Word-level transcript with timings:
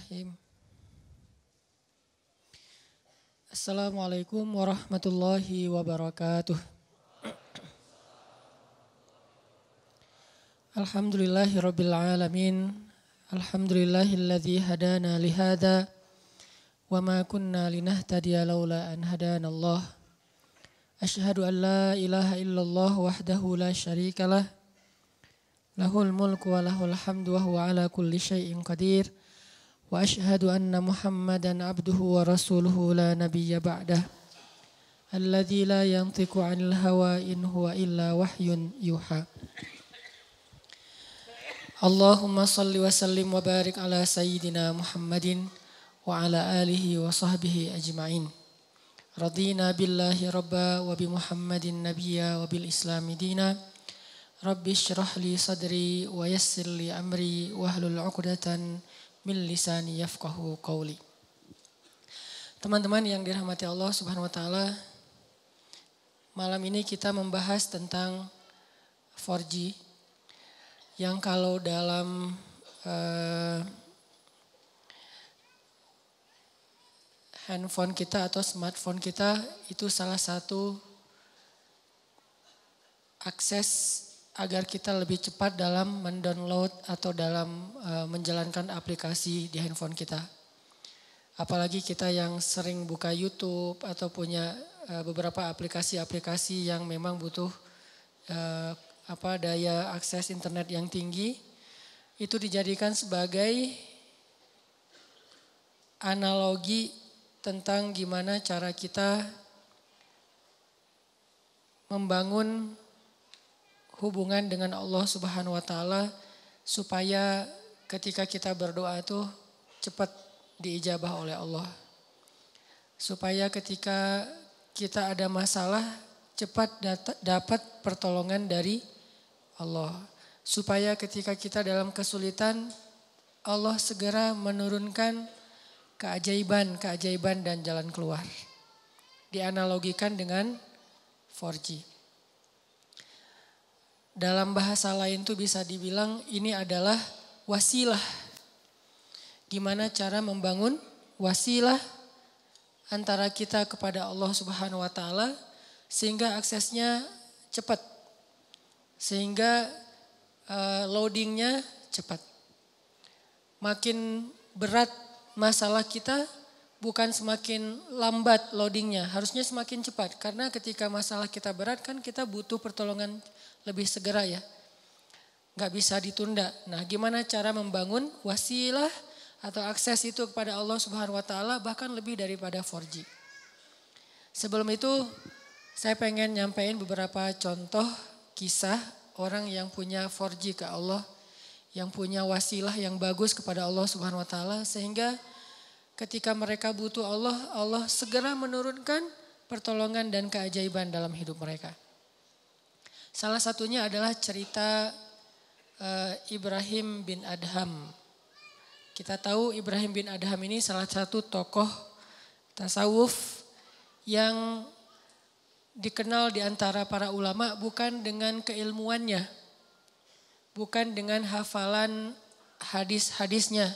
Bismillahirrahmanirrahim. 0.00 0.32
Assalamualaikum 3.52 4.46
warahmatullahi 4.48 5.68
wabarakatuh. 5.68 6.56
Alhamdulillahi 10.72 11.60
rabbil 11.60 11.92
alamin. 11.92 12.72
Alhamdulillahilladzi 13.28 14.64
hadana 14.64 15.20
lihada 15.20 15.84
wa 16.88 17.04
ma 17.04 17.20
kunna 17.28 17.68
linahtadiya 17.68 18.48
laula 18.48 18.88
an 18.88 19.04
hadana 19.04 19.52
Allah. 19.52 19.84
Ashhadu 20.96 21.44
an 21.44 21.60
la 21.60 21.92
ilaha 21.92 22.40
illallah 22.40 22.96
wahdahu 22.96 23.60
la 23.60 23.68
syarika 23.76 24.24
lah. 24.24 24.48
Lahul 25.76 26.08
mulku 26.08 26.56
wa 26.56 26.64
lahul 26.64 26.96
hamdu 26.96 27.36
wa 27.36 27.44
huwa 27.44 27.68
ala 27.68 27.92
kulli 27.92 28.16
syai'in 28.16 28.64
qadir. 28.64 29.12
وأشهد 29.90 30.44
أن 30.44 30.70
محمدا 30.82 31.64
عبده 31.64 31.98
ورسوله 31.98 32.94
لا 32.94 33.14
نبي 33.14 33.58
بعده. 33.58 34.02
الذي 35.14 35.64
لا 35.64 35.82
ينطق 35.84 36.38
عن 36.38 36.60
الهوى 36.60 37.32
إن 37.32 37.44
هو 37.44 37.70
إلا 37.70 38.12
وحي 38.12 38.70
يوحى. 38.82 39.22
اللهم 41.82 42.36
صل 42.46 42.74
وسلم 42.76 43.34
وبارك 43.34 43.78
على 43.78 44.06
سيدنا 44.06 44.72
محمد 44.72 45.26
وعلى 46.06 46.40
آله 46.62 46.98
وصحبه 46.98 47.72
أجمعين. 47.74 48.28
رضينا 49.18 49.66
بالله 49.72 50.30
ربا 50.30 50.78
وبمحمد 50.78 51.66
نبيا 51.66 52.36
وبالإسلام 52.36 53.06
دينا. 53.12 53.48
رب 54.44 54.68
اشرح 54.68 55.18
لي 55.18 55.36
صدري 55.36 56.06
ويسر 56.06 56.66
لي 56.78 56.92
أمري 56.92 57.52
واهلل 57.52 57.98
عقدة 57.98 58.46
min 59.24 59.36
lisani 59.44 60.00
yafqahu 60.00 60.56
qawli. 60.64 60.96
Teman-teman 62.60 63.04
yang 63.04 63.24
dirahmati 63.24 63.64
Allah 63.64 63.88
Subhanahu 63.92 64.28
wa 64.28 64.32
taala, 64.32 64.76
malam 66.36 66.60
ini 66.64 66.84
kita 66.84 67.12
membahas 67.12 67.68
tentang 67.72 68.28
4G 69.16 69.76
yang 71.00 71.16
kalau 71.20 71.56
dalam 71.56 72.36
uh, 72.84 73.64
handphone 77.48 77.96
kita 77.96 78.28
atau 78.28 78.44
smartphone 78.44 79.00
kita 79.00 79.40
itu 79.72 79.88
salah 79.88 80.20
satu 80.20 80.76
akses 83.24 84.09
agar 84.40 84.64
kita 84.64 84.96
lebih 84.96 85.20
cepat 85.20 85.52
dalam 85.52 86.00
mendownload 86.00 86.72
atau 86.88 87.12
dalam 87.12 87.76
uh, 87.84 88.08
menjalankan 88.08 88.72
aplikasi 88.72 89.52
di 89.52 89.60
handphone 89.60 89.92
kita. 89.92 90.16
Apalagi 91.36 91.84
kita 91.84 92.08
yang 92.08 92.40
sering 92.40 92.88
buka 92.88 93.12
YouTube 93.12 93.76
atau 93.84 94.08
punya 94.08 94.56
uh, 94.88 95.04
beberapa 95.04 95.44
aplikasi-aplikasi 95.52 96.72
yang 96.72 96.88
memang 96.88 97.20
butuh 97.20 97.52
uh, 98.32 98.72
apa 99.12 99.36
daya 99.36 99.92
akses 99.92 100.32
internet 100.32 100.72
yang 100.72 100.88
tinggi, 100.88 101.36
itu 102.16 102.40
dijadikan 102.40 102.96
sebagai 102.96 103.76
analogi 106.00 106.88
tentang 107.44 107.92
gimana 107.92 108.40
cara 108.40 108.72
kita 108.72 109.20
membangun 111.92 112.79
hubungan 114.00 114.48
dengan 114.48 114.74
Allah 114.74 115.04
Subhanahu 115.04 115.54
wa 115.54 115.62
taala 115.62 116.08
supaya 116.64 117.44
ketika 117.84 118.24
kita 118.24 118.56
berdoa 118.56 118.96
itu 118.98 119.20
cepat 119.84 120.08
diijabah 120.60 121.20
oleh 121.20 121.36
Allah. 121.36 121.68
Supaya 123.00 123.48
ketika 123.48 124.28
kita 124.76 125.12
ada 125.12 125.28
masalah 125.28 125.82
cepat 126.36 126.68
dapat 127.24 127.60
pertolongan 127.84 128.48
dari 128.48 128.80
Allah. 129.56 129.92
Supaya 130.44 130.96
ketika 130.96 131.36
kita 131.36 131.64
dalam 131.64 131.92
kesulitan 131.92 132.68
Allah 133.44 133.76
segera 133.80 134.36
menurunkan 134.36 135.24
keajaiban-keajaiban 136.00 137.44
dan 137.44 137.64
jalan 137.64 137.88
keluar. 137.92 138.24
Dianalogikan 139.32 140.16
dengan 140.16 140.56
4G. 141.32 141.99
Dalam 144.20 144.52
bahasa 144.52 144.92
lain 144.92 145.24
tuh 145.24 145.32
bisa 145.32 145.64
dibilang 145.64 146.20
ini 146.28 146.52
adalah 146.52 147.00
wasilah. 147.48 148.00
Gimana 149.48 149.88
cara 149.88 150.20
membangun 150.20 150.76
wasilah 151.16 151.80
antara 152.92 153.32
kita 153.32 153.64
kepada 153.64 154.04
Allah 154.12 154.28
Subhanahu 154.36 154.84
wa 154.84 154.92
taala 154.92 155.32
sehingga 155.88 156.36
aksesnya 156.36 157.00
cepat. 157.48 157.80
Sehingga 159.00 159.72
uh, 160.52 160.84
loadingnya 160.84 161.64
cepat. 161.88 162.20
Makin 163.64 164.28
berat 164.52 164.92
masalah 165.32 165.80
kita 165.80 166.28
bukan 166.80 167.12
semakin 167.12 167.76
lambat 167.92 168.56
loadingnya, 168.56 169.04
harusnya 169.12 169.44
semakin 169.44 169.84
cepat. 169.84 170.16
Karena 170.16 170.48
ketika 170.48 170.88
masalah 170.88 171.28
kita 171.28 171.52
berat 171.52 171.84
kan 171.84 172.00
kita 172.00 172.24
butuh 172.24 172.56
pertolongan 172.56 173.20
lebih 173.68 173.84
segera 173.84 174.24
ya. 174.24 174.40
Gak 175.54 175.70
bisa 175.76 176.00
ditunda. 176.00 176.48
Nah 176.66 176.80
gimana 176.88 177.20
cara 177.22 177.52
membangun 177.52 178.08
wasilah 178.24 178.88
atau 179.44 179.60
akses 179.68 180.04
itu 180.08 180.24
kepada 180.32 180.56
Allah 180.56 180.80
Subhanahu 180.80 181.16
wa 181.16 181.24
taala 181.24 181.60
bahkan 181.60 181.88
lebih 181.92 182.16
daripada 182.16 182.64
4G. 182.64 183.04
Sebelum 184.32 184.68
itu 184.72 184.88
saya 185.76 185.96
pengen 185.96 186.32
nyampein 186.36 186.76
beberapa 186.76 187.32
contoh 187.36 187.84
kisah 188.36 188.76
orang 189.20 189.48
yang 189.48 189.68
punya 189.68 190.08
4G 190.08 190.56
ke 190.56 190.64
Allah, 190.64 191.04
yang 191.76 191.92
punya 191.92 192.24
wasilah 192.24 192.72
yang 192.76 192.96
bagus 192.96 193.36
kepada 193.36 193.68
Allah 193.68 193.84
Subhanahu 193.84 194.20
wa 194.24 194.28
taala 194.28 194.58
sehingga 194.64 195.16
ketika 196.00 196.32
mereka 196.32 196.72
butuh 196.72 197.04
Allah, 197.04 197.36
Allah 197.52 197.84
segera 197.84 198.32
menurunkan 198.32 199.04
pertolongan 199.52 200.08
dan 200.08 200.32
keajaiban 200.32 200.88
dalam 200.88 201.12
hidup 201.12 201.36
mereka. 201.36 201.76
Salah 203.12 203.36
satunya 203.36 203.84
adalah 203.84 204.16
cerita 204.16 204.88
uh, 205.76 206.12
Ibrahim 206.32 207.04
bin 207.04 207.20
Adham. 207.28 207.68
Kita 208.96 209.20
tahu 209.20 209.52
Ibrahim 209.52 209.92
bin 209.92 210.06
Adham 210.08 210.40
ini 210.40 210.64
salah 210.64 210.88
satu 210.88 211.20
tokoh 211.20 211.68
tasawuf 212.56 213.44
yang 214.08 214.64
dikenal 215.76 216.32
di 216.32 216.40
antara 216.40 216.88
para 216.88 217.12
ulama 217.12 217.60
bukan 217.60 218.00
dengan 218.00 218.40
keilmuannya, 218.40 219.28
bukan 220.56 220.96
dengan 220.96 221.28
hafalan 221.28 222.16
hadis-hadisnya, 222.72 223.72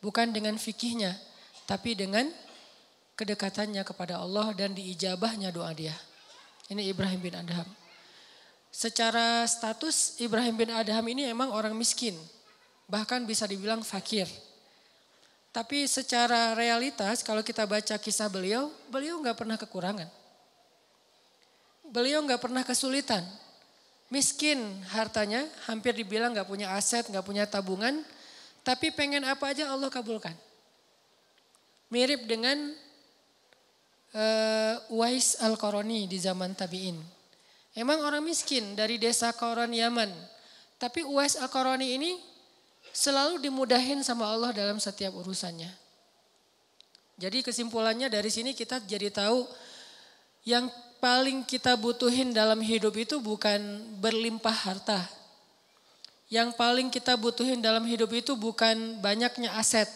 bukan 0.00 0.32
dengan 0.32 0.56
fikihnya, 0.60 1.27
tapi 1.68 1.92
dengan 1.92 2.24
kedekatannya 3.12 3.84
kepada 3.84 4.24
Allah 4.24 4.56
dan 4.56 4.72
diijabahnya 4.72 5.52
doa 5.52 5.68
dia. 5.76 5.92
Ini 6.72 6.88
Ibrahim 6.88 7.20
bin 7.20 7.36
Adham. 7.36 7.68
Secara 8.72 9.44
status 9.44 10.16
Ibrahim 10.16 10.56
bin 10.56 10.72
Adham 10.72 11.04
ini 11.12 11.28
emang 11.28 11.52
orang 11.52 11.76
miskin. 11.76 12.16
Bahkan 12.88 13.28
bisa 13.28 13.44
dibilang 13.44 13.84
fakir. 13.84 14.24
Tapi 15.52 15.84
secara 15.84 16.56
realitas 16.56 17.20
kalau 17.20 17.44
kita 17.44 17.68
baca 17.68 18.00
kisah 18.00 18.32
beliau, 18.32 18.72
beliau 18.88 19.20
nggak 19.20 19.36
pernah 19.36 19.60
kekurangan. 19.60 20.08
Beliau 21.84 22.24
nggak 22.24 22.40
pernah 22.40 22.64
kesulitan. 22.64 23.24
Miskin 24.08 24.56
hartanya, 24.88 25.44
hampir 25.68 25.92
dibilang 25.92 26.32
nggak 26.32 26.48
punya 26.48 26.72
aset, 26.72 27.04
nggak 27.12 27.24
punya 27.24 27.44
tabungan. 27.44 28.00
Tapi 28.64 28.88
pengen 28.92 29.24
apa 29.28 29.52
aja 29.52 29.68
Allah 29.68 29.92
kabulkan. 29.92 30.47
Mirip 31.88 32.28
dengan 32.28 32.56
uh, 34.12 34.92
Uwais 34.92 35.40
Al-Qarani 35.40 36.04
di 36.04 36.18
zaman 36.20 36.52
tabi'in. 36.52 36.96
Emang 37.78 38.02
orang 38.02 38.24
miskin 38.24 38.74
dari 38.74 38.98
desa 38.98 39.32
Koran 39.32 39.72
Yaman. 39.72 40.10
Tapi 40.76 41.06
Uwais 41.06 41.38
Al-Qarani 41.38 41.96
ini 41.96 42.10
selalu 42.92 43.38
dimudahin 43.38 44.02
sama 44.02 44.28
Allah 44.28 44.50
dalam 44.50 44.82
setiap 44.82 45.14
urusannya. 45.14 45.70
Jadi 47.18 47.42
kesimpulannya 47.42 48.06
dari 48.06 48.30
sini 48.30 48.54
kita 48.54 48.78
jadi 48.86 49.10
tahu 49.10 49.42
yang 50.46 50.70
paling 51.02 51.42
kita 51.46 51.74
butuhin 51.74 52.30
dalam 52.30 52.62
hidup 52.62 52.94
itu 52.94 53.18
bukan 53.18 53.58
berlimpah 53.98 54.54
harta. 54.54 55.02
Yang 56.28 56.54
paling 56.54 56.88
kita 56.92 57.16
butuhin 57.16 57.58
dalam 57.58 57.82
hidup 57.88 58.12
itu 58.14 58.36
bukan 58.38 59.00
banyaknya 59.02 59.54
aset. 59.56 59.88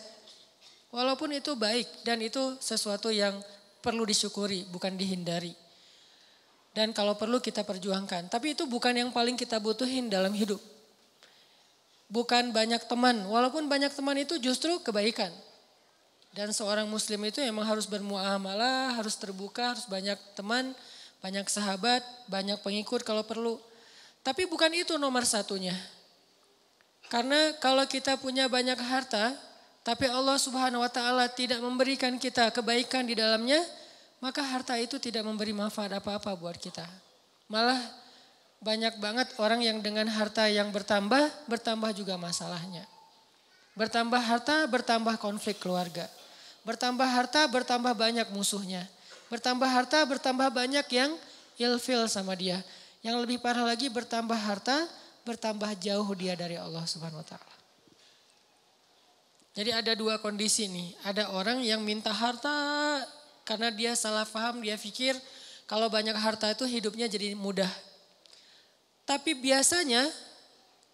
Walaupun 0.93 1.33
itu 1.33 1.57
baik 1.57 2.05
dan 2.05 2.21
itu 2.21 2.61
sesuatu 2.61 3.09
yang 3.09 3.41
perlu 3.81 4.05
disyukuri, 4.05 4.69
bukan 4.69 4.93
dihindari. 4.93 5.57
Dan 6.73 6.93
kalau 6.93 7.17
perlu 7.17 7.41
kita 7.41 7.65
perjuangkan. 7.65 8.29
Tapi 8.29 8.57
itu 8.57 8.65
bukan 8.69 8.97
yang 8.97 9.09
paling 9.13 9.37
kita 9.37 9.57
butuhin 9.61 10.13
dalam 10.13 10.33
hidup. 10.33 10.61
Bukan 12.13 12.53
banyak 12.53 12.85
teman. 12.89 13.25
Walaupun 13.25 13.69
banyak 13.69 13.93
teman 13.93 14.21
itu 14.21 14.37
justru 14.41 14.81
kebaikan. 14.81 15.33
Dan 16.33 16.49
seorang 16.53 16.89
muslim 16.89 17.21
itu 17.29 17.45
emang 17.45 17.69
harus 17.69 17.85
bermuamalah, 17.85 18.97
harus 18.97 19.21
terbuka, 19.21 19.77
harus 19.77 19.85
banyak 19.85 20.17
teman, 20.33 20.73
banyak 21.21 21.45
sahabat, 21.49 22.01
banyak 22.25 22.57
pengikut 22.65 23.05
kalau 23.05 23.21
perlu. 23.21 23.61
Tapi 24.25 24.49
bukan 24.49 24.73
itu 24.73 24.97
nomor 24.97 25.29
satunya. 25.29 25.77
Karena 27.13 27.53
kalau 27.61 27.85
kita 27.85 28.17
punya 28.17 28.49
banyak 28.49 28.81
harta, 28.81 29.37
tapi 29.83 30.07
Allah 30.07 30.39
Subhanahu 30.39 30.79
wa 30.79 30.91
taala 30.91 31.27
tidak 31.27 31.59
memberikan 31.59 32.15
kita 32.15 32.55
kebaikan 32.55 33.03
di 33.03 33.19
dalamnya, 33.19 33.59
maka 34.23 34.39
harta 34.39 34.79
itu 34.79 35.03
tidak 35.03 35.27
memberi 35.27 35.51
manfaat 35.51 35.91
apa-apa 35.99 36.39
buat 36.39 36.55
kita. 36.55 36.87
Malah 37.51 37.83
banyak 38.63 39.03
banget 39.03 39.29
orang 39.43 39.59
yang 39.59 39.83
dengan 39.83 40.07
harta 40.07 40.47
yang 40.47 40.71
bertambah, 40.71 41.51
bertambah 41.51 41.91
juga 41.99 42.15
masalahnya. 42.15 42.87
Bertambah 43.75 44.23
harta, 44.23 44.71
bertambah 44.71 45.19
konflik 45.19 45.59
keluarga. 45.59 46.07
Bertambah 46.63 47.09
harta, 47.09 47.51
bertambah 47.51 47.91
banyak 47.99 48.31
musuhnya. 48.31 48.87
Bertambah 49.27 49.67
harta, 49.67 50.07
bertambah 50.07 50.55
banyak 50.55 50.87
yang 50.95 51.11
ilfil 51.59 52.07
sama 52.07 52.39
dia. 52.39 52.63
Yang 53.03 53.27
lebih 53.27 53.43
parah 53.43 53.67
lagi 53.67 53.91
bertambah 53.91 54.39
harta, 54.39 54.87
bertambah 55.27 55.75
jauh 55.83 56.07
dia 56.15 56.39
dari 56.39 56.55
Allah 56.55 56.87
Subhanahu 56.87 57.19
wa 57.19 57.27
taala. 57.27 57.62
Jadi 59.53 59.71
ada 59.73 59.93
dua 59.93 60.17
kondisi 60.17 60.65
nih. 60.69 60.97
Ada 61.05 61.29
orang 61.37 61.61
yang 61.61 61.85
minta 61.85 62.09
harta 62.09 62.53
karena 63.45 63.69
dia 63.69 63.93
salah 63.93 64.25
paham, 64.25 64.65
dia 64.65 64.81
pikir 64.81 65.13
kalau 65.69 65.93
banyak 65.93 66.17
harta 66.17 66.49
itu 66.53 66.65
hidupnya 66.65 67.05
jadi 67.09 67.37
mudah. 67.37 67.69
Tapi 69.05 69.37
biasanya 69.37 70.09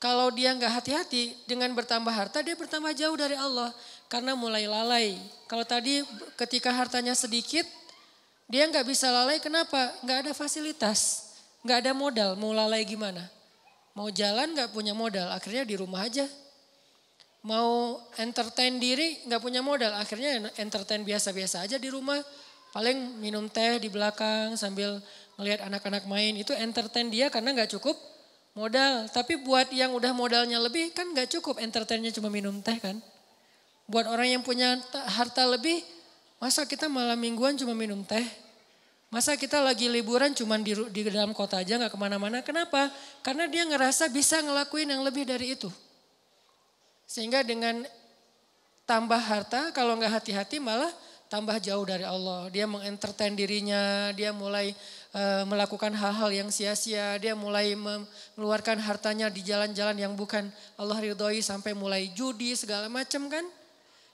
kalau 0.03 0.31
dia 0.35 0.55
nggak 0.55 0.73
hati-hati 0.75 1.35
dengan 1.47 1.71
bertambah 1.75 2.11
harta, 2.11 2.43
dia 2.43 2.59
bertambah 2.59 2.95
jauh 2.95 3.15
dari 3.19 3.39
Allah 3.39 3.71
karena 4.11 4.35
mulai 4.35 4.67
lalai. 4.67 5.19
Kalau 5.47 5.63
tadi 5.63 6.03
ketika 6.35 6.75
hartanya 6.75 7.15
sedikit, 7.15 7.67
dia 8.51 8.67
nggak 8.67 8.87
bisa 8.87 9.11
lalai. 9.11 9.39
Kenapa? 9.39 9.95
Nggak 10.03 10.19
ada 10.27 10.33
fasilitas, 10.35 11.31
nggak 11.63 11.79
ada 11.87 11.93
modal. 11.95 12.31
Mau 12.35 12.51
lalai 12.51 12.83
gimana? 12.83 13.23
Mau 13.95 14.11
jalan 14.11 14.55
nggak 14.55 14.71
punya 14.71 14.95
modal, 14.95 15.31
akhirnya 15.31 15.63
di 15.63 15.75
rumah 15.75 16.07
aja. 16.07 16.27
Mau 17.47 18.03
entertain 18.19 18.83
diri 18.83 19.23
nggak 19.31 19.39
punya 19.43 19.63
modal, 19.63 19.95
akhirnya 19.95 20.51
entertain 20.59 21.07
biasa-biasa 21.07 21.63
aja 21.65 21.79
di 21.79 21.87
rumah. 21.91 22.19
Paling 22.75 23.23
minum 23.23 23.49
teh 23.49 23.81
di 23.81 23.89
belakang 23.89 24.59
sambil 24.59 25.01
ngelihat 25.39 25.65
anak-anak 25.65 26.05
main 26.05 26.37
itu 26.37 26.53
entertain 26.53 27.09
dia 27.09 27.31
karena 27.31 27.55
nggak 27.55 27.71
cukup 27.79 27.97
modal. 28.59 29.07
Tapi 29.15 29.39
buat 29.39 29.71
yang 29.71 29.95
udah 29.95 30.11
modalnya 30.11 30.59
lebih 30.59 30.91
kan 30.91 31.15
gak 31.15 31.31
cukup 31.39 31.63
entertainnya 31.63 32.11
cuma 32.11 32.27
minum 32.27 32.59
teh 32.59 32.75
kan. 32.83 32.99
Buat 33.87 34.11
orang 34.11 34.35
yang 34.35 34.43
punya 34.43 34.83
harta 35.17 35.47
lebih, 35.47 35.81
masa 36.43 36.67
kita 36.67 36.91
malam 36.91 37.17
mingguan 37.17 37.55
cuma 37.55 37.73
minum 37.73 38.03
teh? 38.03 38.27
Masa 39.09 39.41
kita 39.41 39.65
lagi 39.65 39.89
liburan 39.89 40.37
cuma 40.37 40.61
di, 40.61 40.77
di 40.93 41.01
dalam 41.09 41.33
kota 41.33 41.65
aja 41.65 41.81
gak 41.81 41.89
ke 41.95 41.97
mana-mana? 41.97 42.45
Kenapa? 42.45 42.93
Karena 43.25 43.49
dia 43.49 43.65
ngerasa 43.65 44.13
bisa 44.13 44.43
ngelakuin 44.45 44.93
yang 44.93 45.01
lebih 45.01 45.25
dari 45.25 45.57
itu. 45.57 45.73
Sehingga 47.09 47.41
dengan 47.41 47.89
tambah 48.85 49.17
harta, 49.17 49.73
kalau 49.73 49.97
nggak 49.97 50.21
hati-hati 50.21 50.61
malah 50.61 50.93
tambah 51.33 51.57
jauh 51.61 51.85
dari 51.89 52.05
Allah. 52.05 52.53
Dia 52.53 52.69
mengentertain 52.69 53.33
dirinya, 53.33 54.13
dia 54.13 54.33
mulai 54.33 54.77
uh, 55.17 55.45
melakukan 55.49 55.93
hal-hal 55.97 56.29
yang 56.33 56.49
sia-sia, 56.53 57.17
dia 57.17 57.33
mulai 57.33 57.73
mengeluarkan 57.77 58.81
hartanya 58.85 59.33
di 59.33 59.41
jalan-jalan 59.41 59.97
yang 59.97 60.13
bukan 60.13 60.53
Allah 60.77 61.01
ridhoi 61.01 61.41
sampai 61.41 61.73
mulai 61.73 62.13
judi 62.13 62.53
segala 62.53 62.93
macam 62.93 63.29
kan. 63.33 63.45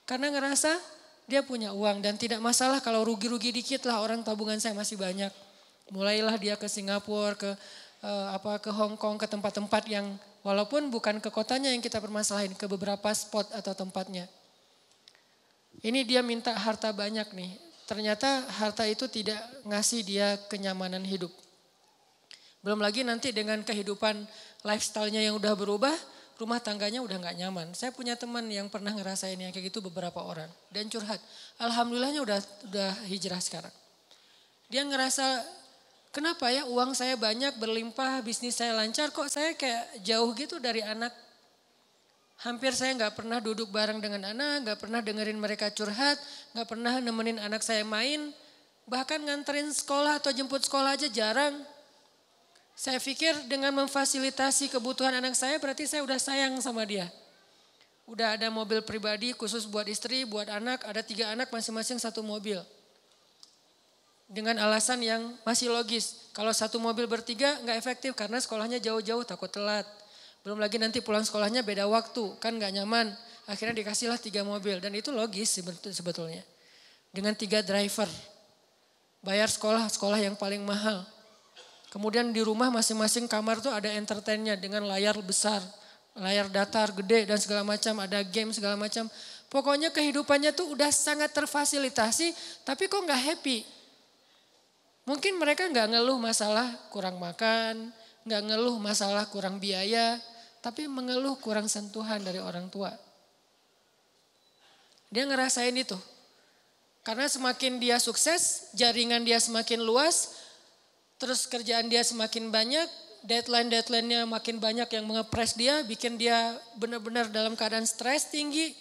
Karena 0.06 0.31
ngerasa 0.31 0.79
dia 1.25 1.41
punya 1.41 1.73
uang 1.73 2.05
dan 2.05 2.14
tidak 2.20 2.38
masalah 2.38 2.79
kalau 2.85 3.02
rugi-rugi 3.02 3.50
dikit 3.50 3.88
lah 3.88 4.05
orang 4.05 4.20
tabungan 4.23 4.61
saya 4.62 4.76
masih 4.76 5.00
banyak. 5.00 5.35
Mulailah 5.91 6.37
dia 6.37 6.55
ke 6.55 6.70
Singapura, 6.70 7.35
ke 7.35 7.50
uh, 8.05 8.26
apa 8.35 8.61
ke 8.61 8.70
Hong 8.75 8.99
Kong, 8.99 9.17
ke 9.17 9.26
tempat-tempat 9.31 9.82
yang 9.88 10.06
walaupun 10.44 10.93
bukan 10.93 11.19
ke 11.19 11.32
kotanya 11.32 11.73
yang 11.73 11.81
kita 11.81 11.99
permasalahin, 11.99 12.52
ke 12.55 12.69
beberapa 12.69 13.08
spot 13.17 13.50
atau 13.56 13.73
tempatnya. 13.73 14.29
Ini 15.81 16.06
dia 16.06 16.20
minta 16.23 16.55
harta 16.55 16.93
banyak 16.94 17.35
nih. 17.35 17.50
Ternyata 17.85 18.49
harta 18.61 18.87
itu 18.88 19.08
tidak 19.11 19.37
ngasih 19.67 20.00
dia 20.06 20.37
kenyamanan 20.49 21.02
hidup. 21.05 21.32
Belum 22.64 22.81
lagi 22.81 23.05
nanti 23.05 23.29
dengan 23.29 23.61
kehidupan 23.61 24.25
lifestyle-nya 24.64 25.20
yang 25.20 25.37
udah 25.37 25.52
berubah, 25.52 25.93
rumah 26.41 26.64
tangganya 26.64 27.05
udah 27.05 27.20
nggak 27.20 27.37
nyaman. 27.37 27.67
Saya 27.76 27.93
punya 27.93 28.17
teman 28.17 28.49
yang 28.49 28.73
pernah 28.73 28.96
ngerasain 28.96 29.37
yang 29.37 29.52
kayak 29.52 29.69
gitu 29.69 29.85
beberapa 29.85 30.25
orang 30.25 30.49
dan 30.73 30.88
curhat. 30.88 31.20
Alhamdulillahnya 31.61 32.25
udah 32.25 32.38
udah 32.73 32.91
hijrah 33.05 33.41
sekarang. 33.44 33.75
Dia 34.73 34.81
ngerasa 34.88 35.44
kenapa 36.15 36.47
ya 36.55 36.63
uang 36.71 36.95
saya 36.95 37.19
banyak 37.19 37.59
berlimpah, 37.59 38.23
bisnis 38.23 38.55
saya 38.55 38.73
lancar 38.79 39.11
kok 39.11 39.27
saya 39.27 39.53
kayak 39.59 40.01
jauh 40.07 40.31
gitu 40.39 40.63
dari 40.63 40.81
anak 40.81 41.11
Hampir 42.43 42.75
saya 42.75 42.93
nggak 42.99 43.15
pernah 43.15 43.39
duduk 43.39 43.71
bareng 43.71 44.03
dengan 44.03 44.35
anak, 44.35 44.67
nggak 44.67 44.79
pernah 44.83 45.01
dengerin 45.01 45.39
mereka 45.39 45.71
curhat, 45.71 46.19
nggak 46.53 46.67
pernah 46.67 46.99
nemenin 46.99 47.39
anak 47.39 47.63
saya 47.63 47.87
main, 47.87 48.35
bahkan 48.91 49.23
nganterin 49.23 49.71
sekolah 49.71 50.19
atau 50.19 50.35
jemput 50.35 50.67
sekolah 50.67 50.99
aja 50.99 51.07
jarang. 51.07 51.55
Saya 52.75 52.99
pikir 52.99 53.47
dengan 53.47 53.71
memfasilitasi 53.71 54.67
kebutuhan 54.67 55.15
anak 55.15 55.39
saya 55.39 55.63
berarti 55.63 55.87
saya 55.87 56.03
udah 56.03 56.19
sayang 56.19 56.59
sama 56.59 56.83
dia. 56.83 57.07
Udah 58.05 58.35
ada 58.37 58.51
mobil 58.51 58.83
pribadi 58.85 59.33
khusus 59.33 59.65
buat 59.65 59.87
istri, 59.87 60.27
buat 60.27 60.51
anak, 60.51 60.85
ada 60.85 61.01
tiga 61.01 61.31
anak 61.33 61.49
masing-masing 61.55 62.03
satu 62.03 62.21
mobil. 62.21 62.61
Dengan 64.25 64.56
alasan 64.61 65.05
yang 65.05 65.37
masih 65.44 65.69
logis. 65.69 66.31
Kalau 66.32 66.50
satu 66.50 66.81
mobil 66.81 67.05
bertiga 67.05 67.61
nggak 67.62 67.76
efektif 67.76 68.12
karena 68.17 68.41
sekolahnya 68.41 68.81
jauh-jauh 68.81 69.23
takut 69.23 69.53
telat 69.53 69.85
belum 70.44 70.61
lagi 70.61 70.76
nanti 70.76 71.00
pulang 71.00 71.25
sekolahnya 71.25 71.65
beda 71.65 71.88
waktu, 71.88 72.37
kan 72.37 72.53
gak 72.61 72.69
nyaman. 72.76 73.17
Akhirnya 73.49 73.81
dikasihlah 73.81 74.21
tiga 74.21 74.44
mobil 74.44 74.76
dan 74.76 74.93
itu 74.93 75.09
logis 75.09 75.56
sebetulnya. 75.88 76.44
Dengan 77.09 77.32
tiga 77.32 77.65
driver. 77.65 78.05
Bayar 79.25 79.49
sekolah, 79.49 79.88
sekolah 79.88 80.21
yang 80.21 80.37
paling 80.37 80.61
mahal. 80.61 81.00
Kemudian 81.88 82.29
di 82.29 82.44
rumah 82.44 82.69
masing-masing 82.69 83.25
kamar 83.25 83.65
tuh 83.65 83.72
ada 83.72 83.89
entertainnya 83.89 84.53
dengan 84.53 84.84
layar 84.84 85.17
besar. 85.25 85.65
Layar 86.13 86.53
datar, 86.53 86.93
gede 86.93 87.25
dan 87.25 87.41
segala 87.41 87.65
macam, 87.65 88.05
ada 88.05 88.20
game 88.20 88.53
segala 88.53 88.77
macam. 88.77 89.08
Pokoknya 89.49 89.96
kehidupannya 89.96 90.53
tuh 90.53 90.77
udah 90.77 90.93
sangat 90.93 91.32
terfasilitasi, 91.32 92.37
tapi 92.69 92.84
kok 92.84 93.01
gak 93.01 93.22
happy. 93.32 93.65
Mungkin 95.05 95.37
mereka 95.37 95.69
gak 95.69 95.93
ngeluh 95.93 96.17
masalah 96.17 96.73
kurang 96.89 97.20
makan, 97.20 97.93
gak 98.25 98.43
ngeluh 98.44 98.81
masalah 98.81 99.29
kurang 99.29 99.61
biaya, 99.61 100.17
tapi 100.65 100.89
mengeluh 100.89 101.37
kurang 101.37 101.69
sentuhan 101.69 102.25
dari 102.25 102.41
orang 102.41 102.73
tua. 102.73 102.89
Dia 105.13 105.29
ngerasain 105.29 105.77
itu. 105.77 105.96
Karena 107.05 107.29
semakin 107.29 107.77
dia 107.77 108.01
sukses, 108.01 108.73
jaringan 108.73 109.29
dia 109.29 109.37
semakin 109.37 109.84
luas, 109.84 110.41
terus 111.20 111.44
kerjaan 111.44 111.93
dia 111.93 112.01
semakin 112.01 112.49
banyak, 112.49 112.89
deadline-deadline-nya 113.29 114.25
makin 114.25 114.56
banyak 114.56 114.89
yang 114.89 115.05
mengepres 115.05 115.53
dia, 115.53 115.84
bikin 115.84 116.17
dia 116.17 116.56
benar-benar 116.81 117.29
dalam 117.29 117.53
keadaan 117.61 117.84
stres 117.84 118.32
tinggi. 118.32 118.73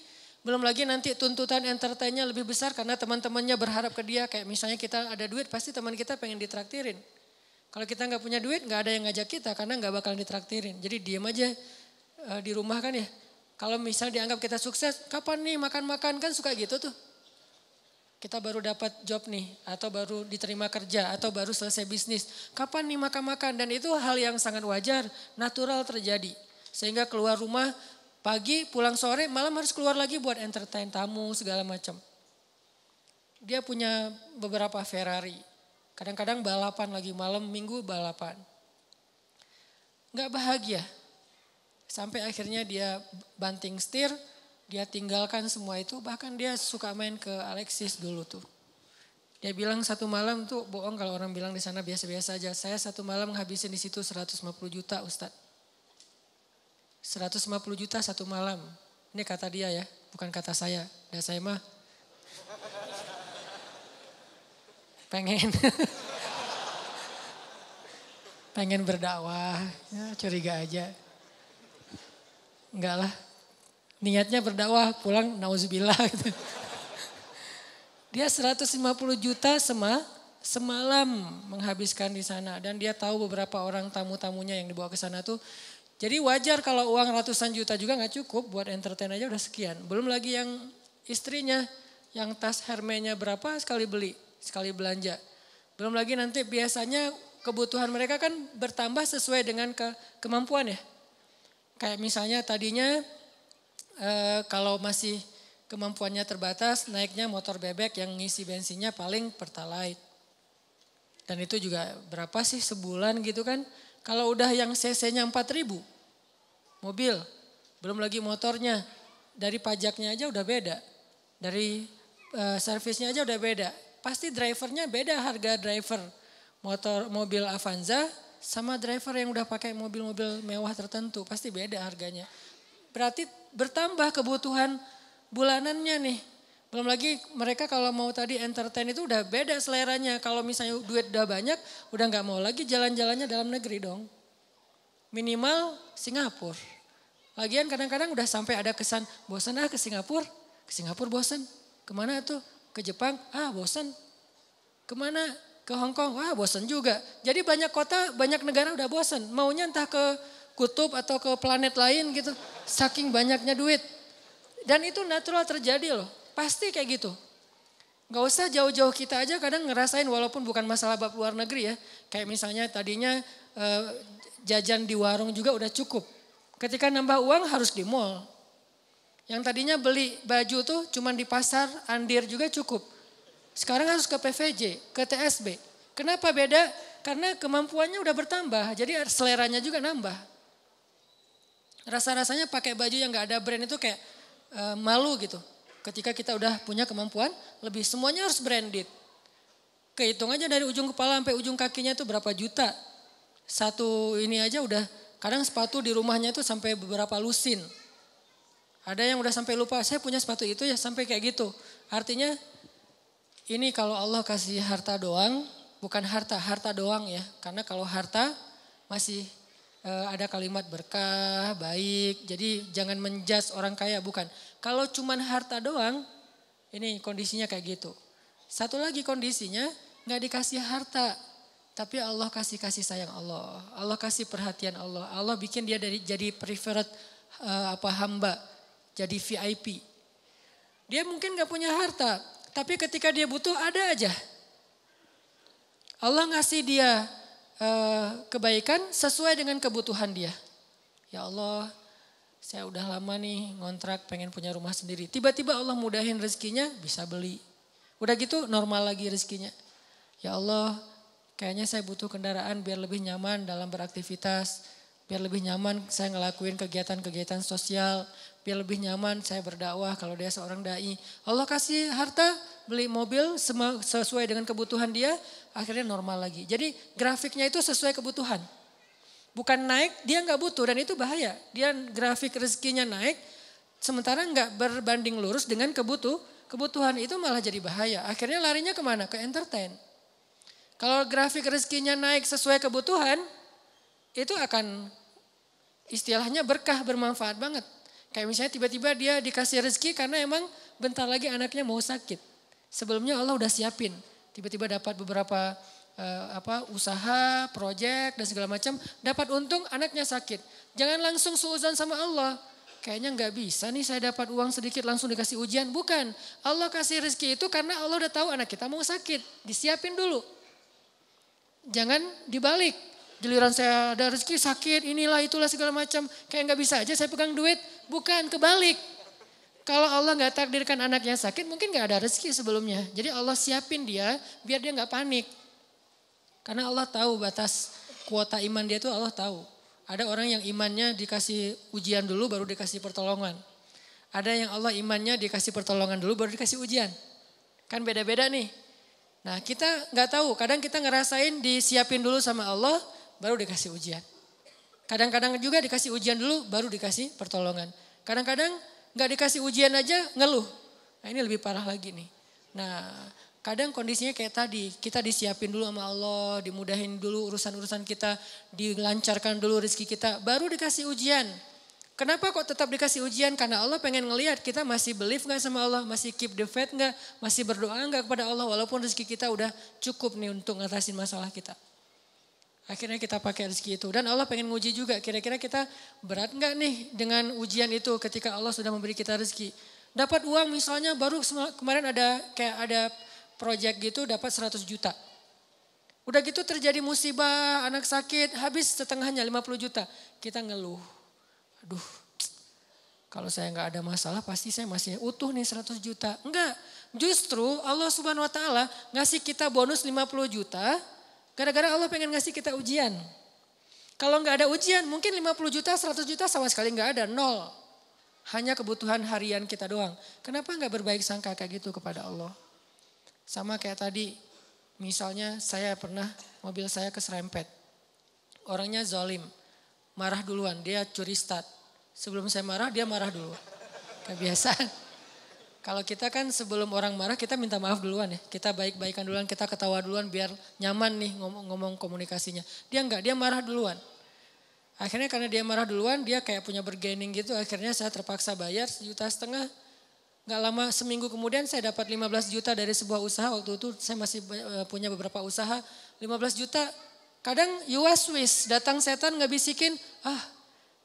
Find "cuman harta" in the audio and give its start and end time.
224.92-225.64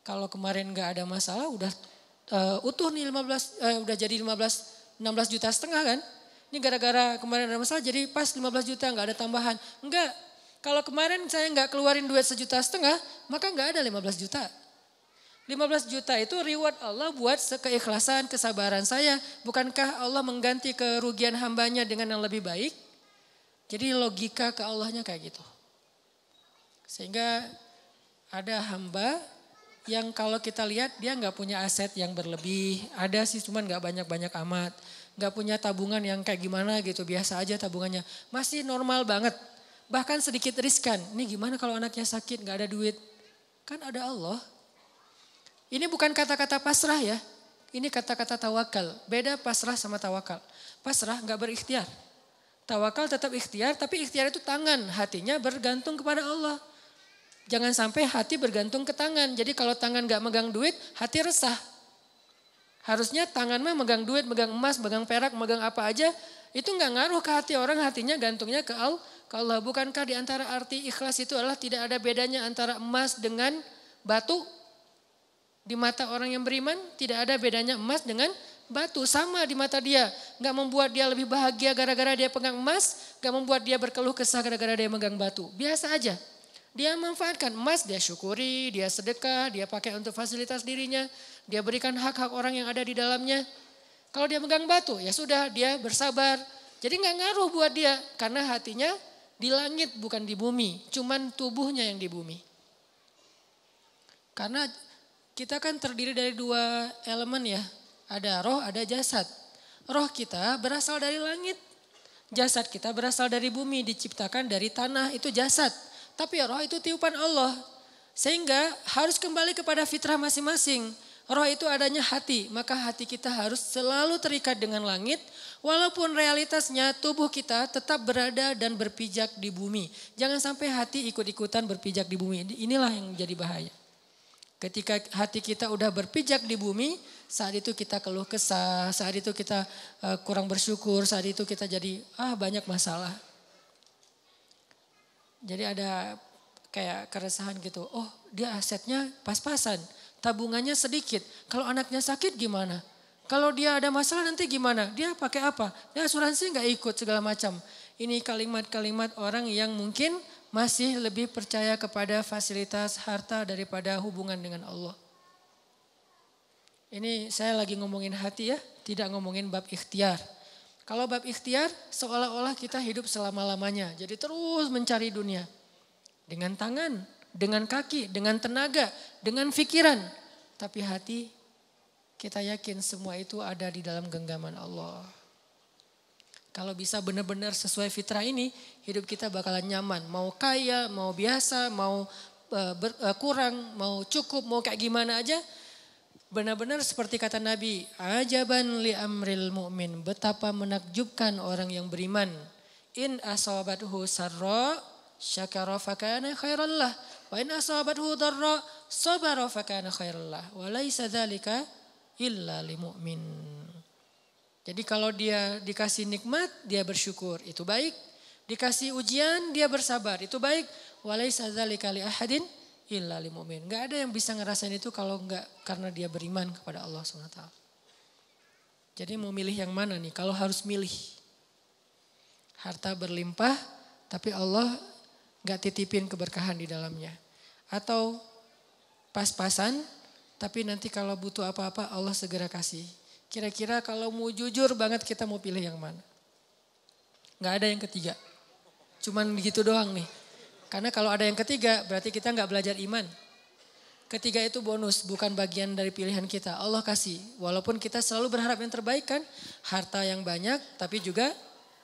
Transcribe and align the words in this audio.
kalau 0.07 0.30
kemarin 0.30 0.71
nggak 0.71 0.97
ada 0.97 1.04
masalah 1.04 1.50
udah 1.50 1.73
uh, 2.30 2.62
utuh 2.62 2.95
nih 2.95 3.11
15, 3.11 3.11
uh, 3.11 3.35
eh, 3.66 3.76
udah 3.83 3.97
jadi 3.99 4.14
15, 4.23 5.02
16 5.02 5.35
juta 5.35 5.49
setengah 5.50 5.83
kan. 5.83 5.99
Ini 6.49 6.59
gara-gara 6.62 7.18
kemarin 7.21 7.50
ada 7.50 7.59
masalah 7.61 7.83
jadi 7.83 8.09
pas 8.09 8.30
15 8.30 8.40
juta 8.71 8.87
nggak 8.88 9.12
ada 9.12 9.16
tambahan. 9.18 9.59
Enggak, 9.85 10.14
kalau 10.62 10.80
kemarin 10.87 11.26
saya 11.26 11.50
nggak 11.52 11.75
keluarin 11.75 12.07
duit 12.07 12.25
sejuta 12.25 12.57
setengah, 12.62 12.97
maka 13.26 13.50
nggak 13.50 13.76
ada 13.76 13.80
15 13.83 14.23
juta. 14.23 14.47
15 15.48 15.88
juta 15.88 16.14
itu 16.20 16.37
reward 16.44 16.77
Allah 16.85 17.09
buat 17.12 17.40
keikhlasan, 17.40 18.29
kesabaran 18.29 18.85
saya. 18.85 19.16
Bukankah 19.42 20.05
Allah 20.05 20.20
mengganti 20.20 20.77
kerugian 20.77 21.33
hambanya 21.35 21.88
dengan 21.88 22.14
yang 22.14 22.22
lebih 22.22 22.44
baik? 22.44 22.70
Jadi 23.68 23.96
logika 23.96 24.53
ke 24.53 24.61
Allahnya 24.61 25.01
kayak 25.01 25.33
gitu. 25.33 25.44
Sehingga 26.88 27.44
ada 28.33 28.64
hamba 28.72 29.20
yang 29.85 30.09
kalau 30.16 30.40
kita 30.40 30.64
lihat 30.64 30.96
dia 30.96 31.12
nggak 31.12 31.37
punya 31.37 31.61
aset 31.61 31.92
yang 31.92 32.16
berlebih. 32.16 32.81
Ada 32.96 33.29
sih 33.29 33.44
cuman 33.44 33.68
nggak 33.68 33.85
banyak-banyak 33.85 34.33
amat. 34.48 34.72
Nggak 35.20 35.33
punya 35.37 35.61
tabungan 35.61 36.01
yang 36.01 36.24
kayak 36.24 36.40
gimana 36.40 36.81
gitu. 36.81 37.05
Biasa 37.05 37.37
aja 37.44 37.61
tabungannya. 37.61 38.01
Masih 38.33 38.64
normal 38.64 39.05
banget. 39.05 39.37
Bahkan 39.92 40.24
sedikit 40.24 40.57
riskan. 40.59 40.96
Ini 41.12 41.37
gimana 41.37 41.61
kalau 41.61 41.77
anaknya 41.77 42.09
sakit 42.09 42.40
nggak 42.42 42.64
ada 42.64 42.68
duit. 42.72 42.96
Kan 43.68 43.85
ada 43.85 44.09
Allah 44.09 44.40
ini 45.68 45.85
bukan 45.85 46.16
kata-kata 46.16 46.57
pasrah 46.61 47.01
ya. 47.01 47.18
Ini 47.68 47.92
kata-kata 47.92 48.40
tawakal. 48.40 48.96
Beda 49.05 49.37
pasrah 49.37 49.77
sama 49.77 50.01
tawakal. 50.01 50.40
Pasrah 50.81 51.20
nggak 51.20 51.37
berikhtiar. 51.37 51.85
Tawakal 52.64 53.09
tetap 53.09 53.33
ikhtiar, 53.33 53.77
tapi 53.77 54.05
ikhtiar 54.05 54.33
itu 54.33 54.40
tangan. 54.40 54.88
Hatinya 54.92 55.37
bergantung 55.37 55.96
kepada 55.96 56.24
Allah. 56.24 56.57
Jangan 57.48 57.72
sampai 57.72 58.04
hati 58.04 58.37
bergantung 58.37 58.84
ke 58.84 58.92
tangan. 58.92 59.32
Jadi 59.32 59.56
kalau 59.56 59.72
tangan 59.72 60.04
nggak 60.04 60.20
megang 60.20 60.52
duit, 60.52 60.76
hati 61.00 61.24
resah. 61.24 61.56
Harusnya 62.84 63.24
tangan 63.24 63.61
mah 63.61 63.72
megang 63.72 64.04
duit, 64.04 64.28
megang 64.28 64.52
emas, 64.52 64.76
megang 64.76 65.08
perak, 65.08 65.32
megang 65.32 65.64
apa 65.64 65.88
aja. 65.88 66.12
Itu 66.52 66.72
nggak 66.76 66.90
ngaruh 66.92 67.20
ke 67.24 67.30
hati 67.32 67.52
orang, 67.56 67.80
hatinya 67.80 68.20
gantungnya 68.20 68.61
ke 68.64 68.72
Allah. 68.72 69.61
Bukankah 69.61 70.04
di 70.08 70.16
antara 70.16 70.44
arti 70.56 70.88
ikhlas 70.88 71.20
itu 71.20 71.37
adalah 71.37 71.56
tidak 71.56 71.88
ada 71.88 71.96
bedanya 72.00 72.44
antara 72.44 72.76
emas 72.80 73.20
dengan 73.20 73.56
batu? 74.04 74.44
Di 75.68 75.76
mata 75.76 76.08
orang 76.08 76.32
yang 76.32 76.44
beriman 76.44 76.76
tidak 76.96 77.28
ada 77.28 77.37
bedanya 77.37 77.76
emas 77.76 78.00
dengan 78.04 78.32
batu. 78.72 79.04
Sama 79.04 79.44
di 79.44 79.52
mata 79.52 79.80
dia. 79.84 80.08
Gak 80.40 80.52
membuat 80.56 80.88
dia 80.92 81.04
lebih 81.08 81.28
bahagia 81.28 81.76
gara-gara 81.76 82.16
dia 82.16 82.32
pegang 82.32 82.56
emas. 82.56 83.16
Gak 83.20 83.32
membuat 83.32 83.64
dia 83.64 83.76
berkeluh 83.76 84.16
kesah 84.16 84.40
gara-gara 84.40 84.72
dia 84.72 84.88
megang 84.88 85.16
batu. 85.20 85.52
Biasa 85.61 85.92
aja. 85.92 86.16
Dia 86.79 86.95
manfaatkan 86.95 87.51
emas, 87.51 87.83
dia 87.83 87.99
syukuri, 87.99 88.71
dia 88.71 88.87
sedekah, 88.87 89.51
dia 89.51 89.67
pakai 89.67 89.99
untuk 89.99 90.14
fasilitas 90.14 90.62
dirinya. 90.62 91.11
Dia 91.51 91.59
berikan 91.59 91.91
hak-hak 91.91 92.31
orang 92.31 92.55
yang 92.55 92.71
ada 92.71 92.87
di 92.87 92.95
dalamnya. 92.95 93.43
Kalau 94.14 94.31
dia 94.31 94.38
megang 94.38 94.62
batu, 94.62 94.95
ya 95.03 95.11
sudah 95.11 95.51
dia 95.51 95.75
bersabar. 95.83 96.38
Jadi 96.79 97.03
gak 97.03 97.17
ngaruh 97.19 97.51
buat 97.51 97.75
dia. 97.75 97.99
Karena 98.14 98.47
hatinya 98.47 98.95
di 99.43 99.51
langit 99.51 99.99
bukan 99.99 100.23
di 100.23 100.38
bumi. 100.38 100.87
Cuman 100.95 101.35
tubuhnya 101.35 101.83
yang 101.83 101.99
di 101.99 102.07
bumi. 102.07 102.38
Karena 104.38 104.62
kita 105.35 105.59
kan 105.59 105.83
terdiri 105.83 106.14
dari 106.14 106.31
dua 106.31 106.95
elemen 107.11 107.59
ya. 107.59 107.62
Ada 108.07 108.38
roh, 108.47 108.62
ada 108.62 108.87
jasad. 108.87 109.27
Roh 109.91 110.07
kita 110.14 110.62
berasal 110.62 111.03
dari 111.03 111.19
langit. 111.19 111.59
Jasad 112.31 112.71
kita 112.71 112.95
berasal 112.95 113.27
dari 113.27 113.51
bumi, 113.51 113.83
diciptakan 113.83 114.47
dari 114.47 114.71
tanah, 114.71 115.11
itu 115.11 115.35
jasad. 115.35 115.75
Tapi 116.18 116.42
roh 116.42 116.59
itu 116.59 116.83
tiupan 116.83 117.14
Allah. 117.14 117.54
Sehingga 118.11 118.74
harus 118.98 119.14
kembali 119.22 119.54
kepada 119.54 119.87
fitrah 119.87 120.18
masing-masing. 120.18 120.90
Roh 121.31 121.46
itu 121.46 121.68
adanya 121.70 122.02
hati, 122.02 122.50
maka 122.50 122.74
hati 122.74 123.07
kita 123.07 123.31
harus 123.31 123.62
selalu 123.62 124.18
terikat 124.18 124.59
dengan 124.59 124.83
langit. 124.83 125.22
Walaupun 125.62 126.16
realitasnya 126.16 126.90
tubuh 126.98 127.31
kita 127.31 127.70
tetap 127.70 128.02
berada 128.02 128.57
dan 128.59 128.74
berpijak 128.74 129.38
di 129.38 129.54
bumi. 129.54 129.87
Jangan 130.18 130.42
sampai 130.42 130.66
hati 130.72 131.07
ikut-ikutan 131.14 131.62
berpijak 131.68 132.11
di 132.11 132.18
bumi. 132.18 132.59
Inilah 132.59 132.90
yang 132.90 133.14
jadi 133.14 133.35
bahaya. 133.38 133.70
Ketika 134.59 134.98
hati 135.14 135.38
kita 135.38 135.70
udah 135.70 135.92
berpijak 135.94 136.42
di 136.42 136.59
bumi, 136.59 136.98
saat 137.31 137.54
itu 137.54 137.70
kita 137.70 138.02
keluh 138.02 138.26
kesah, 138.26 138.90
saat 138.90 139.14
itu 139.14 139.31
kita 139.31 139.62
uh, 140.02 140.18
kurang 140.26 140.50
bersyukur, 140.50 141.07
saat 141.07 141.22
itu 141.22 141.46
kita 141.46 141.70
jadi 141.70 142.02
ah 142.18 142.35
banyak 142.35 142.66
masalah. 142.66 143.14
Jadi 145.42 145.62
ada 145.64 146.18
kayak 146.74 147.11
keresahan 147.11 147.57
gitu. 147.62 147.87
Oh, 147.94 148.09
dia 148.35 148.53
asetnya 148.55 149.09
pas-pasan, 149.22 149.79
tabungannya 150.20 150.74
sedikit. 150.74 151.22
Kalau 151.46 151.64
anaknya 151.64 152.03
sakit 152.03 152.35
gimana? 152.35 152.83
Kalau 153.29 153.53
dia 153.53 153.77
ada 153.77 153.92
masalah 153.92 154.24
nanti 154.24 154.48
gimana? 154.48 154.88
Dia 154.96 155.12
pakai 155.12 155.44
apa? 155.44 155.68
Dia 155.92 156.09
asuransi 156.09 156.48
nggak 156.48 156.68
ikut 156.81 156.94
segala 156.96 157.20
macam. 157.20 157.61
Ini 158.01 158.24
kalimat-kalimat 158.24 159.12
orang 159.20 159.44
yang 159.53 159.68
mungkin 159.77 160.16
masih 160.48 160.96
lebih 160.96 161.29
percaya 161.29 161.77
kepada 161.77 162.24
fasilitas 162.24 162.96
harta 163.05 163.44
daripada 163.44 164.01
hubungan 164.01 164.38
dengan 164.40 164.64
Allah. 164.64 164.96
Ini 166.88 167.29
saya 167.29 167.53
lagi 167.53 167.77
ngomongin 167.77 168.16
hati 168.16 168.57
ya, 168.57 168.59
tidak 168.81 169.12
ngomongin 169.12 169.53
bab 169.53 169.68
ikhtiar. 169.68 170.16
Kalau 170.88 171.05
bab 171.05 171.20
ikhtiar 171.29 171.68
seolah-olah 171.92 172.57
kita 172.57 172.81
hidup 172.81 173.05
selama-lamanya. 173.05 173.92
Jadi 174.01 174.16
terus 174.16 174.72
mencari 174.72 175.12
dunia. 175.12 175.44
Dengan 176.24 176.57
tangan, 176.57 177.05
dengan 177.29 177.68
kaki, 177.68 178.09
dengan 178.09 178.40
tenaga, 178.40 178.88
dengan 179.20 179.53
pikiran. 179.53 180.01
Tapi 180.57 180.81
hati 180.81 181.20
kita 182.16 182.40
yakin 182.40 182.81
semua 182.81 183.20
itu 183.20 183.44
ada 183.44 183.68
di 183.68 183.85
dalam 183.85 184.09
genggaman 184.09 184.57
Allah. 184.57 185.05
Kalau 186.57 186.72
bisa 186.72 187.05
benar-benar 187.05 187.53
sesuai 187.53 187.92
fitrah 187.92 188.24
ini, 188.24 188.48
hidup 188.88 189.05
kita 189.05 189.29
bakalan 189.29 189.68
nyaman. 189.68 190.09
Mau 190.09 190.33
kaya, 190.35 190.88
mau 190.88 191.12
biasa, 191.12 191.68
mau 191.68 192.09
ber, 192.51 192.96
uh, 193.05 193.14
kurang, 193.20 193.77
mau 193.77 194.03
cukup, 194.09 194.42
mau 194.42 194.64
kayak 194.64 194.81
gimana 194.81 195.20
aja. 195.20 195.37
Benar-benar 196.29 196.85
seperti 196.85 197.17
kata 197.17 197.41
Nabi, 197.41 197.88
ajaban 197.97 198.85
li 198.85 198.93
amril 198.93 199.49
mu'min, 199.49 200.05
betapa 200.05 200.53
menakjubkan 200.53 201.41
orang 201.41 201.73
yang 201.73 201.88
beriman. 201.88 202.29
In 203.01 203.17
asabathu 203.25 204.05
sarra 204.05 204.77
syakara 205.17 205.81
fakana 205.81 206.37
khairallah. 206.37 206.93
Wa 207.33 207.37
in 207.41 207.49
asabathu 207.49 208.12
darra 208.21 208.61
sabara 208.93 209.49
fakana 209.49 209.88
khairallah. 209.88 210.53
Wa 210.53 210.69
laisa 210.69 211.09
dzalika 211.09 211.64
illa 212.21 212.61
li 212.61 212.77
mu'min. 212.77 213.23
Jadi 214.69 214.85
kalau 214.85 215.09
dia 215.17 215.57
dikasih 215.64 216.05
nikmat, 216.05 216.53
dia 216.69 216.85
bersyukur, 216.85 217.41
itu 217.49 217.64
baik. 217.64 217.97
Dikasih 218.45 218.93
ujian, 218.93 219.57
dia 219.57 219.64
bersabar, 219.64 220.21
itu 220.21 220.37
baik. 220.37 220.69
Wa 221.01 221.17
laisa 221.17 221.49
dzalika 221.49 221.88
li 221.88 222.05
ahadin 222.05 222.45
illa 222.88 223.20
lil 223.20 223.33
mu'min. 223.33 223.68
Enggak 223.68 223.92
ada 223.92 223.96
yang 224.01 224.11
bisa 224.12 224.33
ngerasain 224.33 224.72
itu 224.72 224.88
kalau 224.88 225.20
enggak 225.20 225.44
karena 225.64 225.92
dia 225.92 226.09
beriman 226.09 226.48
kepada 226.53 226.85
Allah 226.85 227.05
SWT. 227.05 227.40
Jadi 228.98 229.14
mau 229.20 229.31
milih 229.31 229.55
yang 229.55 229.70
mana 229.70 230.01
nih? 230.01 230.11
Kalau 230.11 230.33
harus 230.33 230.64
milih. 230.64 230.90
Harta 232.59 232.96
berlimpah 232.96 233.55
tapi 234.11 234.35
Allah 234.35 234.66
enggak 235.44 235.68
titipin 235.68 236.09
keberkahan 236.09 236.57
di 236.57 236.66
dalamnya. 236.66 237.12
Atau 237.68 238.18
pas-pasan 239.12 239.79
tapi 240.40 240.64
nanti 240.64 240.88
kalau 240.88 241.14
butuh 241.14 241.44
apa-apa 241.44 241.92
Allah 241.92 242.16
segera 242.16 242.48
kasih. 242.48 242.88
Kira-kira 243.29 243.85
kalau 243.85 244.09
mau 244.09 244.33
jujur 244.33 244.72
banget 244.72 245.05
kita 245.05 245.29
mau 245.29 245.37
pilih 245.37 245.61
yang 245.61 245.77
mana? 245.77 246.01
Enggak 247.38 247.53
ada 247.61 247.66
yang 247.68 247.81
ketiga. 247.85 248.14
Cuman 249.05 249.31
begitu 249.37 249.61
doang 249.62 249.94
nih. 249.94 250.17
Karena 250.68 250.92
kalau 250.92 251.09
ada 251.09 251.24
yang 251.24 251.37
ketiga 251.37 251.85
berarti 251.88 252.12
kita 252.12 252.33
nggak 252.33 252.48
belajar 252.48 252.76
iman. 252.76 253.04
Ketiga 254.09 254.40
itu 254.40 254.64
bonus, 254.64 255.04
bukan 255.04 255.37
bagian 255.37 255.76
dari 255.76 255.92
pilihan 255.92 256.24
kita. 256.24 256.57
Allah 256.57 256.81
kasih. 256.81 257.20
Walaupun 257.37 257.76
kita 257.76 258.00
selalu 258.00 258.40
berharap 258.40 258.57
yang 258.57 258.72
terbaik 258.72 259.04
kan. 259.04 259.20
Harta 259.68 260.00
yang 260.00 260.24
banyak 260.24 260.57
tapi 260.81 261.04
juga 261.04 261.28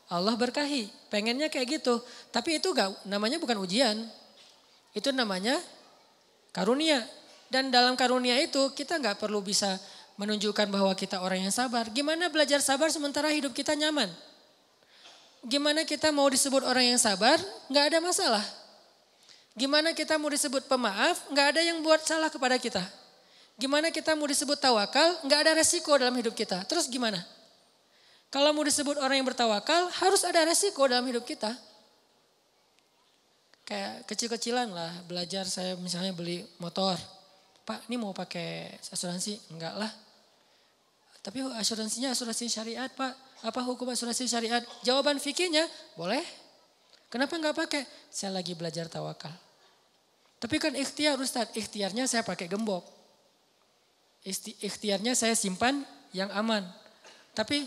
Allah 0.08 0.32
berkahi. 0.32 0.88
Pengennya 1.12 1.52
kayak 1.52 1.80
gitu. 1.80 2.00
Tapi 2.32 2.64
itu 2.64 2.72
gak, 2.72 3.04
namanya 3.04 3.36
bukan 3.36 3.60
ujian. 3.60 4.08
Itu 4.96 5.12
namanya 5.12 5.60
karunia. 6.56 7.04
Dan 7.52 7.68
dalam 7.68 7.92
karunia 7.92 8.40
itu 8.40 8.72
kita 8.72 8.96
nggak 8.96 9.20
perlu 9.20 9.44
bisa 9.44 9.76
menunjukkan 10.16 10.70
bahwa 10.72 10.96
kita 10.96 11.20
orang 11.20 11.44
yang 11.44 11.52
sabar. 11.52 11.92
Gimana 11.92 12.32
belajar 12.32 12.64
sabar 12.64 12.88
sementara 12.88 13.28
hidup 13.36 13.52
kita 13.52 13.76
nyaman? 13.76 14.08
Gimana 15.44 15.84
kita 15.84 16.08
mau 16.08 16.24
disebut 16.32 16.64
orang 16.64 16.96
yang 16.96 17.00
sabar? 17.00 17.36
Nggak 17.68 17.84
ada 17.92 17.98
masalah. 18.00 18.63
Gimana 19.54 19.94
kita 19.94 20.18
mau 20.18 20.26
disebut 20.26 20.66
pemaaf, 20.66 21.30
nggak 21.30 21.46
ada 21.54 21.60
yang 21.62 21.78
buat 21.78 22.02
salah 22.02 22.26
kepada 22.26 22.58
kita. 22.58 22.82
Gimana 23.54 23.94
kita 23.94 24.18
mau 24.18 24.26
disebut 24.26 24.58
tawakal, 24.58 25.14
nggak 25.22 25.40
ada 25.46 25.52
resiko 25.62 25.94
dalam 25.94 26.14
hidup 26.18 26.34
kita. 26.34 26.66
Terus 26.66 26.90
gimana? 26.90 27.22
Kalau 28.34 28.50
mau 28.50 28.66
disebut 28.66 28.98
orang 28.98 29.22
yang 29.22 29.28
bertawakal, 29.30 29.94
harus 30.02 30.26
ada 30.26 30.42
resiko 30.42 30.82
dalam 30.90 31.06
hidup 31.06 31.22
kita. 31.22 31.54
Kayak 33.62 34.10
kecil-kecilan 34.10 34.74
lah, 34.74 34.90
belajar 35.06 35.46
saya 35.46 35.78
misalnya 35.78 36.10
beli 36.10 36.42
motor. 36.58 36.98
Pak, 37.62 37.86
ini 37.86 37.94
mau 37.94 38.10
pakai 38.10 38.74
asuransi? 38.90 39.54
Enggak 39.54 39.78
lah. 39.78 39.92
Tapi 41.22 41.46
asuransinya 41.62 42.10
asuransi 42.10 42.50
syariat, 42.50 42.90
Pak. 42.90 43.46
Apa 43.46 43.62
hukum 43.62 43.86
asuransi 43.86 44.26
syariat? 44.26 44.66
Jawaban 44.82 45.22
fikirnya, 45.22 45.64
boleh. 45.94 46.20
Kenapa 47.06 47.38
enggak 47.38 47.54
pakai? 47.54 47.86
Saya 48.10 48.34
lagi 48.34 48.58
belajar 48.58 48.90
tawakal. 48.90 49.43
Tapi 50.44 50.60
kan 50.60 50.76
ikhtiar 50.76 51.16
Ustaz, 51.16 51.48
ikhtiarnya 51.56 52.04
saya 52.04 52.20
pakai 52.20 52.52
gembok. 52.52 52.84
Ikhtiarnya 54.60 55.16
saya 55.16 55.32
simpan 55.32 55.80
yang 56.12 56.28
aman. 56.36 56.68
Tapi 57.32 57.64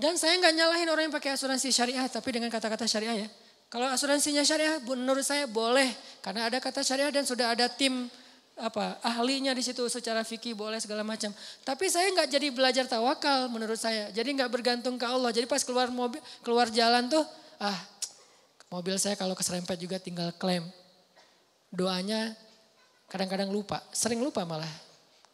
dan 0.00 0.16
saya 0.16 0.40
nggak 0.40 0.54
nyalahin 0.56 0.88
orang 0.88 1.12
yang 1.12 1.14
pakai 1.20 1.36
asuransi 1.36 1.68
syariah, 1.68 2.08
tapi 2.08 2.32
dengan 2.32 2.48
kata-kata 2.48 2.88
syariah 2.88 3.20
ya. 3.20 3.28
Kalau 3.68 3.84
asuransinya 3.92 4.40
syariah 4.48 4.80
menurut 4.80 5.20
saya 5.20 5.44
boleh 5.44 5.92
karena 6.24 6.48
ada 6.48 6.56
kata 6.56 6.80
syariah 6.80 7.12
dan 7.12 7.28
sudah 7.28 7.52
ada 7.52 7.68
tim 7.68 8.08
apa 8.56 8.96
ahlinya 9.04 9.52
di 9.52 9.60
situ 9.60 9.84
secara 9.92 10.24
fikih 10.24 10.56
boleh 10.56 10.80
segala 10.80 11.04
macam. 11.04 11.28
Tapi 11.68 11.84
saya 11.92 12.08
nggak 12.16 12.32
jadi 12.32 12.48
belajar 12.48 12.88
tawakal 12.88 13.52
menurut 13.52 13.76
saya. 13.76 14.08
Jadi 14.08 14.40
nggak 14.40 14.48
bergantung 14.48 14.96
ke 14.96 15.04
Allah. 15.04 15.36
Jadi 15.36 15.44
pas 15.44 15.60
keluar 15.60 15.92
mobil 15.92 16.16
keluar 16.40 16.72
jalan 16.72 17.12
tuh 17.12 17.28
ah 17.60 17.76
mobil 18.72 18.96
saya 18.96 19.20
kalau 19.20 19.36
keserempet 19.36 19.76
juga 19.76 20.00
tinggal 20.00 20.32
klaim 20.40 20.64
doanya 21.70 22.34
kadang-kadang 23.06 23.50
lupa, 23.50 23.82
sering 23.94 24.22
lupa 24.22 24.42
malah. 24.42 24.70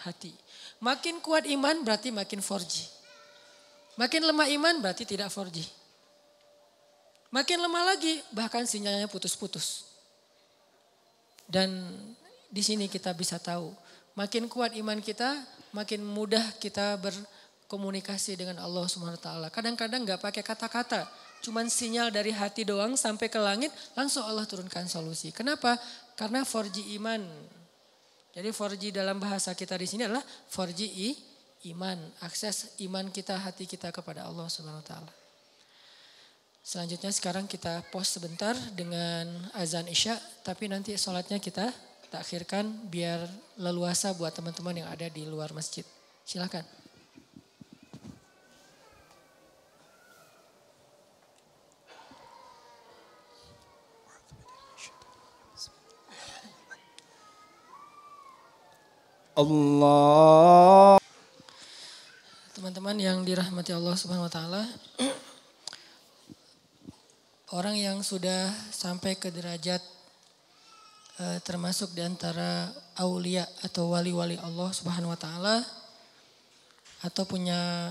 hati. 0.00 0.32
Makin 0.80 1.20
kuat 1.20 1.44
iman 1.44 1.84
berarti 1.84 2.08
makin 2.08 2.40
4G. 2.40 2.88
Makin 4.00 4.24
lemah 4.24 4.48
iman 4.56 4.74
berarti 4.80 5.04
tidak 5.04 5.28
4G. 5.28 5.68
Makin 7.28 7.60
lemah 7.60 7.92
lagi 7.92 8.24
bahkan 8.32 8.64
sinyalnya 8.64 9.04
putus-putus. 9.04 9.84
Dan 11.44 11.92
di 12.48 12.64
sini 12.64 12.88
kita 12.88 13.12
bisa 13.12 13.36
tahu 13.36 13.68
Makin 14.18 14.50
kuat 14.50 14.74
iman 14.74 14.98
kita, 14.98 15.30
makin 15.70 16.02
mudah 16.02 16.42
kita 16.58 16.98
berkomunikasi 16.98 18.34
dengan 18.34 18.58
Allah 18.58 18.82
Subhanahu 18.90 19.14
wa 19.14 19.22
taala. 19.22 19.46
Kadang-kadang 19.46 20.02
nggak 20.02 20.18
pakai 20.18 20.42
kata-kata, 20.42 21.06
cuman 21.46 21.70
sinyal 21.70 22.10
dari 22.10 22.34
hati 22.34 22.66
doang 22.66 22.98
sampai 22.98 23.30
ke 23.30 23.38
langit, 23.38 23.70
langsung 23.94 24.26
Allah 24.26 24.42
turunkan 24.42 24.90
solusi. 24.90 25.30
Kenapa? 25.30 25.78
Karena 26.18 26.42
4G 26.42 26.98
iman. 26.98 27.22
Jadi 28.38 28.54
4G 28.54 28.94
dalam 28.94 29.18
bahasa 29.18 29.50
kita 29.50 29.74
di 29.74 29.90
sini 29.90 30.06
adalah 30.06 30.22
4G 30.22 30.86
i, 30.86 31.10
iman, 31.74 31.98
akses 32.22 32.78
iman 32.86 33.10
kita, 33.10 33.34
hati 33.34 33.66
kita 33.66 33.90
kepada 33.90 34.30
Allah 34.30 34.46
Subhanahu 34.46 34.78
wa 34.78 34.86
taala. 34.86 35.10
Selanjutnya 36.62 37.10
sekarang 37.10 37.50
kita 37.50 37.82
pause 37.90 38.14
sebentar 38.14 38.54
dengan 38.78 39.26
azan 39.58 39.90
Isya, 39.90 40.14
tapi 40.46 40.70
nanti 40.70 40.94
sholatnya 40.94 41.42
kita 41.42 41.74
takhirkan 42.14 42.70
biar 42.86 43.26
leluasa 43.58 44.14
buat 44.14 44.30
teman-teman 44.30 44.86
yang 44.86 44.88
ada 44.92 45.10
di 45.10 45.26
luar 45.26 45.50
masjid. 45.50 45.82
Silakan. 46.22 46.62
Allah. 59.38 60.98
Teman-teman 62.58 62.98
yang 62.98 63.22
dirahmati 63.22 63.70
Allah 63.70 63.94
Subhanahu 63.94 64.26
wa 64.26 64.32
taala. 64.34 64.66
Orang 67.54 67.78
yang 67.78 68.02
sudah 68.02 68.50
sampai 68.74 69.14
ke 69.14 69.30
derajat 69.30 69.78
Eh, 71.18 71.42
termasuk 71.42 71.98
di 71.98 72.02
antara 72.06 72.70
aulia 72.94 73.42
atau 73.66 73.90
wali-wali 73.90 74.38
Allah 74.38 74.70
Subhanahu 74.70 75.10
wa 75.10 75.18
taala 75.18 75.66
atau 77.02 77.26
punya 77.26 77.90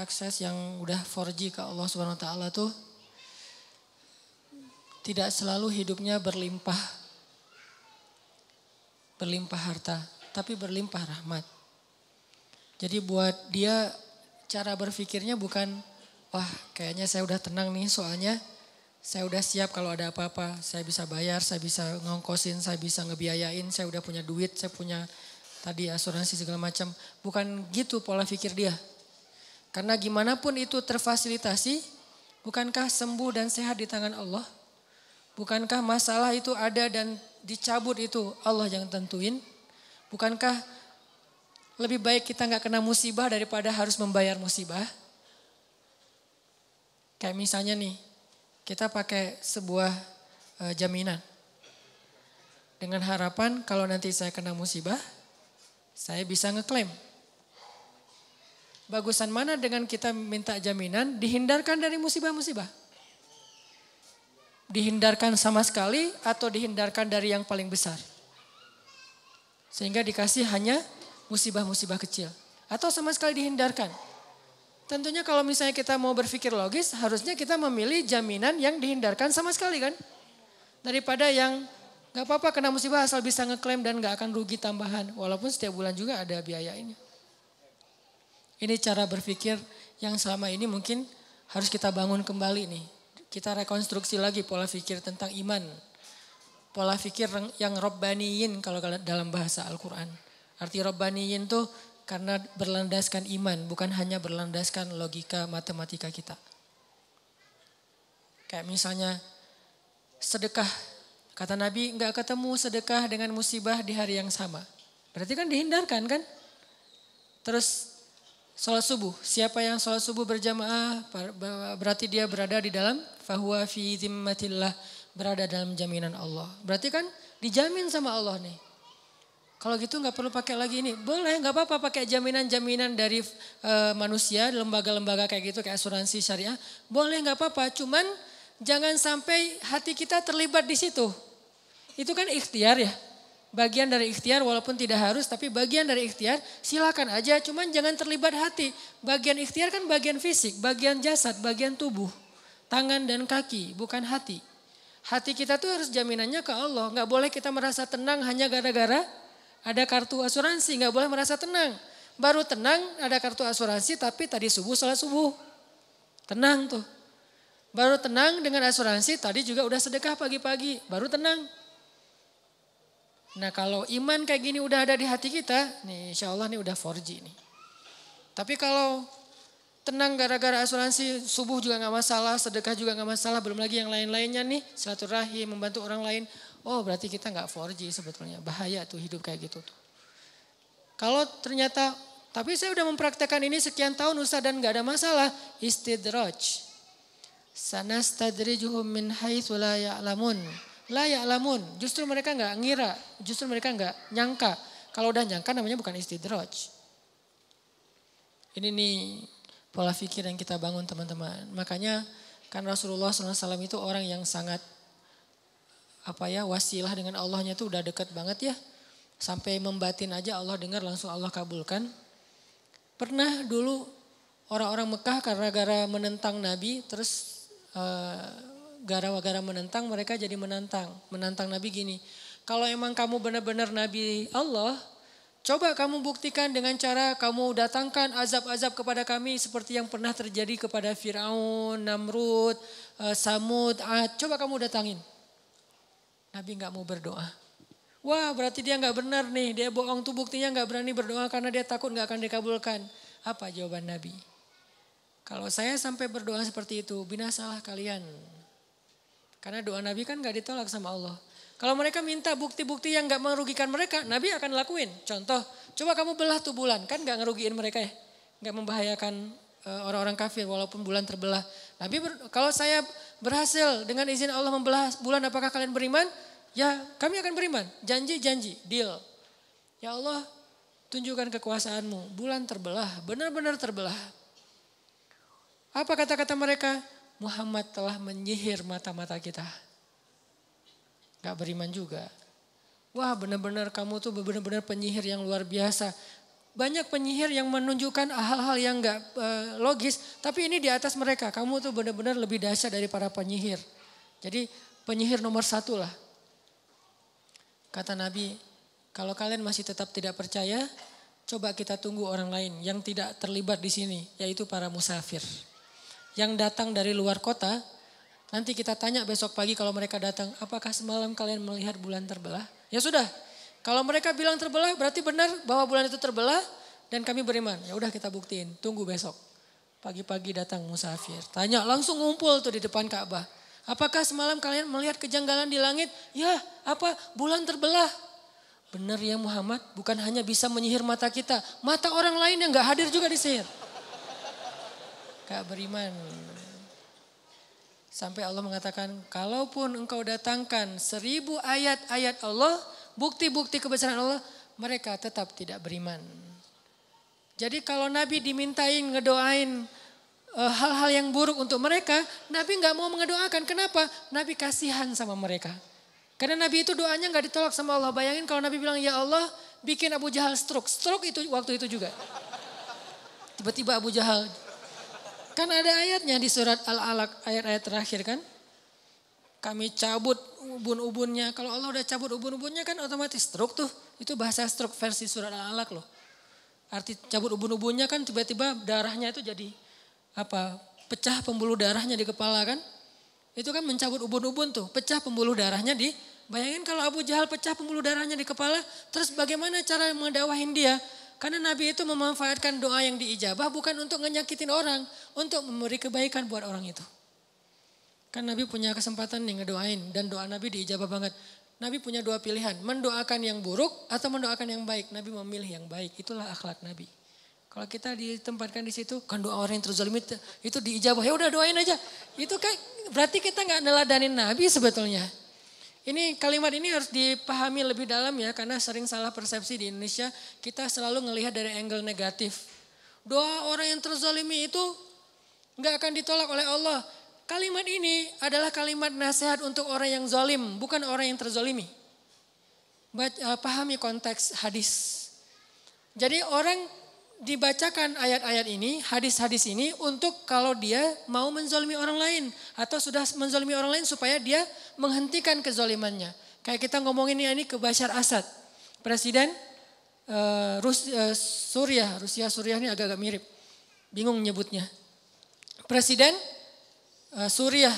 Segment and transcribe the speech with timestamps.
[0.00, 2.72] akses yang udah 4G ke Allah Subhanahu wa taala tuh
[5.04, 6.80] tidak selalu hidupnya berlimpah
[9.20, 10.00] berlimpah harta,
[10.38, 11.42] tapi berlimpah rahmat.
[12.78, 13.90] Jadi buat dia
[14.46, 15.66] cara berpikirnya bukan
[16.30, 16.46] wah
[16.78, 18.38] kayaknya saya udah tenang nih soalnya
[19.02, 23.64] saya udah siap kalau ada apa-apa, saya bisa bayar, saya bisa ngongkosin, saya bisa ngebiayain,
[23.72, 25.06] saya udah punya duit, saya punya
[25.64, 26.92] tadi asuransi segala macam.
[27.24, 28.74] Bukan gitu pola pikir dia.
[29.72, 31.80] Karena gimana pun itu terfasilitasi,
[32.44, 34.44] bukankah sembuh dan sehat di tangan Allah?
[35.40, 39.40] Bukankah masalah itu ada dan dicabut itu Allah yang tentuin?
[40.08, 40.56] Bukankah
[41.78, 44.82] lebih baik kita nggak kena musibah daripada harus membayar musibah?
[47.20, 47.94] Kayak misalnya nih,
[48.64, 49.90] kita pakai sebuah
[50.64, 51.20] uh, jaminan.
[52.78, 54.98] Dengan harapan kalau nanti saya kena musibah,
[55.98, 56.86] saya bisa ngeklaim.
[58.88, 62.64] Bagusan mana dengan kita minta jaminan dihindarkan dari musibah-musibah?
[64.72, 67.98] Dihindarkan sama sekali atau dihindarkan dari yang paling besar?
[69.78, 70.82] Sehingga dikasih hanya
[71.30, 72.26] musibah-musibah kecil.
[72.66, 73.86] Atau sama sekali dihindarkan.
[74.90, 79.78] Tentunya kalau misalnya kita mau berpikir logis, harusnya kita memilih jaminan yang dihindarkan sama sekali
[79.78, 79.94] kan.
[80.82, 81.62] Daripada yang
[82.10, 85.14] gak apa-apa kena musibah asal bisa ngeklaim dan gak akan rugi tambahan.
[85.14, 86.98] Walaupun setiap bulan juga ada biaya ini.
[88.58, 89.54] Ini cara berpikir
[90.02, 91.06] yang selama ini mungkin
[91.54, 92.84] harus kita bangun kembali nih.
[93.30, 95.62] Kita rekonstruksi lagi pola pikir tentang iman.
[96.78, 97.26] Pola pikir
[97.58, 100.06] yang robbaniyin kalau dalam bahasa Al-Quran.
[100.62, 101.66] Arti robbaniyin tuh
[102.06, 106.38] karena berlandaskan iman, bukan hanya berlandaskan logika matematika kita.
[108.46, 109.18] Kayak misalnya
[110.22, 110.70] sedekah.
[111.34, 114.62] Kata Nabi nggak ketemu sedekah dengan musibah di hari yang sama.
[115.10, 116.22] Berarti kan dihindarkan kan?
[117.42, 117.98] Terus
[118.54, 119.18] sholat subuh.
[119.18, 121.02] Siapa yang sholat subuh berjamaah
[121.74, 124.70] berarti dia berada di dalam fahuwa fi zimmatillah.
[125.16, 126.48] Berada dalam jaminan Allah.
[126.64, 127.04] Berarti kan
[127.38, 128.68] dijamin sama Allah nih.
[129.58, 130.94] Kalau gitu nggak perlu pakai lagi ini.
[130.94, 133.18] Boleh, nggak apa-apa pakai jaminan-jaminan dari
[133.66, 136.54] uh, manusia, lembaga-lembaga kayak gitu, kayak asuransi syariah.
[136.86, 138.06] Boleh nggak apa-apa, cuman
[138.62, 141.10] jangan sampai hati kita terlibat di situ.
[141.98, 142.92] Itu kan ikhtiar ya.
[143.50, 148.38] Bagian dari ikhtiar walaupun tidak harus, tapi bagian dari ikhtiar silakan aja, cuman jangan terlibat
[148.38, 148.70] hati.
[149.02, 152.12] Bagian ikhtiar kan bagian fisik, bagian jasad, bagian tubuh.
[152.70, 154.38] Tangan dan kaki, bukan hati.
[155.08, 156.92] Hati kita tuh harus jaminannya ke Allah.
[156.92, 159.00] Nggak boleh kita merasa tenang hanya gara-gara
[159.64, 161.72] ada kartu asuransi, nggak boleh merasa tenang.
[162.20, 165.32] Baru tenang ada kartu asuransi tapi tadi subuh sholat subuh.
[166.28, 166.84] Tenang tuh.
[167.72, 170.84] Baru tenang dengan asuransi tadi juga udah sedekah pagi-pagi.
[170.92, 171.40] Baru tenang.
[173.40, 176.76] Nah kalau iman kayak gini udah ada di hati kita, nih insya Allah nih udah
[176.76, 177.36] 4G nih.
[178.36, 179.08] Tapi kalau
[179.88, 184.44] tenang gara-gara asuransi subuh juga nggak masalah, sedekah juga nggak masalah, belum lagi yang lain-lainnya
[184.44, 186.22] nih, silaturahim, membantu orang lain.
[186.68, 188.36] Oh berarti kita nggak 4G sebetulnya.
[188.44, 189.76] Bahaya tuh hidup kayak gitu tuh.
[191.00, 191.96] Kalau ternyata,
[192.36, 195.32] tapi saya udah mempraktekkan ini sekian tahun Ustaz dan nggak ada masalah.
[195.64, 196.68] Istidraj.
[197.56, 200.36] Sanastadrijuhum min haitsu la ya'lamun.
[200.92, 201.80] La ya'lamun.
[201.80, 202.92] Justru mereka nggak ngira,
[203.24, 204.52] justru mereka nggak nyangka
[204.92, 206.74] Kalau udah nyangka namanya bukan istidraj.
[208.58, 208.96] Ini nih
[209.78, 211.54] pola pikir yang kita bangun teman-teman.
[211.54, 212.02] Makanya
[212.50, 214.58] kan Rasulullah SAW itu orang yang sangat
[216.02, 218.54] apa ya wasilah dengan Allahnya itu udah deket banget ya.
[219.22, 221.86] Sampai membatin aja Allah dengar langsung Allah kabulkan.
[222.98, 223.86] Pernah dulu
[224.50, 227.46] orang-orang Mekah karena gara menentang Nabi terus
[227.78, 228.34] uh,
[228.82, 230.90] gara-gara menentang mereka jadi menantang.
[231.14, 232.02] Menantang Nabi gini,
[232.42, 234.74] kalau emang kamu benar-benar Nabi Allah,
[235.48, 240.92] coba kamu buktikan dengan cara kamu datangkan azab-azab kepada kami seperti yang pernah terjadi kepada
[240.92, 242.60] Firaun, Namrud,
[243.00, 244.20] eh, Samud, Ad.
[244.20, 245.00] Coba kamu datangin.
[246.36, 247.24] Nabi nggak mau berdoa.
[248.04, 251.64] Wah berarti dia nggak benar nih, dia bohong tuh buktinya nggak berani berdoa karena dia
[251.64, 252.80] takut nggak akan dikabulkan.
[253.24, 254.12] Apa jawaban Nabi?
[255.24, 258.04] Kalau saya sampai berdoa seperti itu, binasalah kalian.
[259.40, 261.16] Karena doa Nabi kan nggak ditolak sama Allah.
[261.58, 264.86] Kalau mereka minta bukti-bukti yang nggak merugikan mereka, Nabi akan lakuin.
[265.02, 265.42] Contoh,
[265.74, 267.90] coba kamu belah tuh bulan, kan nggak ngerugiin mereka ya,
[268.46, 269.14] nggak membahayakan
[269.66, 271.42] eh, orang-orang kafir walaupun bulan terbelah.
[271.82, 271.98] Nabi
[272.30, 272.86] kalau saya
[273.18, 276.06] berhasil dengan izin Allah membelah bulan, apakah kalian beriman?
[276.54, 277.66] Ya, kami akan beriman.
[277.82, 278.94] Janji-janji, deal.
[279.82, 280.22] Ya Allah,
[280.94, 282.14] tunjukkan kekuasaanmu.
[282.14, 283.94] Bulan terbelah, benar-benar terbelah.
[285.74, 286.78] Apa kata-kata mereka?
[287.18, 289.42] Muhammad telah menyihir mata-mata kita.
[291.22, 292.06] Gak beriman juga.
[292.96, 295.92] Wah benar-benar kamu tuh benar-benar penyihir yang luar biasa.
[296.58, 300.18] Banyak penyihir yang menunjukkan hal-hal yang gak uh, logis.
[300.18, 301.30] Tapi ini di atas mereka.
[301.30, 303.62] Kamu tuh benar-benar lebih dahsyat dari para penyihir.
[304.18, 304.50] Jadi
[304.82, 305.90] penyihir nomor satu lah.
[307.68, 308.34] Kata Nabi,
[308.90, 310.66] kalau kalian masih tetap tidak percaya,
[311.28, 315.22] coba kita tunggu orang lain yang tidak terlibat di sini, yaitu para musafir.
[316.18, 317.62] Yang datang dari luar kota,
[318.28, 322.44] Nanti kita tanya besok pagi kalau mereka datang, apakah semalam kalian melihat bulan terbelah?
[322.68, 323.04] Ya sudah,
[323.64, 326.40] kalau mereka bilang terbelah berarti benar bahwa bulan itu terbelah
[326.92, 327.56] dan kami beriman.
[327.64, 329.16] Ya udah kita buktiin, tunggu besok.
[329.80, 333.24] Pagi-pagi datang musafir, tanya langsung ngumpul tuh di depan Ka'bah.
[333.68, 335.88] Apakah semalam kalian melihat kejanggalan di langit?
[336.12, 336.96] Ya, apa?
[337.16, 337.88] Bulan terbelah.
[338.68, 342.88] Benar ya Muhammad, bukan hanya bisa menyihir mata kita, mata orang lain yang gak hadir
[342.92, 343.48] juga disihir.
[345.24, 345.92] Gak beriman.
[347.98, 352.54] Sampai Allah mengatakan, kalaupun engkau datangkan seribu ayat-ayat Allah,
[352.94, 354.22] bukti-bukti kebesaran Allah,
[354.54, 355.98] mereka tetap tidak beriman.
[357.34, 359.66] Jadi kalau Nabi dimintain ngedoain
[360.30, 361.98] e, hal-hal yang buruk untuk mereka,
[362.30, 363.42] Nabi nggak mau mengedoakan.
[363.42, 363.82] Kenapa?
[364.14, 365.50] Nabi kasihan sama mereka.
[366.22, 367.90] Karena Nabi itu doanya nggak ditolak sama Allah.
[367.90, 369.26] Bayangin kalau Nabi bilang, ya Allah
[369.66, 370.70] bikin Abu Jahal stroke.
[370.70, 371.90] Stroke itu waktu itu juga.
[373.42, 374.30] Tiba-tiba Abu Jahal
[375.38, 378.18] Kan ada ayatnya di surat Al-Alaq ayat-ayat terakhir kan.
[379.38, 381.30] Kami cabut ubun-ubunnya.
[381.30, 383.70] Kalau Allah udah cabut ubun-ubunnya kan otomatis stroke tuh.
[384.02, 385.86] Itu bahasa stroke versi surat Al-Alaq loh.
[386.74, 389.54] Arti cabut ubun-ubunnya kan tiba-tiba darahnya itu jadi
[390.18, 390.58] apa?
[390.90, 392.58] Pecah pembuluh darahnya di kepala kan.
[393.38, 394.66] Itu kan mencabut ubun-ubun tuh.
[394.74, 395.94] Pecah pembuluh darahnya di
[396.28, 398.60] Bayangin kalau Abu Jahal pecah pembuluh darahnya di kepala,
[398.92, 400.76] terus bagaimana cara mendawahin dia?
[401.18, 404.86] Karena Nabi itu memanfaatkan doa yang diijabah bukan untuk ngenyakitin orang,
[405.18, 406.82] untuk memberi kebaikan buat orang itu.
[408.14, 411.12] Kan Nabi punya kesempatan nih ngedoain dan doa Nabi diijabah banget.
[411.58, 414.94] Nabi punya dua pilihan, mendoakan yang buruk atau mendoakan yang baik.
[414.94, 416.86] Nabi memilih yang baik, itulah akhlak Nabi.
[417.50, 421.58] Kalau kita ditempatkan di situ, kan doa orang yang terzalim itu diijabah, ya udah doain
[421.58, 421.74] aja.
[422.14, 422.54] Itu kan
[422.94, 425.02] berarti kita nggak neladanin Nabi sebetulnya.
[425.86, 430.10] Ini kalimat ini harus dipahami lebih dalam ya karena sering salah persepsi di Indonesia
[430.42, 432.48] kita selalu melihat dari angle negatif.
[433.06, 434.64] Doa orang yang terzalimi itu
[435.58, 436.80] nggak akan ditolak oleh Allah.
[437.28, 441.68] Kalimat ini adalah kalimat nasihat untuk orang yang zalim, bukan orang yang terzalimi.
[442.96, 444.96] Uh, pahami konteks hadis.
[445.92, 446.56] Jadi orang
[447.18, 452.24] dibacakan ayat-ayat ini, hadis-hadis ini untuk kalau dia mau menzolimi orang lain
[452.54, 454.38] atau sudah menzolimi orang lain supaya dia
[454.78, 456.14] menghentikan kezolimannya.
[456.46, 458.22] Kayak kita ngomongin ini ke Bashar Assad,
[458.86, 459.34] presiden
[460.06, 463.24] uh, Rus, uh, Suriah, Rusia Suriah ini agak-agak mirip,
[463.90, 464.62] bingung nyebutnya.
[465.66, 466.14] Presiden
[467.18, 467.74] uh, Suriah,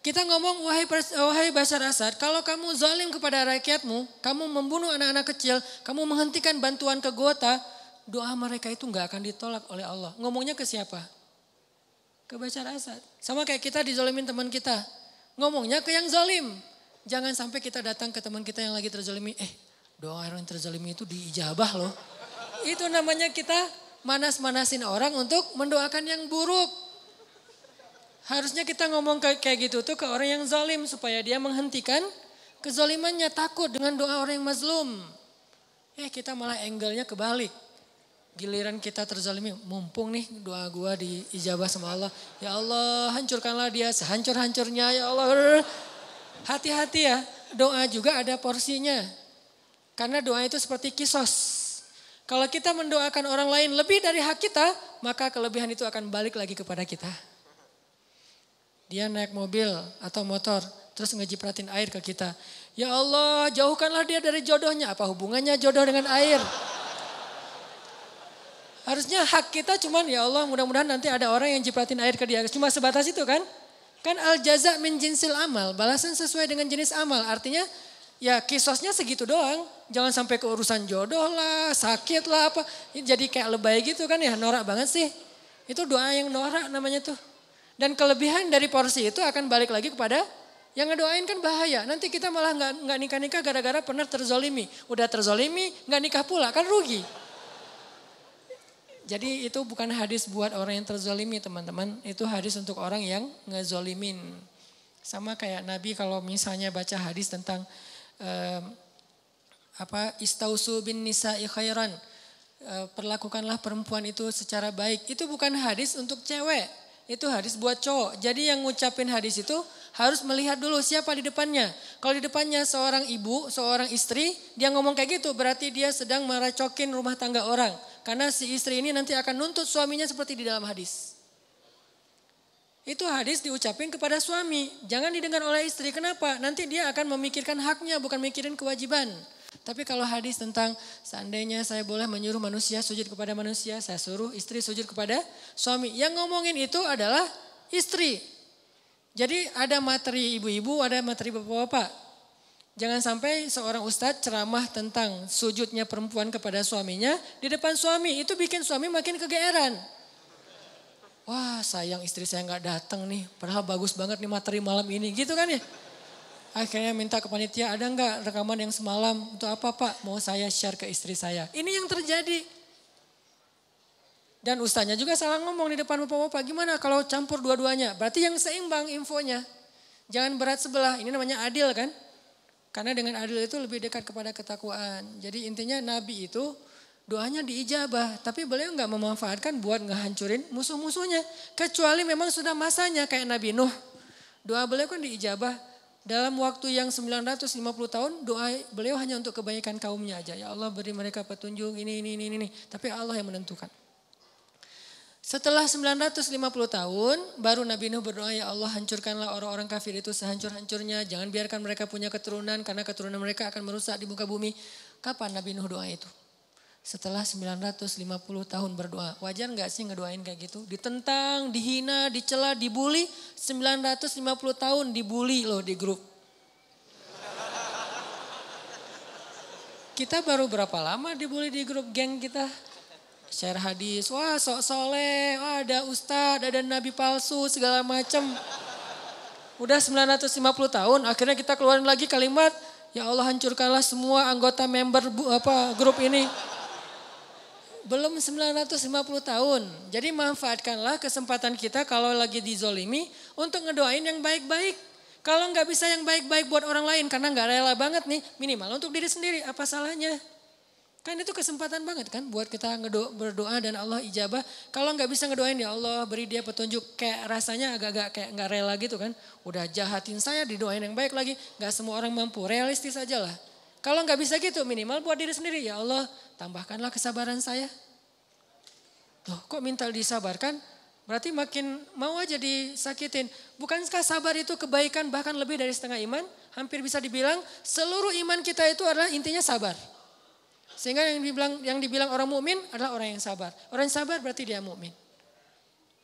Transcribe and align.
kita 0.00 0.22
ngomong 0.22 0.62
wahai 0.62 0.86
wahai 1.18 1.50
Bashar 1.50 1.82
Assad, 1.82 2.14
kalau 2.22 2.38
kamu 2.46 2.70
zalim 2.78 3.10
kepada 3.10 3.42
rakyatmu, 3.50 4.06
kamu 4.22 4.46
membunuh 4.46 4.94
anak-anak 4.94 5.26
kecil, 5.34 5.58
kamu 5.82 6.06
menghentikan 6.06 6.54
bantuan 6.62 7.02
ke 7.02 7.10
Gota, 7.10 7.58
doa 8.06 8.32
mereka 8.38 8.70
itu 8.70 8.86
nggak 8.86 9.10
akan 9.10 9.20
ditolak 9.26 9.64
oleh 9.70 9.82
Allah. 9.82 10.14
Ngomongnya 10.22 10.54
ke 10.54 10.62
siapa? 10.62 11.02
Ke 12.26 12.38
Bashar 12.38 12.66
Asad. 12.70 12.98
Sama 13.22 13.42
kayak 13.42 13.62
kita 13.62 13.82
dizolimin 13.82 14.26
teman 14.26 14.50
kita. 14.50 14.74
Ngomongnya 15.38 15.82
ke 15.82 15.90
yang 15.94 16.06
zolim. 16.10 16.54
Jangan 17.06 17.34
sampai 17.38 17.62
kita 17.62 17.82
datang 17.82 18.10
ke 18.10 18.18
teman 18.18 18.42
kita 18.42 18.62
yang 18.62 18.74
lagi 18.74 18.90
terzolimi. 18.90 19.34
Eh 19.38 19.50
doa 19.98 20.26
orang 20.26 20.42
yang 20.42 20.48
terzolimi 20.48 20.94
itu 20.94 21.06
diijabah 21.06 21.70
loh. 21.78 21.92
Itu 22.66 22.90
namanya 22.90 23.30
kita 23.30 23.54
manas-manasin 24.02 24.82
orang 24.82 25.14
untuk 25.14 25.42
mendoakan 25.54 26.02
yang 26.02 26.22
buruk. 26.26 26.70
Harusnya 28.26 28.66
kita 28.66 28.90
ngomong 28.90 29.22
kayak 29.22 29.70
gitu 29.70 29.86
tuh 29.86 29.94
ke 29.94 30.02
orang 30.02 30.40
yang 30.40 30.42
zalim 30.50 30.82
supaya 30.82 31.22
dia 31.22 31.38
menghentikan 31.38 32.02
kezolimannya 32.58 33.30
takut 33.30 33.70
dengan 33.70 33.94
doa 33.94 34.18
orang 34.18 34.42
yang 34.42 34.46
mazlum. 34.46 34.98
Eh 35.94 36.10
kita 36.10 36.34
malah 36.34 36.58
angle-nya 36.66 37.06
kebalik. 37.06 37.54
Giliran 38.36 38.76
kita 38.76 39.08
terzalimi, 39.08 39.56
mumpung 39.64 40.12
nih 40.12 40.28
doa 40.44 40.68
gua 40.68 40.92
diijabah 40.92 41.72
sama 41.72 41.96
Allah. 41.96 42.12
Ya 42.36 42.52
Allah 42.52 43.08
hancurkanlah 43.16 43.72
dia 43.72 43.88
sehancur-hancurnya 43.96 44.92
ya 44.92 45.08
Allah. 45.08 45.64
Hati-hati 46.44 47.08
ya, 47.08 47.24
doa 47.56 47.88
juga 47.88 48.20
ada 48.20 48.36
porsinya. 48.36 49.00
Karena 49.96 50.20
doa 50.20 50.44
itu 50.44 50.60
seperti 50.60 50.92
kisos. 50.92 51.32
Kalau 52.28 52.44
kita 52.44 52.76
mendoakan 52.76 53.24
orang 53.24 53.48
lain 53.48 53.70
lebih 53.72 54.04
dari 54.04 54.20
hak 54.20 54.36
kita, 54.36 54.66
maka 55.00 55.32
kelebihan 55.32 55.72
itu 55.72 55.88
akan 55.88 56.12
balik 56.12 56.36
lagi 56.36 56.52
kepada 56.52 56.84
kita. 56.84 57.08
Dia 58.92 59.08
naik 59.08 59.32
mobil 59.32 59.72
atau 60.04 60.28
motor, 60.28 60.60
terus 60.92 61.16
ngejipratin 61.16 61.72
air 61.72 61.88
ke 61.88 61.98
kita. 62.12 62.36
Ya 62.76 62.92
Allah, 62.92 63.48
jauhkanlah 63.48 64.04
dia 64.04 64.20
dari 64.20 64.44
jodohnya. 64.44 64.92
Apa 64.92 65.08
hubungannya 65.08 65.56
jodoh 65.56 65.88
dengan 65.88 66.04
air? 66.12 66.36
Harusnya 68.86 69.26
hak 69.26 69.50
kita 69.50 69.74
cuman 69.82 70.06
ya 70.06 70.22
Allah 70.22 70.46
mudah-mudahan 70.46 70.86
nanti 70.86 71.10
ada 71.10 71.28
orang 71.34 71.58
yang 71.58 71.62
jipratin 71.66 71.98
air 71.98 72.14
ke 72.14 72.22
dia. 72.22 72.46
Cuma 72.46 72.70
sebatas 72.70 73.04
itu 73.10 73.20
kan? 73.26 73.42
Kan 74.06 74.14
al 74.14 74.38
jaza 74.38 74.78
min 74.78 74.94
jinsil 74.96 75.34
amal. 75.34 75.74
Balasan 75.74 76.14
sesuai 76.14 76.46
dengan 76.46 76.70
jenis 76.70 76.94
amal. 76.94 77.26
Artinya 77.26 77.66
Ya 78.16 78.40
kisosnya 78.40 78.96
segitu 78.96 79.28
doang. 79.28 79.68
Jangan 79.92 80.10
sampai 80.10 80.40
ke 80.40 80.46
urusan 80.48 80.88
jodoh 80.88 81.30
lah, 81.30 81.70
sakit 81.70 82.26
lah 82.26 82.50
apa. 82.50 82.64
Jadi 82.96 83.30
kayak 83.30 83.54
lebay 83.54 83.84
gitu 83.84 84.08
kan 84.08 84.18
ya, 84.18 84.34
norak 84.34 84.66
banget 84.66 84.88
sih. 84.88 85.06
Itu 85.68 85.84
doa 85.84 86.10
yang 86.10 86.32
norak 86.32 86.72
namanya 86.72 87.04
tuh. 87.04 87.16
Dan 87.76 87.92
kelebihan 87.92 88.48
dari 88.48 88.72
porsi 88.72 89.12
itu 89.12 89.20
akan 89.20 89.52
balik 89.52 89.68
lagi 89.68 89.92
kepada 89.92 90.24
yang 90.72 90.88
ngedoain 90.88 91.28
kan 91.28 91.38
bahaya. 91.44 91.84
Nanti 91.84 92.08
kita 92.08 92.32
malah 92.32 92.56
nggak 92.56 92.98
nikah 92.98 93.20
nikah 93.20 93.40
gara-gara 93.44 93.84
pernah 93.84 94.08
terzolimi. 94.08 94.64
Udah 94.88 95.06
terzolimi 95.06 95.70
nggak 95.86 96.00
nikah 96.00 96.24
pula 96.24 96.48
kan 96.50 96.64
rugi. 96.64 97.04
Jadi 99.06 99.46
itu 99.46 99.62
bukan 99.62 99.86
hadis 99.94 100.26
buat 100.26 100.50
orang 100.50 100.82
yang 100.82 100.86
terzolimi 100.86 101.38
teman-teman. 101.38 101.94
Itu 102.02 102.26
hadis 102.26 102.58
untuk 102.58 102.82
orang 102.82 103.06
yang 103.06 103.30
ngezolimin. 103.46 104.18
Sama 104.98 105.38
kayak 105.38 105.62
Nabi 105.62 105.94
kalau 105.94 106.18
misalnya 106.18 106.74
baca 106.74 106.98
hadis 106.98 107.30
tentang 107.30 107.62
uh, 108.18 108.60
apa 109.78 110.10
istausu 110.18 110.82
bin 110.82 111.06
nisa'i 111.06 111.46
khairan. 111.46 111.94
Uh, 112.66 112.90
perlakukanlah 112.98 113.62
perempuan 113.62 114.02
itu 114.10 114.26
secara 114.34 114.74
baik. 114.74 115.06
Itu 115.06 115.30
bukan 115.30 115.54
hadis 115.54 115.94
untuk 115.94 116.26
cewek. 116.26 116.66
Itu 117.06 117.30
hadis 117.30 117.54
buat 117.54 117.78
cowok. 117.78 118.18
Jadi 118.18 118.50
yang 118.50 118.66
ngucapin 118.66 119.06
hadis 119.06 119.38
itu 119.38 119.54
harus 119.94 120.26
melihat 120.26 120.58
dulu 120.58 120.82
siapa 120.82 121.14
di 121.14 121.22
depannya. 121.22 121.70
Kalau 122.02 122.18
di 122.18 122.22
depannya 122.26 122.66
seorang 122.66 123.06
ibu, 123.06 123.46
seorang 123.54 123.86
istri, 123.94 124.34
dia 124.58 124.74
ngomong 124.74 124.98
kayak 124.98 125.22
gitu 125.22 125.30
berarti 125.30 125.70
dia 125.70 125.94
sedang 125.94 126.26
meracokin 126.26 126.90
rumah 126.90 127.14
tangga 127.14 127.46
orang. 127.46 127.70
Karena 128.06 128.30
si 128.30 128.54
istri 128.54 128.78
ini 128.78 128.94
nanti 128.94 129.18
akan 129.18 129.34
nuntut 129.34 129.66
suaminya 129.66 130.06
seperti 130.06 130.38
di 130.38 130.46
dalam 130.46 130.62
hadis. 130.62 131.18
Itu 132.86 133.02
hadis 133.02 133.42
diucapin 133.42 133.90
kepada 133.90 134.22
suami. 134.22 134.70
Jangan 134.86 135.10
didengar 135.10 135.42
oleh 135.42 135.66
istri. 135.66 135.90
Kenapa? 135.90 136.38
Nanti 136.38 136.70
dia 136.70 136.86
akan 136.86 137.18
memikirkan 137.18 137.58
haknya 137.58 137.98
bukan 137.98 138.22
mikirin 138.22 138.54
kewajiban. 138.54 139.10
Tapi 139.66 139.82
kalau 139.82 140.06
hadis 140.06 140.38
tentang 140.38 140.70
seandainya 141.02 141.66
saya 141.66 141.82
boleh 141.82 142.06
menyuruh 142.06 142.38
manusia 142.38 142.78
sujud 142.86 143.10
kepada 143.10 143.34
manusia, 143.34 143.82
saya 143.82 143.98
suruh 143.98 144.30
istri 144.38 144.62
sujud 144.62 144.86
kepada 144.86 145.18
suami. 145.58 145.90
Yang 145.98 146.14
ngomongin 146.22 146.54
itu 146.54 146.78
adalah 146.86 147.26
istri. 147.74 148.22
Jadi 149.18 149.50
ada 149.58 149.82
materi 149.82 150.38
ibu-ibu, 150.38 150.78
ada 150.78 151.02
materi 151.02 151.34
bapak-bapak. 151.34 152.05
Jangan 152.76 153.00
sampai 153.00 153.48
seorang 153.48 153.80
ustadz 153.80 154.20
ceramah 154.20 154.68
tentang 154.68 155.24
sujudnya 155.32 155.88
perempuan 155.88 156.28
kepada 156.28 156.60
suaminya 156.60 157.16
di 157.40 157.48
depan 157.48 157.72
suami. 157.72 158.20
Itu 158.20 158.36
bikin 158.36 158.60
suami 158.60 158.92
makin 158.92 159.16
kegeeran. 159.16 159.80
Wah 161.24 161.64
sayang 161.64 162.04
istri 162.04 162.28
saya 162.28 162.44
nggak 162.44 162.62
datang 162.62 163.08
nih, 163.08 163.24
padahal 163.40 163.64
bagus 163.64 163.96
banget 163.96 164.20
nih 164.22 164.30
materi 164.30 164.60
malam 164.62 164.86
ini, 164.86 165.10
gitu 165.10 165.34
kan 165.34 165.48
ya. 165.50 165.58
Akhirnya 166.54 166.92
minta 166.92 167.16
ke 167.18 167.26
panitia, 167.26 167.72
ada 167.72 167.82
nggak 167.82 168.28
rekaman 168.28 168.68
yang 168.68 168.70
semalam? 168.70 169.24
Untuk 169.34 169.48
apa 169.48 169.74
pak? 169.74 170.06
Mau 170.06 170.20
saya 170.20 170.46
share 170.52 170.76
ke 170.76 170.86
istri 170.86 171.16
saya. 171.16 171.48
Ini 171.56 171.80
yang 171.80 171.88
terjadi. 171.90 172.44
Dan 174.44 174.62
ustaznya 174.62 174.94
juga 174.94 175.18
salah 175.18 175.42
ngomong 175.42 175.74
di 175.74 175.82
depan 175.82 175.98
bapak-bapak. 176.06 176.46
Gimana 176.46 176.78
kalau 176.78 177.02
campur 177.08 177.42
dua-duanya? 177.42 177.98
Berarti 177.98 178.22
yang 178.22 178.38
seimbang 178.38 178.86
infonya. 178.92 179.42
Jangan 180.06 180.38
berat 180.38 180.62
sebelah, 180.62 181.02
ini 181.02 181.10
namanya 181.10 181.42
adil 181.42 181.72
kan? 181.74 181.90
Karena 182.76 182.92
dengan 182.92 183.16
adil 183.16 183.40
itu 183.40 183.56
lebih 183.56 183.80
dekat 183.80 184.04
kepada 184.04 184.36
ketakwaan. 184.36 185.00
Jadi 185.24 185.48
intinya 185.48 185.80
Nabi 185.80 186.28
itu 186.28 186.52
doanya 187.08 187.40
diijabah. 187.40 188.20
Tapi 188.20 188.44
beliau 188.44 188.76
nggak 188.76 188.92
memanfaatkan 188.92 189.56
buat 189.64 189.80
ngehancurin 189.80 190.44
musuh-musuhnya. 190.52 191.24
Kecuali 191.56 192.04
memang 192.04 192.28
sudah 192.28 192.52
masanya 192.52 193.08
kayak 193.08 193.24
Nabi 193.24 193.56
Nuh. 193.56 193.72
Doa 194.44 194.68
beliau 194.68 194.92
kan 194.92 195.00
diijabah 195.00 195.56
dalam 196.04 196.36
waktu 196.36 196.76
yang 196.76 196.92
950 196.92 197.48
tahun 197.88 198.12
doa 198.28 198.52
beliau 198.76 199.00
hanya 199.00 199.16
untuk 199.16 199.40
kebaikan 199.40 199.80
kaumnya 199.80 200.20
aja. 200.20 200.36
Ya 200.36 200.52
Allah 200.52 200.68
beri 200.68 200.92
mereka 200.92 201.24
petunjuk 201.24 201.80
ini, 201.80 202.04
ini, 202.04 202.20
ini, 202.20 202.28
ini. 202.28 202.48
Tapi 202.68 202.92
Allah 202.92 203.16
yang 203.16 203.32
menentukan. 203.32 203.72
Setelah 205.26 205.66
950 205.66 206.22
tahun 206.70 207.18
baru 207.42 207.66
Nabi 207.66 207.90
Nuh 207.90 207.98
berdoa 207.98 208.30
ya 208.30 208.46
Allah 208.46 208.70
hancurkanlah 208.70 209.34
orang-orang 209.34 209.66
kafir 209.66 209.98
itu 209.98 210.14
sehancur-hancurnya. 210.14 211.02
Jangan 211.02 211.34
biarkan 211.34 211.66
mereka 211.66 211.90
punya 211.90 212.06
keturunan 212.06 212.62
karena 212.62 212.86
keturunan 212.86 213.18
mereka 213.18 213.50
akan 213.50 213.66
merusak 213.66 213.98
di 213.98 214.06
muka 214.06 214.22
bumi. 214.22 214.54
Kapan 215.02 215.34
Nabi 215.34 215.58
Nuh 215.58 215.66
doa 215.66 215.82
itu? 215.82 216.06
setelah 216.86 217.26
950 217.26 217.98
tahun 218.46 218.70
berdoa. 218.78 219.18
Wajar 219.18 219.50
nggak 219.50 219.66
sih 219.66 219.82
ngedoain 219.90 220.22
kayak 220.22 220.46
gitu? 220.46 220.62
Ditentang, 220.70 221.50
dihina, 221.50 222.06
dicela, 222.14 222.54
dibully. 222.54 223.10
950 223.34 224.22
tahun 224.54 224.94
dibully 224.94 225.42
loh 225.50 225.58
di 225.66 225.74
grup. 225.74 225.98
Kita 229.98 230.22
baru 230.22 230.46
berapa 230.46 230.78
lama 230.78 231.18
dibully 231.18 231.50
di 231.50 231.66
grup 231.66 231.90
geng 231.90 232.22
kita? 232.22 232.46
Share 233.26 233.58
hadis, 233.58 234.08
wah 234.08 234.38
sok 234.38 234.62
soleh, 234.62 235.36
wah 235.42 235.60
ada 235.66 235.82
ustadz, 235.90 236.46
ada 236.46 236.62
nabi 236.62 236.94
palsu, 236.94 237.50
segala 237.50 237.82
macam. 237.82 238.22
Udah 239.58 239.80
950 239.82 240.30
tahun, 240.68 241.00
akhirnya 241.08 241.34
kita 241.34 241.58
keluarin 241.58 241.84
lagi 241.84 242.06
kalimat, 242.06 242.52
ya 242.94 243.08
Allah 243.08 243.26
hancurkanlah 243.28 243.82
semua 243.82 244.30
anggota 244.30 244.64
member 244.64 245.10
apa 245.32 245.74
grup 245.74 245.98
ini 246.00 246.28
belum 247.86 248.18
950 248.18 248.82
tahun. 249.22 249.62
Jadi 249.94 250.10
manfaatkanlah 250.10 250.98
kesempatan 250.98 251.54
kita 251.54 251.86
kalau 251.86 252.10
lagi 252.12 252.42
dizolimi 252.42 253.06
untuk 253.38 253.62
ngedoain 253.62 254.02
yang 254.02 254.18
baik-baik. 254.18 254.74
Kalau 255.22 255.50
nggak 255.50 255.66
bisa 255.66 255.86
yang 255.90 256.02
baik-baik 256.06 256.46
buat 256.50 256.62
orang 256.66 256.86
lain 256.86 257.04
karena 257.10 257.30
nggak 257.34 257.46
rela 257.46 257.74
banget 257.78 258.06
nih, 258.06 258.22
minimal 258.38 258.78
untuk 258.78 258.90
diri 258.94 259.06
sendiri. 259.10 259.42
Apa 259.46 259.66
salahnya? 259.66 260.18
Kan 261.06 261.22
itu 261.22 261.30
kesempatan 261.30 261.86
banget 261.86 262.10
kan 262.10 262.26
buat 262.26 262.50
kita 262.50 262.82
ngedo 262.82 263.14
berdoa 263.14 263.62
dan 263.62 263.78
Allah 263.78 264.02
ijabah. 264.02 264.42
Kalau 264.74 264.90
nggak 264.90 265.06
bisa 265.06 265.30
ngedoain 265.30 265.54
ya 265.54 265.70
Allah 265.70 266.02
beri 266.02 266.26
dia 266.26 266.42
petunjuk 266.42 266.98
kayak 266.98 267.30
rasanya 267.30 267.78
agak-agak 267.78 268.10
kayak 268.10 268.28
nggak 268.34 268.48
rela 268.50 268.74
gitu 268.74 268.98
kan. 268.98 269.14
Udah 269.46 269.70
jahatin 269.70 270.18
saya 270.18 270.42
didoain 270.42 270.82
yang 270.82 270.98
baik 270.98 271.14
lagi. 271.14 271.38
Nggak 271.62 271.70
semua 271.70 272.02
orang 272.02 272.10
mampu, 272.10 272.42
realistis 272.50 272.98
aja 272.98 273.22
lah. 273.22 273.30
Kalau 273.78 274.02
nggak 274.02 274.18
bisa 274.18 274.34
gitu 274.42 274.66
minimal 274.66 274.98
buat 274.98 275.14
diri 275.14 275.30
sendiri 275.30 275.62
ya 275.62 275.78
Allah 275.78 276.10
tambahkanlah 276.42 276.90
kesabaran 276.90 277.38
saya. 277.38 277.70
Loh 279.30 279.46
kok 279.46 279.62
minta 279.62 279.86
disabarkan? 279.86 280.58
Berarti 281.06 281.30
makin 281.30 281.86
mau 281.94 282.18
aja 282.18 282.34
disakitin. 282.34 283.30
Bukankah 283.62 284.02
sabar 284.02 284.34
itu 284.34 284.58
kebaikan 284.58 285.06
bahkan 285.14 285.38
lebih 285.38 285.54
dari 285.54 285.70
setengah 285.70 286.02
iman? 286.02 286.26
Hampir 286.58 286.82
bisa 286.82 286.98
dibilang 286.98 287.38
seluruh 287.62 288.10
iman 288.26 288.42
kita 288.42 288.66
itu 288.66 288.82
adalah 288.82 289.06
intinya 289.14 289.38
sabar. 289.38 289.94
Sehingga 290.76 291.02
yang 291.08 291.24
dibilang 291.24 291.52
yang 291.64 291.78
dibilang 291.80 292.12
orang 292.12 292.28
mukmin 292.28 292.60
adalah 292.70 292.92
orang 292.92 293.16
yang 293.16 293.22
sabar. 293.22 293.50
Orang 293.72 293.88
yang 293.88 293.96
sabar 293.96 294.20
berarti 294.20 294.44
dia 294.44 294.60
mukmin. 294.60 294.92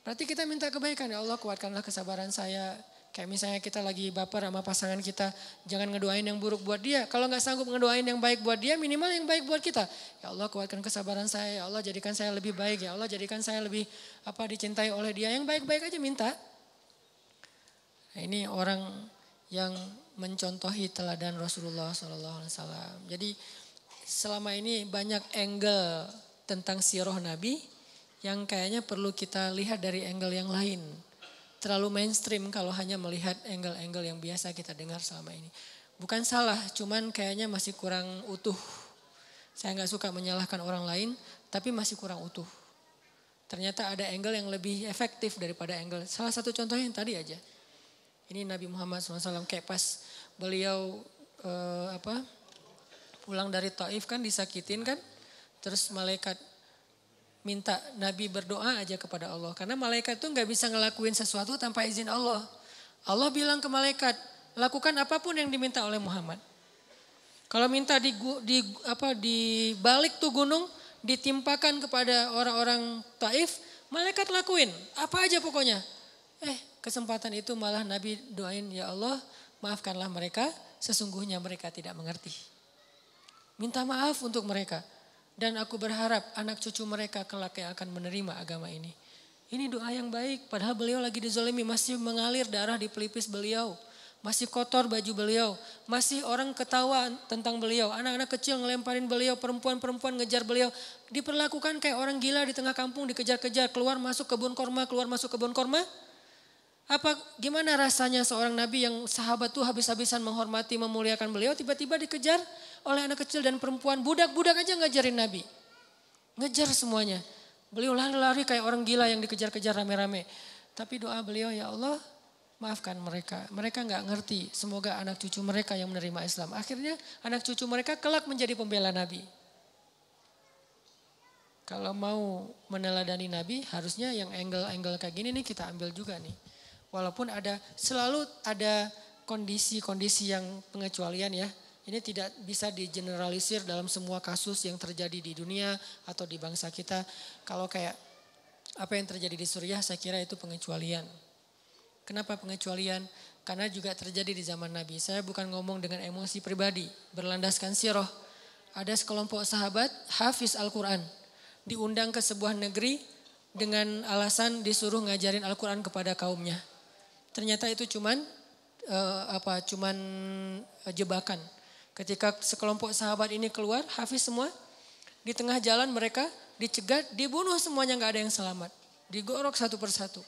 Berarti 0.03 0.27
kita 0.27 0.49
minta 0.49 0.67
kebaikan 0.73 1.13
ya 1.13 1.23
Allah 1.23 1.39
kuatkanlah 1.39 1.85
kesabaran 1.85 2.35
saya, 2.35 2.75
Kayak 3.13 3.29
misalnya 3.29 3.61
kita 3.61 3.85
lagi 3.85 4.09
baper 4.09 4.49
sama 4.49 4.65
pasangan 4.65 4.97
kita, 4.97 5.37
jangan 5.69 5.93
ngedoain 5.93 6.25
yang 6.25 6.41
buruk 6.41 6.65
buat 6.65 6.81
dia. 6.81 7.05
Kalau 7.13 7.29
nggak 7.29 7.45
sanggup 7.45 7.69
ngedoain 7.69 8.01
yang 8.01 8.17
baik 8.17 8.41
buat 8.41 8.57
dia, 8.57 8.81
minimal 8.81 9.13
yang 9.13 9.29
baik 9.29 9.45
buat 9.45 9.61
kita. 9.61 9.85
Ya 10.25 10.33
Allah 10.33 10.49
kuatkan 10.49 10.81
kesabaran 10.81 11.29
saya, 11.29 11.61
ya 11.61 11.63
Allah 11.69 11.85
jadikan 11.85 12.17
saya 12.17 12.33
lebih 12.33 12.57
baik, 12.57 12.89
ya 12.89 12.97
Allah 12.97 13.05
jadikan 13.05 13.45
saya 13.45 13.61
lebih 13.61 13.85
apa 14.25 14.49
dicintai 14.49 14.89
oleh 14.97 15.13
dia. 15.13 15.29
Yang 15.29 15.45
baik-baik 15.45 15.93
aja 15.93 15.99
minta. 16.01 16.33
Nah, 18.17 18.21
ini 18.25 18.49
orang 18.49 18.81
yang 19.53 19.77
mencontohi 20.17 20.89
teladan 20.89 21.37
Rasulullah 21.37 21.93
SAW. 21.93 22.49
Jadi 23.13 23.37
selama 24.13 24.53
ini 24.53 24.85
banyak 24.85 25.25
angle 25.41 26.05
tentang 26.45 26.85
siroh 26.85 27.17
Nabi 27.17 27.57
yang 28.21 28.45
kayaknya 28.45 28.85
perlu 28.85 29.17
kita 29.17 29.49
lihat 29.57 29.81
dari 29.81 30.05
angle 30.05 30.37
yang 30.37 30.53
lain 30.53 30.85
terlalu 31.63 31.89
mainstream 32.03 32.51
kalau 32.51 32.75
hanya 32.75 32.99
melihat 32.99 33.39
angle-angle 33.47 34.03
yang 34.03 34.19
biasa 34.19 34.51
kita 34.51 34.75
dengar 34.75 34.99
selama 34.99 35.31
ini. 35.31 35.47
Bukan 35.95 36.27
salah, 36.27 36.59
cuman 36.75 37.15
kayaknya 37.15 37.47
masih 37.47 37.79
kurang 37.79 38.27
utuh. 38.27 38.59
Saya 39.55 39.79
nggak 39.79 39.87
suka 39.87 40.11
menyalahkan 40.11 40.59
orang 40.59 40.83
lain, 40.83 41.15
tapi 41.55 41.71
masih 41.71 41.95
kurang 41.95 42.19
utuh. 42.19 42.47
Ternyata 43.47 43.95
ada 43.95 44.11
angle 44.11 44.35
yang 44.35 44.51
lebih 44.51 44.91
efektif 44.91 45.39
daripada 45.39 45.79
angle. 45.79 46.03
Salah 46.11 46.35
satu 46.35 46.51
contohnya 46.51 46.83
yang 46.83 46.97
tadi 46.99 47.15
aja. 47.15 47.39
Ini 48.27 48.43
Nabi 48.43 48.67
Muhammad 48.67 48.99
SAW 48.99 49.47
kayak 49.47 49.63
pas 49.63 50.03
beliau 50.35 50.99
eh, 51.47 51.89
apa 51.95 52.42
pulang 53.23 53.49
dari 53.49 53.71
Taif 53.71 54.05
kan 54.05 54.19
disakitin 54.19 54.83
kan. 54.83 54.99
Terus 55.63 55.95
malaikat 55.95 56.35
minta 57.47 57.79
Nabi 57.99 58.27
berdoa 58.31 58.83
aja 58.83 58.99
kepada 58.99 59.31
Allah. 59.31 59.55
Karena 59.55 59.79
malaikat 59.79 60.19
tuh 60.19 60.31
nggak 60.31 60.47
bisa 60.47 60.67
ngelakuin 60.71 61.15
sesuatu 61.15 61.55
tanpa 61.59 61.87
izin 61.87 62.11
Allah. 62.11 62.43
Allah 63.07 63.29
bilang 63.35 63.59
ke 63.59 63.67
malaikat, 63.67 64.15
lakukan 64.55 64.95
apa 64.99 65.19
pun 65.19 65.35
yang 65.35 65.51
diminta 65.51 65.83
oleh 65.83 65.99
Muhammad. 65.99 66.39
Kalau 67.51 67.69
minta 67.69 68.01
di, 68.01 68.15
di 68.47 68.65
apa 68.89 69.13
di 69.13 69.73
balik 69.77 70.17
tuh 70.17 70.33
gunung 70.33 70.65
ditimpakan 71.05 71.83
kepada 71.83 72.33
orang-orang 72.33 73.03
Taif, 73.19 73.61
malaikat 73.93 74.31
lakuin 74.31 74.71
apa 74.97 75.27
aja 75.27 75.43
pokoknya. 75.43 75.83
Eh, 76.43 76.59
kesempatan 76.81 77.35
itu 77.37 77.53
malah 77.59 77.85
Nabi 77.85 78.19
doain 78.33 78.67
ya 78.71 78.89
Allah, 78.91 79.21
maafkanlah 79.61 80.09
mereka, 80.09 80.49
sesungguhnya 80.81 81.39
mereka 81.43 81.69
tidak 81.71 81.93
mengerti. 81.95 82.52
Minta 83.63 83.87
maaf 83.87 84.19
untuk 84.27 84.43
mereka. 84.43 84.83
Dan 85.39 85.55
aku 85.55 85.79
berharap 85.79 86.35
anak 86.35 86.59
cucu 86.59 86.83
mereka 86.83 87.23
kelak 87.23 87.55
yang 87.63 87.71
akan 87.71 87.95
menerima 87.95 88.43
agama 88.43 88.67
ini. 88.67 88.91
Ini 89.55 89.71
doa 89.71 89.87
yang 89.95 90.11
baik, 90.11 90.51
padahal 90.51 90.75
beliau 90.75 90.99
lagi 90.99 91.23
dizolimi, 91.23 91.63
masih 91.63 91.95
mengalir 91.95 92.51
darah 92.51 92.75
di 92.75 92.91
pelipis 92.91 93.31
beliau. 93.31 93.79
Masih 94.23 94.47
kotor 94.47 94.87
baju 94.87 95.13
beliau. 95.19 95.59
Masih 95.91 96.23
orang 96.23 96.55
ketawa 96.55 97.11
tentang 97.27 97.59
beliau. 97.59 97.91
Anak-anak 97.91 98.31
kecil 98.39 98.55
ngelemparin 98.63 99.11
beliau. 99.11 99.35
Perempuan-perempuan 99.35 100.15
ngejar 100.15 100.47
beliau. 100.47 100.71
Diperlakukan 101.11 101.83
kayak 101.83 101.99
orang 101.99 102.23
gila 102.23 102.47
di 102.47 102.55
tengah 102.55 102.71
kampung 102.71 103.11
dikejar-kejar. 103.11 103.75
Keluar 103.75 103.99
masuk 103.99 104.31
kebun 104.31 104.55
korma, 104.55 104.87
keluar 104.87 105.11
masuk 105.11 105.27
kebun 105.27 105.51
korma. 105.51 105.83
Apa 106.87 107.19
gimana 107.43 107.75
rasanya 107.75 108.23
seorang 108.23 108.55
nabi 108.55 108.87
yang 108.87 109.11
sahabat 109.11 109.51
tuh 109.51 109.67
habis-habisan 109.67 110.23
menghormati, 110.23 110.79
memuliakan 110.79 111.27
beliau. 111.35 111.59
Tiba-tiba 111.59 111.99
dikejar 111.99 112.39
oleh 112.87 113.07
anak 113.07 113.23
kecil 113.27 113.43
dan 113.43 113.59
perempuan. 113.59 114.01
Budak-budak 114.01 114.63
aja 114.63 114.75
ngajarin 114.79 115.17
nabi. 115.17 115.43
Ngejar 116.39 116.71
semuanya. 116.73 117.21
Beliau 117.73 117.97
lari-lari 117.97 118.45
kayak 118.45 118.65
orang 118.65 118.85
gila 118.85 119.09
yang 119.09 119.21
dikejar-kejar 119.25 119.73
rame-rame. 119.73 120.29
Tapi 120.73 121.01
doa 121.01 121.21
beliau 121.25 121.53
ya 121.53 121.69
Allah 121.73 121.97
maafkan 122.63 122.95
mereka. 123.01 123.49
Mereka 123.51 123.83
nggak 123.83 124.03
ngerti. 124.07 124.49
Semoga 124.55 125.01
anak 125.03 125.19
cucu 125.19 125.43
mereka 125.43 125.75
yang 125.75 125.91
menerima 125.91 126.23
Islam. 126.23 126.55
Akhirnya 126.55 126.95
anak 127.27 127.43
cucu 127.43 127.65
mereka 127.67 127.99
kelak 127.99 128.31
menjadi 128.31 128.55
pembela 128.55 128.95
Nabi. 128.95 129.25
Kalau 131.63 131.95
mau 131.95 132.53
meneladani 132.69 133.31
Nabi, 133.31 133.65
harusnya 133.71 134.13
yang 134.13 134.29
angle-angle 134.35 134.99
kayak 134.99 135.15
gini 135.15 135.31
nih 135.31 135.47
kita 135.47 135.71
ambil 135.71 135.95
juga 135.95 136.19
nih. 136.21 136.35
Walaupun 136.93 137.33
ada 137.33 137.57
selalu 137.79 138.29
ada 138.45 138.93
kondisi-kondisi 139.25 140.35
yang 140.35 140.45
pengecualian 140.75 141.33
ya. 141.33 141.49
Ini 141.83 141.99
tidak 141.99 142.31
bisa 142.47 142.71
digeneralisir 142.71 143.67
dalam 143.67 143.91
semua 143.91 144.23
kasus 144.23 144.63
yang 144.63 144.79
terjadi 144.79 145.19
di 145.19 145.35
dunia 145.35 145.75
atau 146.07 146.23
di 146.23 146.39
bangsa 146.39 146.71
kita. 146.71 147.03
Kalau 147.43 147.67
kayak 147.67 147.99
apa 148.79 148.93
yang 148.95 149.05
terjadi 149.11 149.35
di 149.35 149.45
Suriah 149.45 149.83
saya 149.83 149.99
kira 149.99 150.23
itu 150.23 150.39
pengecualian. 150.39 151.03
Kenapa 152.07 152.39
pengecualian? 152.39 153.03
Karena 153.43 153.67
juga 153.67 153.91
terjadi 153.99 154.31
di 154.31 154.43
zaman 154.47 154.71
Nabi. 154.71 155.03
Saya 155.03 155.27
bukan 155.27 155.51
ngomong 155.51 155.83
dengan 155.83 155.99
emosi 155.99 156.39
pribadi, 156.39 156.87
berlandaskan 157.19 157.75
siroh. 157.75 158.07
Ada 158.79 158.95
sekelompok 158.95 159.43
sahabat, 159.43 159.91
hafiz 160.23 160.55
Al-Quran. 160.55 161.03
Diundang 161.67 162.15
ke 162.15 162.23
sebuah 162.23 162.55
negeri 162.55 163.03
dengan 163.53 164.07
alasan 164.07 164.63
disuruh 164.63 165.03
ngajarin 165.03 165.43
Al-Quran 165.43 165.83
kepada 165.83 166.15
kaumnya. 166.15 166.57
Ternyata 167.35 167.67
itu 167.67 167.85
cuman 167.99 168.23
uh, 168.87 169.23
apa? 169.35 169.61
Cuman 169.67 169.97
uh, 170.63 170.93
jebakan. 170.95 171.43
Ketika 171.93 172.33
sekelompok 172.41 172.89
sahabat 172.97 173.33
ini 173.37 173.53
keluar, 173.53 173.85
hafiz 174.01 174.25
semua, 174.25 174.49
di 175.23 175.37
tengah 175.37 175.61
jalan 175.61 175.93
mereka 175.93 176.25
dicegat, 176.57 177.13
dibunuh 177.13 177.61
semuanya 177.61 178.01
nggak 178.01 178.13
ada 178.17 178.21
yang 178.25 178.33
selamat. 178.33 178.73
Digorok 179.13 179.53
satu 179.53 179.77
persatu. 179.77 180.25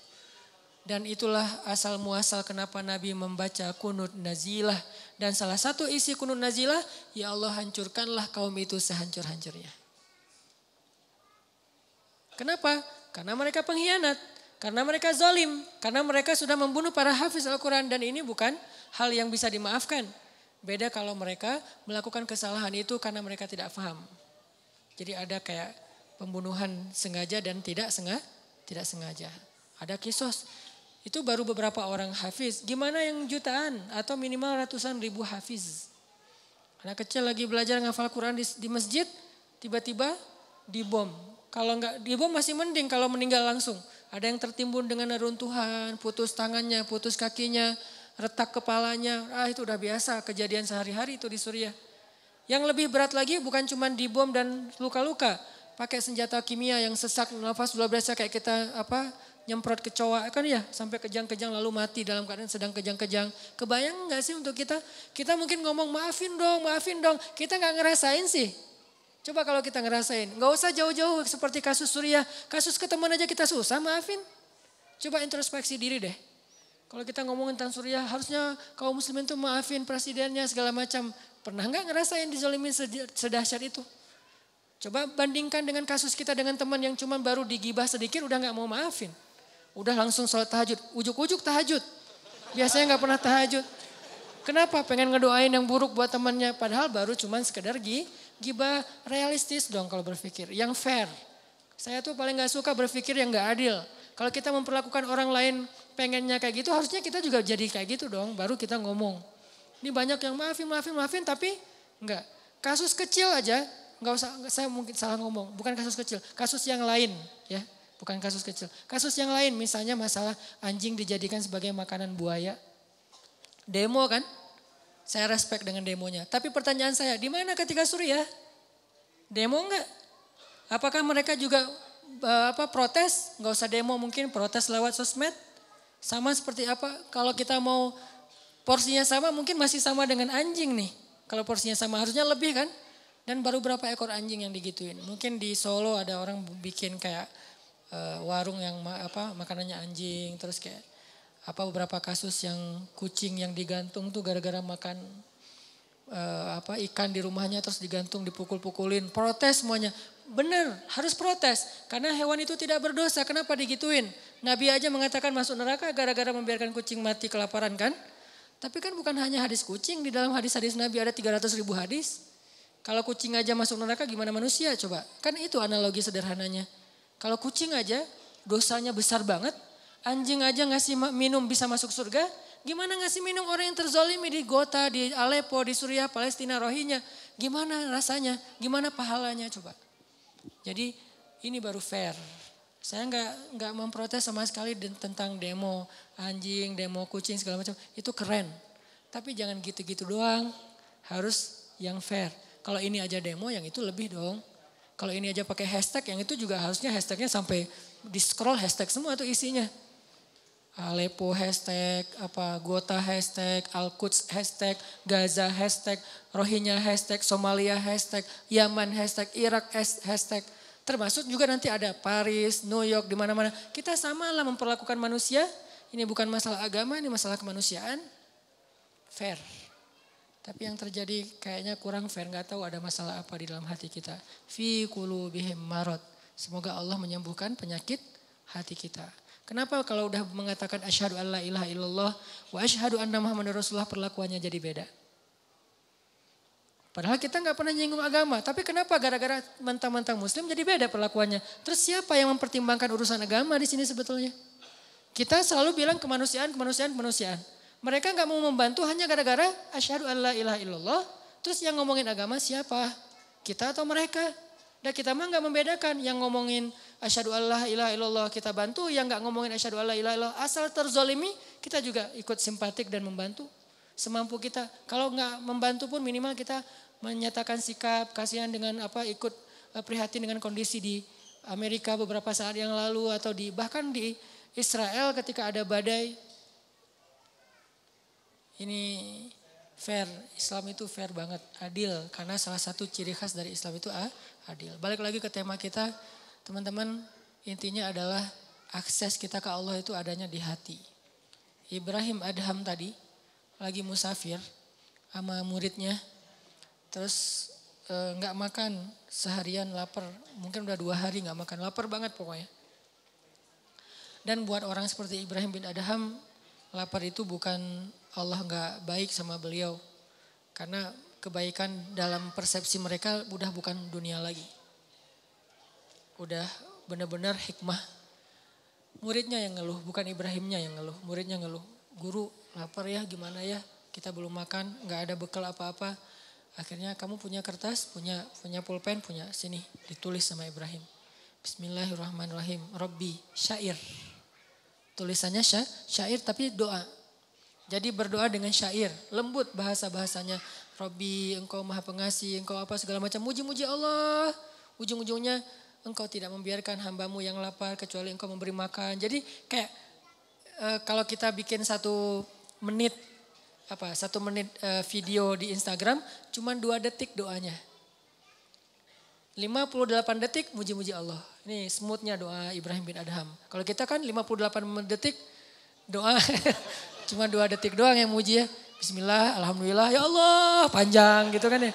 Dan 0.84 1.08
itulah 1.08 1.48
asal 1.64 1.96
muasal 1.96 2.44
kenapa 2.44 2.84
Nabi 2.84 3.16
membaca 3.16 3.72
kunut 3.80 4.12
nazilah. 4.12 4.76
Dan 5.16 5.32
salah 5.32 5.56
satu 5.56 5.88
isi 5.88 6.12
kunut 6.12 6.36
nazilah, 6.36 6.76
ya 7.16 7.32
Allah 7.32 7.56
hancurkanlah 7.56 8.28
kaum 8.28 8.52
itu 8.60 8.76
sehancur-hancurnya. 8.76 9.72
Kenapa? 12.36 12.84
Karena 13.16 13.32
mereka 13.32 13.64
pengkhianat. 13.64 14.20
Karena 14.60 14.84
mereka 14.84 15.16
zalim. 15.16 15.64
Karena 15.80 16.04
mereka 16.04 16.36
sudah 16.36 16.60
membunuh 16.60 16.92
para 16.92 17.16
hafiz 17.16 17.48
Al-Quran. 17.48 17.88
Dan 17.88 18.04
ini 18.04 18.20
bukan 18.20 18.52
hal 19.00 19.08
yang 19.08 19.32
bisa 19.32 19.48
dimaafkan. 19.48 20.04
Beda 20.64 20.88
kalau 20.88 21.12
mereka 21.12 21.60
melakukan 21.84 22.24
kesalahan 22.24 22.72
itu 22.72 22.96
karena 22.96 23.20
mereka 23.20 23.44
tidak 23.44 23.68
paham. 23.76 24.00
Jadi 24.96 25.12
ada 25.12 25.36
kayak 25.44 25.76
pembunuhan 26.16 26.72
sengaja 26.96 27.44
dan 27.44 27.60
tidak 27.60 27.92
sengaja. 27.92 28.24
Tidak 28.64 28.80
sengaja. 28.88 29.28
Ada 29.76 30.00
kisos 30.00 30.48
itu 31.04 31.20
baru 31.20 31.44
beberapa 31.44 31.84
orang 31.84 32.16
hafiz. 32.16 32.64
Gimana 32.64 32.96
yang 33.04 33.28
jutaan 33.28 33.76
atau 33.92 34.16
minimal 34.16 34.64
ratusan 34.64 34.96
ribu 34.96 35.20
hafiz. 35.20 35.92
Anak 36.80 37.04
kecil 37.04 37.28
lagi 37.28 37.44
belajar 37.44 37.76
ngafal 37.84 38.08
Quran 38.08 38.40
di, 38.40 38.44
di 38.56 38.68
masjid, 38.72 39.04
tiba-tiba 39.60 40.16
dibom. 40.64 41.12
Kalau 41.52 41.76
nggak 41.76 42.00
dibom 42.00 42.32
masih 42.32 42.56
mending 42.56 42.88
kalau 42.88 43.12
meninggal 43.12 43.44
langsung. 43.44 43.76
Ada 44.08 44.32
yang 44.32 44.40
tertimbun 44.40 44.88
dengan 44.88 45.12
neruntuhan, 45.12 46.00
putus 46.00 46.32
tangannya, 46.32 46.88
putus 46.88 47.20
kakinya, 47.20 47.76
retak 48.18 48.54
kepalanya. 48.54 49.26
Ah 49.34 49.46
itu 49.50 49.62
udah 49.62 49.78
biasa 49.78 50.22
kejadian 50.22 50.66
sehari-hari 50.66 51.18
itu 51.18 51.26
di 51.26 51.38
Suriah. 51.38 51.74
Yang 52.44 52.62
lebih 52.70 52.86
berat 52.92 53.16
lagi 53.16 53.40
bukan 53.40 53.64
cuma 53.64 53.88
dibom 53.88 54.30
dan 54.30 54.68
luka-luka. 54.76 55.40
Pakai 55.74 55.98
senjata 55.98 56.38
kimia 56.44 56.78
yang 56.78 56.94
sesak 56.94 57.34
nafas 57.34 57.74
luar 57.74 57.90
biasa 57.90 58.14
kayak 58.14 58.30
kita 58.30 58.78
apa 58.78 59.10
nyemprot 59.44 59.84
kecoa 59.84 60.24
kan 60.32 60.44
ya 60.46 60.64
sampai 60.72 60.96
kejang-kejang 61.02 61.52
lalu 61.52 61.68
mati 61.68 62.00
dalam 62.06 62.24
keadaan 62.24 62.46
sedang 62.46 62.70
kejang-kejang. 62.70 63.28
Kebayang 63.58 64.06
nggak 64.06 64.22
sih 64.22 64.38
untuk 64.38 64.54
kita? 64.54 64.78
Kita 65.10 65.34
mungkin 65.34 65.60
ngomong 65.66 65.90
maafin 65.90 66.32
dong, 66.38 66.62
maafin 66.62 67.02
dong. 67.02 67.18
Kita 67.34 67.58
nggak 67.58 67.74
ngerasain 67.80 68.24
sih. 68.30 68.54
Coba 69.24 69.40
kalau 69.40 69.64
kita 69.64 69.80
ngerasain, 69.80 70.36
nggak 70.36 70.50
usah 70.52 70.68
jauh-jauh 70.68 71.24
seperti 71.24 71.64
kasus 71.64 71.88
Suriah, 71.88 72.28
kasus 72.52 72.76
ketemuan 72.76 73.08
aja 73.16 73.24
kita 73.24 73.48
susah 73.48 73.80
maafin. 73.80 74.20
Coba 75.00 75.24
introspeksi 75.24 75.80
diri 75.80 75.96
deh. 75.96 76.33
Kalau 76.94 77.02
kita 77.02 77.26
ngomongin 77.26 77.58
tentang 77.58 77.74
Suriah, 77.74 78.06
harusnya 78.06 78.54
kaum 78.78 78.94
muslimin 78.94 79.26
tuh 79.26 79.34
maafin 79.34 79.82
presidennya 79.82 80.46
segala 80.46 80.70
macam. 80.70 81.10
Pernah 81.42 81.66
nggak 81.66 81.90
ngerasain 81.90 82.30
dizolimin 82.30 82.70
sedahsyat 83.10 83.66
itu? 83.66 83.82
Coba 84.78 85.10
bandingkan 85.10 85.66
dengan 85.66 85.82
kasus 85.90 86.14
kita 86.14 86.38
dengan 86.38 86.54
teman 86.54 86.78
yang 86.78 86.94
cuma 86.94 87.18
baru 87.18 87.42
digibah 87.42 87.90
sedikit 87.90 88.22
udah 88.22 88.38
nggak 88.38 88.54
mau 88.54 88.70
maafin. 88.70 89.10
Udah 89.74 89.90
langsung 89.90 90.30
sholat 90.30 90.46
tahajud. 90.46 90.78
Ujuk-ujuk 90.94 91.42
tahajud. 91.42 91.82
Biasanya 92.54 92.94
nggak 92.94 93.02
pernah 93.02 93.18
tahajud. 93.18 93.64
Kenapa? 94.46 94.86
Pengen 94.86 95.10
ngedoain 95.10 95.50
yang 95.50 95.66
buruk 95.66 95.98
buat 95.98 96.14
temannya. 96.14 96.54
Padahal 96.54 96.86
baru 96.86 97.18
cuman 97.18 97.42
sekedar 97.42 97.74
gibah 98.38 98.86
realistis 99.02 99.66
dong 99.66 99.90
kalau 99.90 100.06
berpikir. 100.06 100.46
Yang 100.54 100.78
fair. 100.78 101.10
Saya 101.74 102.06
tuh 102.06 102.14
paling 102.14 102.38
nggak 102.38 102.54
suka 102.54 102.70
berpikir 102.70 103.18
yang 103.18 103.34
nggak 103.34 103.46
adil. 103.50 103.82
Kalau 104.14 104.30
kita 104.30 104.54
memperlakukan 104.54 105.10
orang 105.10 105.34
lain 105.34 105.54
pengennya 105.94 106.36
kayak 106.42 106.62
gitu, 106.62 106.70
harusnya 106.70 107.00
kita 107.00 107.18
juga 107.22 107.40
jadi 107.40 107.66
kayak 107.66 107.86
gitu 107.98 108.06
dong. 108.10 108.34
Baru 108.34 108.54
kita 108.58 108.78
ngomong. 108.78 109.18
Ini 109.80 109.90
banyak 109.90 110.18
yang 110.18 110.34
maafin, 110.34 110.66
maafin, 110.68 110.94
maafin, 110.94 111.22
tapi 111.24 111.56
enggak. 112.02 112.22
Kasus 112.62 112.96
kecil 112.96 113.28
aja, 113.30 113.64
nggak 114.00 114.14
usah, 114.16 114.30
saya 114.48 114.66
mungkin 114.68 114.96
salah 114.96 115.20
ngomong. 115.20 115.52
Bukan 115.56 115.76
kasus 115.76 115.94
kecil, 115.94 116.18
kasus 116.32 116.62
yang 116.64 116.82
lain, 116.82 117.12
ya. 117.48 117.60
Bukan 118.00 118.18
kasus 118.20 118.42
kecil. 118.42 118.68
Kasus 118.90 119.14
yang 119.16 119.30
lain 119.32 119.54
misalnya 119.54 119.94
masalah 119.94 120.34
anjing 120.60 120.98
dijadikan 120.98 121.40
sebagai 121.40 121.70
makanan 121.72 122.12
buaya. 122.12 122.58
Demo 123.64 124.04
kan? 124.10 124.20
Saya 125.04 125.28
respect 125.28 125.64
dengan 125.64 125.84
demonya. 125.84 126.24
Tapi 126.28 126.48
pertanyaan 126.48 126.96
saya, 126.96 127.16
di 127.16 127.28
mana 127.28 127.56
ketika 127.56 127.84
Suriah? 127.84 128.24
Demo 129.28 129.60
enggak? 129.60 129.86
Apakah 130.68 131.04
mereka 131.04 131.36
juga 131.36 131.64
uh, 132.24 132.46
apa 132.52 132.68
protes? 132.72 133.36
Enggak 133.36 133.52
usah 133.52 133.68
demo 133.68 133.94
mungkin 134.00 134.32
protes 134.32 134.68
lewat 134.68 134.96
sosmed. 134.96 135.32
Sama 136.04 136.36
seperti 136.36 136.68
apa? 136.68 136.92
Kalau 137.08 137.32
kita 137.32 137.56
mau 137.64 137.96
porsinya 138.68 139.00
sama 139.08 139.32
mungkin 139.32 139.56
masih 139.56 139.80
sama 139.80 140.04
dengan 140.04 140.28
anjing 140.36 140.76
nih. 140.76 140.92
Kalau 141.24 141.48
porsinya 141.48 141.72
sama 141.72 141.96
harusnya 141.96 142.28
lebih 142.28 142.52
kan? 142.52 142.68
Dan 143.24 143.40
baru 143.40 143.64
berapa 143.64 143.88
ekor 143.88 144.12
anjing 144.12 144.44
yang 144.44 144.52
digituin. 144.52 145.00
Mungkin 145.00 145.40
di 145.40 145.56
Solo 145.56 145.96
ada 145.96 146.20
orang 146.20 146.44
bikin 146.60 147.00
kayak 147.00 147.24
uh, 147.88 148.20
warung 148.20 148.60
yang 148.60 148.76
ma 148.84 149.00
apa 149.00 149.32
makanannya 149.32 149.80
anjing 149.80 150.36
terus 150.36 150.60
kayak 150.60 150.84
apa 151.48 151.64
beberapa 151.72 151.96
kasus 152.04 152.36
yang 152.44 152.60
kucing 152.92 153.40
yang 153.40 153.56
digantung 153.56 154.12
tuh 154.12 154.20
gara-gara 154.20 154.60
makan 154.60 155.00
uh, 156.12 156.60
apa 156.60 156.76
ikan 156.92 157.16
di 157.16 157.24
rumahnya 157.24 157.64
terus 157.64 157.80
digantung 157.80 158.28
dipukul-pukulin, 158.28 159.08
protes 159.08 159.64
semuanya. 159.64 159.88
Benar, 160.24 160.80
harus 160.96 161.12
protes 161.12 161.84
karena 161.92 162.08
hewan 162.16 162.40
itu 162.40 162.56
tidak 162.56 162.80
berdosa. 162.80 163.20
Kenapa 163.28 163.52
digituin? 163.52 164.08
Nabi 164.40 164.72
aja 164.72 164.88
mengatakan 164.88 165.32
masuk 165.36 165.52
neraka 165.56 165.92
gara-gara 165.92 166.32
membiarkan 166.32 166.72
kucing 166.72 167.00
mati 167.04 167.28
kelaparan 167.28 167.76
kan? 167.76 167.92
Tapi 168.56 168.80
kan 168.80 168.96
bukan 168.96 169.12
hanya 169.20 169.44
hadis 169.44 169.60
kucing, 169.60 170.00
di 170.00 170.08
dalam 170.08 170.32
hadis-hadis 170.32 170.80
Nabi 170.80 170.96
ada 170.96 171.12
300 171.12 171.44
ribu 171.60 171.76
hadis. 171.76 172.32
Kalau 172.80 173.04
kucing 173.04 173.36
aja 173.36 173.52
masuk 173.52 173.76
neraka 173.76 174.08
gimana 174.08 174.32
manusia 174.32 174.72
coba? 174.80 175.04
Kan 175.20 175.36
itu 175.36 175.60
analogi 175.60 176.00
sederhananya. 176.00 176.64
Kalau 177.20 177.36
kucing 177.36 177.76
aja 177.76 178.00
dosanya 178.48 178.96
besar 178.96 179.20
banget, 179.24 179.52
anjing 180.04 180.40
aja 180.40 180.64
ngasih 180.64 180.96
minum 181.12 181.44
bisa 181.44 181.68
masuk 181.68 181.92
surga, 181.92 182.24
Gimana 182.64 182.96
ngasih 182.96 183.20
minum 183.20 183.44
orang 183.44 183.68
yang 183.68 183.76
terzolimi 183.76 184.32
di 184.32 184.40
Gota, 184.40 184.88
di 184.88 185.12
Aleppo, 185.12 185.60
di 185.60 185.76
Suriah, 185.76 186.08
Palestina, 186.08 186.56
Rohingya. 186.56 186.96
Gimana 187.36 187.92
rasanya? 187.92 188.40
Gimana 188.56 188.88
pahalanya 188.88 189.52
coba? 189.52 189.76
Jadi 190.64 190.96
ini 191.44 191.60
baru 191.60 191.80
fair. 191.80 192.16
Saya 192.84 193.08
nggak 193.08 193.56
nggak 193.56 193.72
memprotes 193.72 194.24
sama 194.24 194.44
sekali 194.44 194.76
tentang 194.76 195.40
demo 195.40 195.88
anjing, 196.20 196.76
demo 196.76 197.08
kucing 197.08 197.40
segala 197.40 197.60
macam. 197.60 197.72
Itu 197.96 198.12
keren. 198.12 198.48
Tapi 199.08 199.32
jangan 199.32 199.60
gitu-gitu 199.60 200.04
doang. 200.04 200.52
Harus 201.08 201.68
yang 201.80 202.00
fair. 202.00 202.32
Kalau 202.64 202.80
ini 202.80 203.00
aja 203.00 203.20
demo, 203.20 203.52
yang 203.52 203.64
itu 203.64 203.84
lebih 203.84 204.16
dong. 204.16 204.40
Kalau 204.96 205.12
ini 205.12 205.28
aja 205.32 205.44
pakai 205.44 205.68
hashtag, 205.68 206.16
yang 206.16 206.20
itu 206.24 206.32
juga 206.32 206.56
harusnya 206.56 206.88
hashtagnya 206.88 207.28
sampai 207.28 207.68
di 208.00 208.20
scroll 208.20 208.56
hashtag 208.56 208.88
semua 208.88 209.12
tuh 209.18 209.28
isinya. 209.28 209.68
Aleppo 210.74 211.30
hashtag, 211.30 212.02
apa 212.18 212.58
Gota 212.58 212.98
hashtag, 212.98 213.62
Al-Quds 213.70 214.26
hashtag, 214.34 214.74
Gaza 215.06 215.46
hashtag, 215.46 216.02
Rohingya 216.34 216.82
hashtag, 216.82 217.22
Somalia 217.22 217.78
hashtag, 217.78 218.26
Yaman 218.50 218.90
hashtag, 218.90 219.30
Irak 219.38 219.70
hashtag. 220.02 220.42
Termasuk 220.82 221.30
juga 221.30 221.46
nanti 221.46 221.70
ada 221.70 221.94
Paris, 221.94 222.66
New 222.66 222.82
York, 222.82 223.06
di 223.06 223.14
mana-mana. 223.14 223.54
Kita 223.70 223.94
sama 223.94 224.34
lah 224.34 224.42
memperlakukan 224.42 224.98
manusia. 224.98 225.46
Ini 225.94 226.02
bukan 226.10 226.26
masalah 226.26 226.58
agama, 226.66 226.98
ini 226.98 227.06
masalah 227.06 227.38
kemanusiaan. 227.38 228.02
Fair. 229.06 229.38
Tapi 230.44 230.66
yang 230.66 230.74
terjadi 230.74 231.24
kayaknya 231.38 231.78
kurang 231.78 232.10
fair. 232.10 232.26
Gak 232.28 232.50
tahu 232.50 232.66
ada 232.66 232.82
masalah 232.82 233.22
apa 233.22 233.32
di 233.38 233.46
dalam 233.46 233.64
hati 233.64 233.86
kita. 233.86 234.12
Fi 234.50 234.90
bihim 235.30 235.56
marot. 235.56 236.02
Semoga 236.34 236.74
Allah 236.74 236.98
menyembuhkan 236.98 237.54
penyakit 237.54 238.02
hati 238.52 238.74
kita. 238.74 239.06
Kenapa 239.44 239.76
kalau 239.84 240.08
udah 240.08 240.24
mengatakan 240.32 240.80
asyhadu 240.88 241.20
alla 241.20 241.36
ilaha 241.44 241.68
illallah 241.68 242.12
wa 242.48 242.58
asyhadu 242.64 242.96
anna 242.96 243.20
muhammadar 243.20 243.52
rasulullah 243.52 243.84
perlakuannya 243.84 244.40
jadi 244.40 244.56
beda? 244.56 244.86
Padahal 246.94 247.18
kita 247.18 247.42
nggak 247.42 247.58
pernah 247.58 247.74
nyinggung 247.74 248.00
agama, 248.00 248.38
tapi 248.38 248.62
kenapa 248.62 248.94
gara-gara 249.02 249.42
mentang-mentang 249.58 250.14
muslim 250.14 250.46
jadi 250.46 250.62
beda 250.62 250.86
perlakuannya? 250.86 251.42
Terus 251.66 251.82
siapa 251.82 252.14
yang 252.14 252.30
mempertimbangkan 252.32 252.86
urusan 252.86 253.18
agama 253.18 253.58
di 253.58 253.66
sini 253.66 253.82
sebetulnya? 253.82 254.30
Kita 255.10 255.42
selalu 255.42 255.74
bilang 255.74 255.98
kemanusiaan, 255.98 256.54
kemanusiaan, 256.54 256.94
kemanusiaan. 256.94 257.38
Mereka 257.82 258.14
nggak 258.14 258.28
mau 258.30 258.38
membantu 258.40 258.86
hanya 258.86 259.04
gara-gara 259.10 259.44
asyhadu 259.74 260.06
alla 260.06 260.32
ilaha 260.32 260.58
illallah. 260.62 261.02
Terus 261.44 261.60
yang 261.60 261.76
ngomongin 261.76 262.06
agama 262.08 262.40
siapa? 262.40 262.88
Kita 263.44 263.76
atau 263.76 263.84
mereka? 263.84 264.22
Dan 264.80 264.94
kita 264.94 265.12
mah 265.12 265.28
nggak 265.28 265.44
membedakan 265.44 265.94
yang 266.00 266.22
ngomongin 266.22 266.72
asyhadu 267.02 267.34
alla 267.34 267.66
ilaha 267.66 267.90
illallah 267.94 268.26
kita 268.30 268.54
bantu, 268.54 268.86
yang 268.92 269.08
nggak 269.10 269.22
ngomongin 269.24 269.54
asyhadu 269.56 269.80
alla 269.80 269.94
ilaha 269.94 270.14
illallah 270.14 270.36
asal 270.42 270.68
terzolimi 270.70 271.30
kita 271.58 271.80
juga 271.80 272.10
ikut 272.18 272.38
simpatik 272.38 272.92
dan 272.92 273.02
membantu 273.02 273.48
semampu 273.94 274.36
kita. 274.42 274.66
Kalau 274.90 275.10
nggak 275.14 275.42
membantu 275.42 275.86
pun 275.86 276.02
minimal 276.02 276.34
kita 276.34 276.60
menyatakan 277.00 277.58
sikap 277.60 278.10
kasihan 278.16 278.50
dengan 278.50 278.82
apa 278.82 279.06
ikut 279.06 279.32
eh, 279.76 279.84
prihatin 279.84 280.24
dengan 280.24 280.38
kondisi 280.42 280.78
di 280.82 280.96
Amerika 281.50 281.94
beberapa 281.94 282.32
saat 282.32 282.56
yang 282.56 282.72
lalu 282.72 283.12
atau 283.12 283.36
di 283.36 283.52
bahkan 283.52 283.92
di 283.92 284.16
Israel 284.56 285.12
ketika 285.12 285.50
ada 285.50 285.62
badai. 285.66 286.16
Ini 288.54 288.82
fair, 289.74 290.06
Islam 290.38 290.70
itu 290.70 290.86
fair 290.86 291.10
banget, 291.10 291.42
adil 291.58 291.90
karena 292.14 292.38
salah 292.38 292.62
satu 292.62 292.86
ciri 292.86 293.10
khas 293.10 293.34
dari 293.34 293.50
Islam 293.50 293.74
itu 293.76 293.90
ah, 293.90 294.08
adil. 294.46 294.72
Balik 294.78 295.02
lagi 295.02 295.18
ke 295.18 295.26
tema 295.26 295.58
kita, 295.58 295.90
teman-teman, 296.44 297.00
intinya 297.48 297.88
adalah 297.88 298.20
akses 298.76 299.16
kita 299.16 299.40
ke 299.40 299.48
Allah 299.48 299.80
itu 299.80 299.96
adanya 299.96 300.28
di 300.28 300.36
hati. 300.38 300.76
Ibrahim 301.72 302.20
Adham 302.20 302.60
tadi 302.60 302.92
lagi 303.56 303.80
musafir 303.80 304.36
sama 305.08 305.40
muridnya, 305.40 305.96
terus 306.92 307.48
eh, 307.88 308.12
nggak 308.20 308.34
e, 308.34 308.38
makan 308.38 308.72
seharian 309.08 309.72
lapar, 309.72 310.04
mungkin 310.36 310.68
udah 310.68 310.76
dua 310.76 310.94
hari 311.00 311.24
nggak 311.24 311.38
makan, 311.38 311.58
lapar 311.64 311.88
banget 311.88 312.12
pokoknya. 312.12 312.44
Dan 314.24 314.44
buat 314.44 314.64
orang 314.64 314.84
seperti 314.84 315.24
Ibrahim 315.24 315.52
bin 315.52 315.64
Adham, 315.64 316.18
lapar 316.76 317.00
itu 317.04 317.24
bukan 317.24 317.60
Allah 318.18 318.40
nggak 318.44 318.72
baik 318.84 319.08
sama 319.08 319.40
beliau, 319.40 319.80
karena 320.52 320.92
kebaikan 321.24 321.72
dalam 321.96 322.34
persepsi 322.36 322.76
mereka 322.76 323.24
udah 323.32 323.48
bukan 323.48 323.78
dunia 323.88 324.20
lagi. 324.20 324.44
Udah 326.18 326.46
benar-benar 326.86 327.34
hikmah. 327.34 327.78
Muridnya 329.02 329.42
yang 329.42 329.58
ngeluh, 329.58 329.82
bukan 329.82 330.06
Ibrahimnya 330.06 330.62
yang 330.62 330.78
ngeluh. 330.78 330.96
Muridnya 331.04 331.36
ngeluh, 331.42 331.62
guru 331.98 332.30
lapar 332.54 332.86
ya 332.86 333.02
gimana 333.04 333.42
ya, 333.42 333.58
kita 333.90 334.14
belum 334.14 334.30
makan, 334.30 334.86
nggak 334.86 335.00
ada 335.10 335.14
bekal 335.18 335.42
apa-apa. 335.42 335.98
Akhirnya 336.54 336.94
kamu 336.94 337.18
punya 337.18 337.42
kertas, 337.42 337.90
punya 337.90 338.22
punya 338.38 338.62
pulpen, 338.62 339.02
punya 339.02 339.26
sini 339.34 339.58
ditulis 339.90 340.22
sama 340.22 340.46
Ibrahim. 340.46 340.78
Bismillahirrahmanirrahim. 341.42 342.62
Robbi 342.78 343.18
syair. 343.34 343.74
Tulisannya 344.94 345.42
syair 345.90 346.22
tapi 346.22 346.54
doa. 346.54 346.80
Jadi 347.66 347.90
berdoa 347.90 348.30
dengan 348.30 348.54
syair, 348.54 348.94
lembut 349.10 349.50
bahasa-bahasanya. 349.52 350.38
Robbi 350.78 351.34
engkau 351.34 351.66
maha 351.66 351.82
pengasih, 351.82 352.38
engkau 352.38 352.54
apa 352.54 352.78
segala 352.78 353.02
macam. 353.02 353.18
Muji-muji 353.18 353.66
Allah. 353.66 354.30
Ujung-ujungnya 354.78 355.42
engkau 355.84 356.08
tidak 356.08 356.32
membiarkan 356.32 356.80
hambamu 356.80 357.20
yang 357.20 357.36
lapar 357.38 357.76
kecuali 357.76 358.08
engkau 358.08 358.26
memberi 358.26 358.50
makan. 358.56 358.96
Jadi 358.96 359.20
kayak 359.46 359.70
e, 360.58 360.66
kalau 360.88 361.04
kita 361.04 361.28
bikin 361.30 361.60
satu 361.60 362.24
menit 362.64 362.96
apa 363.68 363.92
satu 363.92 364.20
menit 364.20 364.48
e, 364.64 364.80
video 364.88 365.36
di 365.36 365.52
Instagram 365.52 366.00
cuma 366.32 366.56
dua 366.56 366.80
detik 366.80 367.12
doanya. 367.12 367.52
58 369.34 370.24
detik 370.24 370.46
muji-muji 370.54 370.94
Allah. 370.94 371.18
Ini 371.44 371.66
smoothnya 371.66 372.14
doa 372.14 372.54
Ibrahim 372.54 372.86
bin 372.86 372.96
Adham. 372.96 373.26
Kalau 373.50 373.66
kita 373.66 373.84
kan 373.84 374.00
58 374.00 374.88
detik 374.88 375.18
doa 375.90 376.16
cuma 377.10 377.28
dua 377.28 377.50
detik 377.50 377.76
doang 377.76 377.98
yang 377.98 378.08
muji 378.08 378.40
ya. 378.40 378.46
Bismillah, 378.78 379.40
Alhamdulillah, 379.40 379.88
ya 379.90 380.00
Allah, 380.04 380.68
panjang 380.68 381.32
gitu 381.32 381.48
kan 381.48 381.60
ya. 381.60 381.72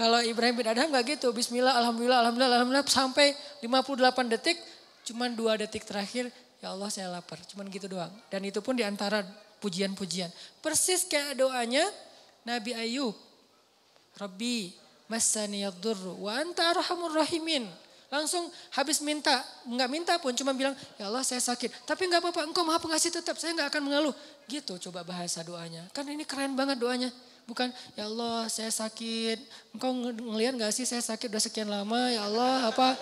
Kalau 0.00 0.16
Ibrahim 0.24 0.56
bin 0.56 0.64
Adham 0.64 0.88
gak 0.88 1.04
gitu, 1.12 1.28
Bismillah, 1.28 1.76
Alhamdulillah, 1.76 2.24
Alhamdulillah, 2.24 2.56
Alhamdulillah, 2.64 2.88
sampai 2.88 3.36
58 3.60 4.32
detik, 4.32 4.56
cuman 5.04 5.36
dua 5.36 5.60
detik 5.60 5.84
terakhir, 5.84 6.32
ya 6.64 6.72
Allah 6.72 6.88
saya 6.88 7.12
lapar, 7.12 7.36
cuman 7.44 7.68
gitu 7.68 7.84
doang. 7.84 8.08
Dan 8.32 8.48
itu 8.48 8.64
pun 8.64 8.72
di 8.72 8.80
antara 8.80 9.20
pujian-pujian. 9.60 10.32
Persis 10.64 11.04
kayak 11.04 11.36
doanya 11.36 11.84
Nabi 12.48 12.72
Ayub. 12.72 13.12
Rabbi, 14.16 14.72
masani 15.04 15.68
yadurru, 15.68 16.16
wa 16.24 16.32
anta 16.32 16.72
arhamur 16.72 17.20
rahimin. 17.20 17.68
Langsung 18.08 18.48
habis 18.72 19.04
minta, 19.04 19.44
nggak 19.68 19.88
minta 19.92 20.16
pun 20.16 20.32
cuma 20.32 20.56
bilang, 20.56 20.72
ya 20.96 21.12
Allah 21.12 21.20
saya 21.28 21.44
sakit. 21.44 21.84
Tapi 21.84 22.08
nggak 22.08 22.24
apa-apa, 22.24 22.48
engkau 22.48 22.64
maha 22.64 22.80
pengasih 22.80 23.12
tetap, 23.12 23.36
saya 23.36 23.52
nggak 23.52 23.68
akan 23.68 23.82
mengeluh. 23.84 24.16
Gitu 24.48 24.80
coba 24.88 25.04
bahasa 25.04 25.44
doanya. 25.44 25.84
Kan 25.92 26.08
ini 26.08 26.24
keren 26.24 26.56
banget 26.56 26.80
doanya. 26.80 27.12
Bukan, 27.50 27.74
ya 27.98 28.06
Allah 28.06 28.46
saya 28.46 28.70
sakit, 28.70 29.42
engkau 29.74 29.90
ngelihat 30.30 30.54
nggak 30.54 30.70
sih 30.70 30.86
saya 30.86 31.02
sakit 31.02 31.26
udah 31.26 31.42
sekian 31.42 31.66
lama, 31.66 31.98
ya 32.14 32.30
Allah 32.30 32.70
apa 32.70 32.94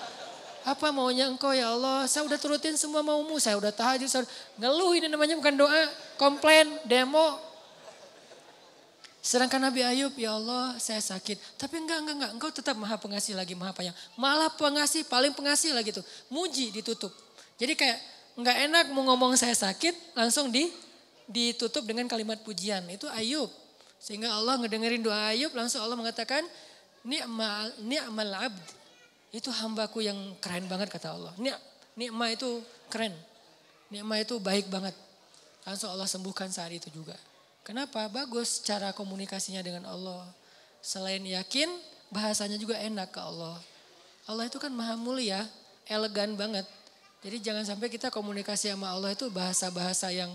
apa 0.65 0.89
maunya 0.89 1.29
engkau 1.29 1.53
ya 1.53 1.69
Allah, 1.69 2.09
saya 2.09 2.25
udah 2.25 2.41
turutin 2.41 2.73
semua 2.81 3.05
maumu, 3.05 3.37
saya 3.37 3.61
udah 3.61 3.69
tahajud, 3.69 4.09
saya 4.09 4.25
ngeluh 4.57 4.97
ini 4.97 5.13
namanya 5.13 5.37
bukan 5.37 5.53
doa, 5.53 5.83
komplain, 6.17 6.65
demo, 6.89 7.37
Sedangkan 9.29 9.61
Nabi 9.61 9.85
Ayub, 9.85 10.17
ya 10.17 10.41
Allah 10.41 10.81
saya 10.81 11.05
sakit. 11.05 11.61
Tapi 11.61 11.85
enggak, 11.85 12.01
enggak, 12.01 12.17
enggak. 12.17 12.31
Engkau 12.39 12.49
tetap 12.49 12.73
maha 12.81 12.97
pengasih 12.97 13.37
lagi, 13.37 13.53
maha 13.53 13.77
payang. 13.77 13.93
Malah 14.17 14.49
pengasih, 14.57 15.05
paling 15.05 15.37
pengasih 15.37 15.77
lagi 15.77 15.93
tuh. 15.93 16.01
Muji 16.33 16.73
ditutup. 16.73 17.13
Jadi 17.61 17.77
kayak 17.77 17.99
enggak 18.41 18.57
enak 18.65 18.85
mau 18.97 19.05
ngomong 19.13 19.37
saya 19.37 19.53
sakit, 19.53 20.17
langsung 20.17 20.49
di 20.49 20.73
ditutup 21.29 21.85
dengan 21.85 22.09
kalimat 22.09 22.41
pujian. 22.41 22.89
Itu 22.89 23.05
Ayub. 23.13 23.53
Sehingga 23.99 24.33
Allah 24.33 24.57
ngedengerin 24.63 25.03
doa 25.03 25.35
Ayub, 25.35 25.51
langsung 25.53 25.83
Allah 25.83 25.99
mengatakan, 25.99 26.47
ni'mal, 27.03 27.75
ni'mal 27.83 28.51
abd. 28.51 28.67
Itu 29.35 29.53
hambaku 29.53 30.01
yang 30.01 30.17
keren 30.41 30.65
banget 30.71 30.89
kata 30.89 31.13
Allah. 31.13 31.35
Ni'ma 31.99 32.33
itu 32.33 32.65
keren. 32.89 33.13
Ni'ma 33.93 34.23
itu 34.23 34.41
baik 34.41 34.73
banget. 34.73 34.97
Langsung 35.69 35.93
Allah 35.93 36.09
sembuhkan 36.09 36.49
saat 36.49 36.73
itu 36.73 36.89
juga. 36.89 37.19
Kenapa? 37.67 38.09
Bagus 38.09 38.65
cara 38.65 38.97
komunikasinya 38.97 39.61
dengan 39.61 39.85
Allah. 39.85 40.25
Selain 40.81 41.21
yakin, 41.21 41.69
bahasanya 42.09 42.57
juga 42.57 42.81
enak 42.81 43.13
ke 43.13 43.21
Allah. 43.21 43.61
Allah 44.25 44.49
itu 44.49 44.57
kan 44.57 44.73
maha 44.73 44.97
mulia, 44.97 45.45
elegan 45.85 46.33
banget. 46.33 46.65
Jadi 47.21 47.37
jangan 47.45 47.67
sampai 47.69 47.93
kita 47.93 48.09
komunikasi 48.09 48.73
sama 48.73 48.89
Allah 48.89 49.13
itu 49.13 49.29
bahasa-bahasa 49.29 50.09
yang 50.09 50.33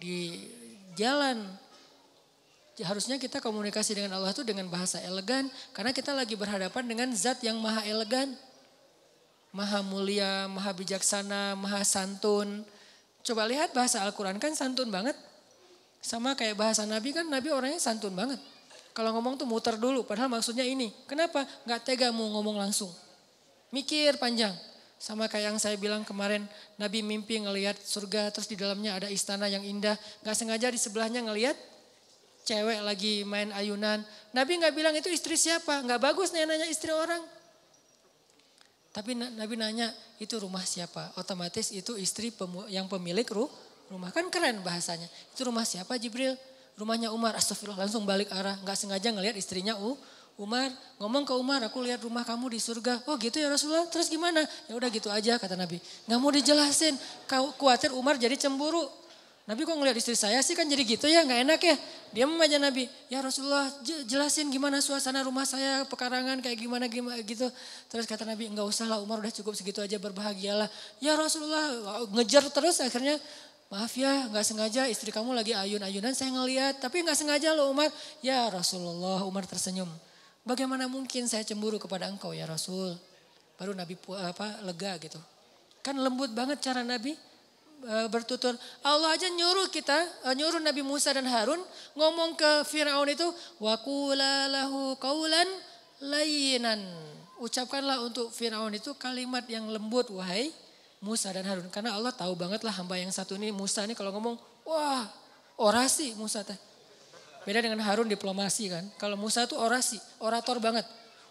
di 0.00 0.48
jalan. 0.96 1.44
Harusnya 2.80 3.20
kita 3.20 3.44
komunikasi 3.44 3.92
dengan 3.96 4.16
Allah 4.16 4.32
itu 4.32 4.44
dengan 4.44 4.68
bahasa 4.72 5.00
elegan. 5.04 5.48
Karena 5.76 5.92
kita 5.92 6.16
lagi 6.16 6.34
berhadapan 6.34 6.84
dengan 6.88 7.08
zat 7.12 7.44
yang 7.44 7.60
maha 7.60 7.84
elegan. 7.84 8.32
Maha 9.50 9.82
mulia, 9.82 10.46
maha 10.46 10.70
bijaksana, 10.72 11.58
maha 11.58 11.82
santun. 11.82 12.62
Coba 13.20 13.44
lihat 13.44 13.76
bahasa 13.76 14.00
Al-Quran 14.00 14.40
kan 14.40 14.54
santun 14.56 14.88
banget. 14.88 15.18
Sama 16.00 16.32
kayak 16.32 16.56
bahasa 16.56 16.88
Nabi 16.88 17.12
kan 17.12 17.28
Nabi 17.28 17.52
orangnya 17.52 17.76
santun 17.76 18.16
banget. 18.16 18.40
Kalau 18.96 19.14
ngomong 19.14 19.38
tuh 19.38 19.46
muter 19.46 19.76
dulu 19.76 20.02
padahal 20.02 20.32
maksudnya 20.32 20.64
ini. 20.64 20.90
Kenapa? 21.04 21.44
Gak 21.68 21.86
tega 21.86 22.10
mau 22.10 22.26
ngomong 22.26 22.58
langsung. 22.58 22.90
Mikir 23.70 24.16
panjang. 24.18 24.56
Sama 25.00 25.28
kayak 25.28 25.54
yang 25.54 25.58
saya 25.60 25.80
bilang 25.80 26.04
kemarin 26.04 26.44
Nabi 26.76 27.00
mimpi 27.00 27.40
ngelihat 27.40 27.80
surga 27.80 28.28
terus 28.34 28.50
di 28.50 28.56
dalamnya 28.58 28.96
ada 29.00 29.08
istana 29.08 29.46
yang 29.48 29.64
indah. 29.64 29.96
Gak 30.24 30.36
sengaja 30.36 30.68
di 30.72 30.80
sebelahnya 30.80 31.24
ngelihat 31.24 31.56
cewek 32.50 32.82
lagi 32.82 33.22
main 33.22 33.54
ayunan. 33.54 34.02
Nabi 34.34 34.58
gak 34.58 34.74
bilang 34.74 34.90
itu 34.98 35.06
istri 35.06 35.38
siapa. 35.38 35.86
Gak 35.86 36.02
bagus 36.02 36.34
nih 36.34 36.42
nanya 36.50 36.66
istri 36.66 36.90
orang. 36.90 37.22
Tapi 38.90 39.14
Nabi 39.14 39.54
nanya 39.54 39.94
itu 40.18 40.34
rumah 40.42 40.66
siapa? 40.66 41.14
Otomatis 41.14 41.70
itu 41.70 41.94
istri 41.94 42.34
yang 42.66 42.90
pemilik 42.90 43.26
rumah. 43.86 44.10
Kan 44.10 44.26
keren 44.34 44.66
bahasanya. 44.66 45.06
Itu 45.30 45.46
rumah 45.46 45.62
siapa 45.62 45.94
Jibril? 45.94 46.34
Rumahnya 46.74 47.14
Umar. 47.14 47.38
Astagfirullah 47.38 47.86
langsung 47.86 48.02
balik 48.02 48.34
arah. 48.34 48.58
Nggak 48.66 48.74
sengaja 48.74 49.14
ngelihat 49.14 49.38
istrinya 49.38 49.78
U. 49.78 49.94
Umar 50.40 50.72
ngomong 50.96 51.28
ke 51.28 51.36
Umar, 51.36 51.60
aku 51.68 51.84
lihat 51.84 52.00
rumah 52.00 52.24
kamu 52.24 52.56
di 52.56 52.60
surga. 52.64 53.04
Oh 53.04 53.20
gitu 53.20 53.36
ya 53.36 53.52
Rasulullah, 53.52 53.84
terus 53.92 54.08
gimana? 54.08 54.40
Ya 54.66 54.72
udah 54.72 54.88
gitu 54.88 55.12
aja 55.12 55.36
kata 55.36 55.52
Nabi. 55.52 55.76
Nggak 56.08 56.16
mau 56.16 56.32
dijelasin, 56.32 56.96
kau 57.28 57.52
khawatir 57.60 57.92
Umar 57.92 58.16
jadi 58.16 58.40
cemburu. 58.40 58.88
Nabi 59.50 59.66
kok 59.66 59.74
ngeliat 59.74 59.98
istri 59.98 60.14
saya 60.14 60.38
sih 60.46 60.54
kan 60.54 60.62
jadi 60.62 60.86
gitu 60.86 61.10
ya, 61.10 61.26
nggak 61.26 61.40
enak 61.42 61.60
ya. 61.66 61.76
Dia 62.14 62.26
aja 62.30 62.58
Nabi, 62.62 62.86
ya 63.10 63.18
Rasulullah 63.18 63.66
jelasin 64.06 64.46
gimana 64.46 64.78
suasana 64.78 65.26
rumah 65.26 65.42
saya, 65.42 65.82
pekarangan 65.90 66.38
kayak 66.38 66.54
gimana 66.54 66.86
gimana 66.86 67.18
gitu. 67.26 67.50
Terus 67.90 68.06
kata 68.06 68.22
Nabi, 68.22 68.46
nggak 68.46 68.62
usah 68.62 68.86
lah 68.86 69.02
Umar 69.02 69.18
udah 69.18 69.34
cukup 69.34 69.58
segitu 69.58 69.82
aja 69.82 69.98
berbahagialah. 69.98 70.70
Ya 71.02 71.18
Rasulullah 71.18 71.66
ngejar 72.14 72.46
terus 72.54 72.78
akhirnya 72.78 73.18
Maaf 73.70 73.94
ya, 73.94 74.26
nggak 74.26 74.42
sengaja 74.42 74.82
istri 74.90 75.14
kamu 75.14 75.30
lagi 75.30 75.54
ayun-ayunan 75.54 76.10
saya 76.10 76.34
ngeliat, 76.34 76.82
tapi 76.82 77.06
nggak 77.06 77.14
sengaja 77.14 77.54
loh 77.54 77.70
Umar. 77.70 77.86
Ya 78.18 78.50
Rasulullah, 78.50 79.22
Umar 79.22 79.46
tersenyum. 79.46 79.86
Bagaimana 80.42 80.90
mungkin 80.90 81.30
saya 81.30 81.46
cemburu 81.46 81.78
kepada 81.78 82.10
engkau 82.10 82.34
ya 82.34 82.50
Rasul? 82.50 82.98
Baru 83.54 83.70
Nabi 83.70 83.94
apa 84.26 84.58
lega 84.66 84.98
gitu. 84.98 85.22
Kan 85.86 86.02
lembut 86.02 86.34
banget 86.34 86.58
cara 86.58 86.82
Nabi 86.82 87.14
bertutur. 88.12 88.54
Allah 88.84 89.16
aja 89.16 89.28
nyuruh 89.32 89.72
kita, 89.72 89.96
eh, 90.28 90.34
nyuruh 90.36 90.60
Nabi 90.60 90.84
Musa 90.84 91.16
dan 91.16 91.24
Harun 91.24 91.60
ngomong 91.96 92.36
ke 92.36 92.68
Firaun 92.68 93.08
itu 93.08 93.24
waqula 93.56 94.48
lahu 94.52 94.96
qaulan 95.00 95.48
layinan. 96.04 96.80
Ucapkanlah 97.40 98.04
untuk 98.04 98.28
Firaun 98.28 98.76
itu 98.76 98.92
kalimat 99.00 99.44
yang 99.48 99.64
lembut 99.72 100.12
wahai 100.12 100.52
Musa 101.00 101.32
dan 101.32 101.48
Harun 101.48 101.72
karena 101.72 101.96
Allah 101.96 102.12
tahu 102.12 102.36
banget 102.36 102.60
lah 102.60 102.76
hamba 102.76 103.00
yang 103.00 103.08
satu 103.08 103.32
ini 103.40 103.48
Musa 103.48 103.88
ini 103.88 103.96
kalau 103.96 104.12
ngomong 104.12 104.36
wah 104.68 105.08
orasi 105.56 106.12
Musa 106.20 106.44
teh. 106.44 106.56
Beda 107.48 107.64
dengan 107.64 107.80
Harun 107.80 108.04
diplomasi 108.04 108.68
kan. 108.68 108.84
Kalau 109.00 109.16
Musa 109.16 109.48
itu 109.48 109.56
orasi, 109.56 109.96
orator 110.20 110.60
banget. 110.60 110.84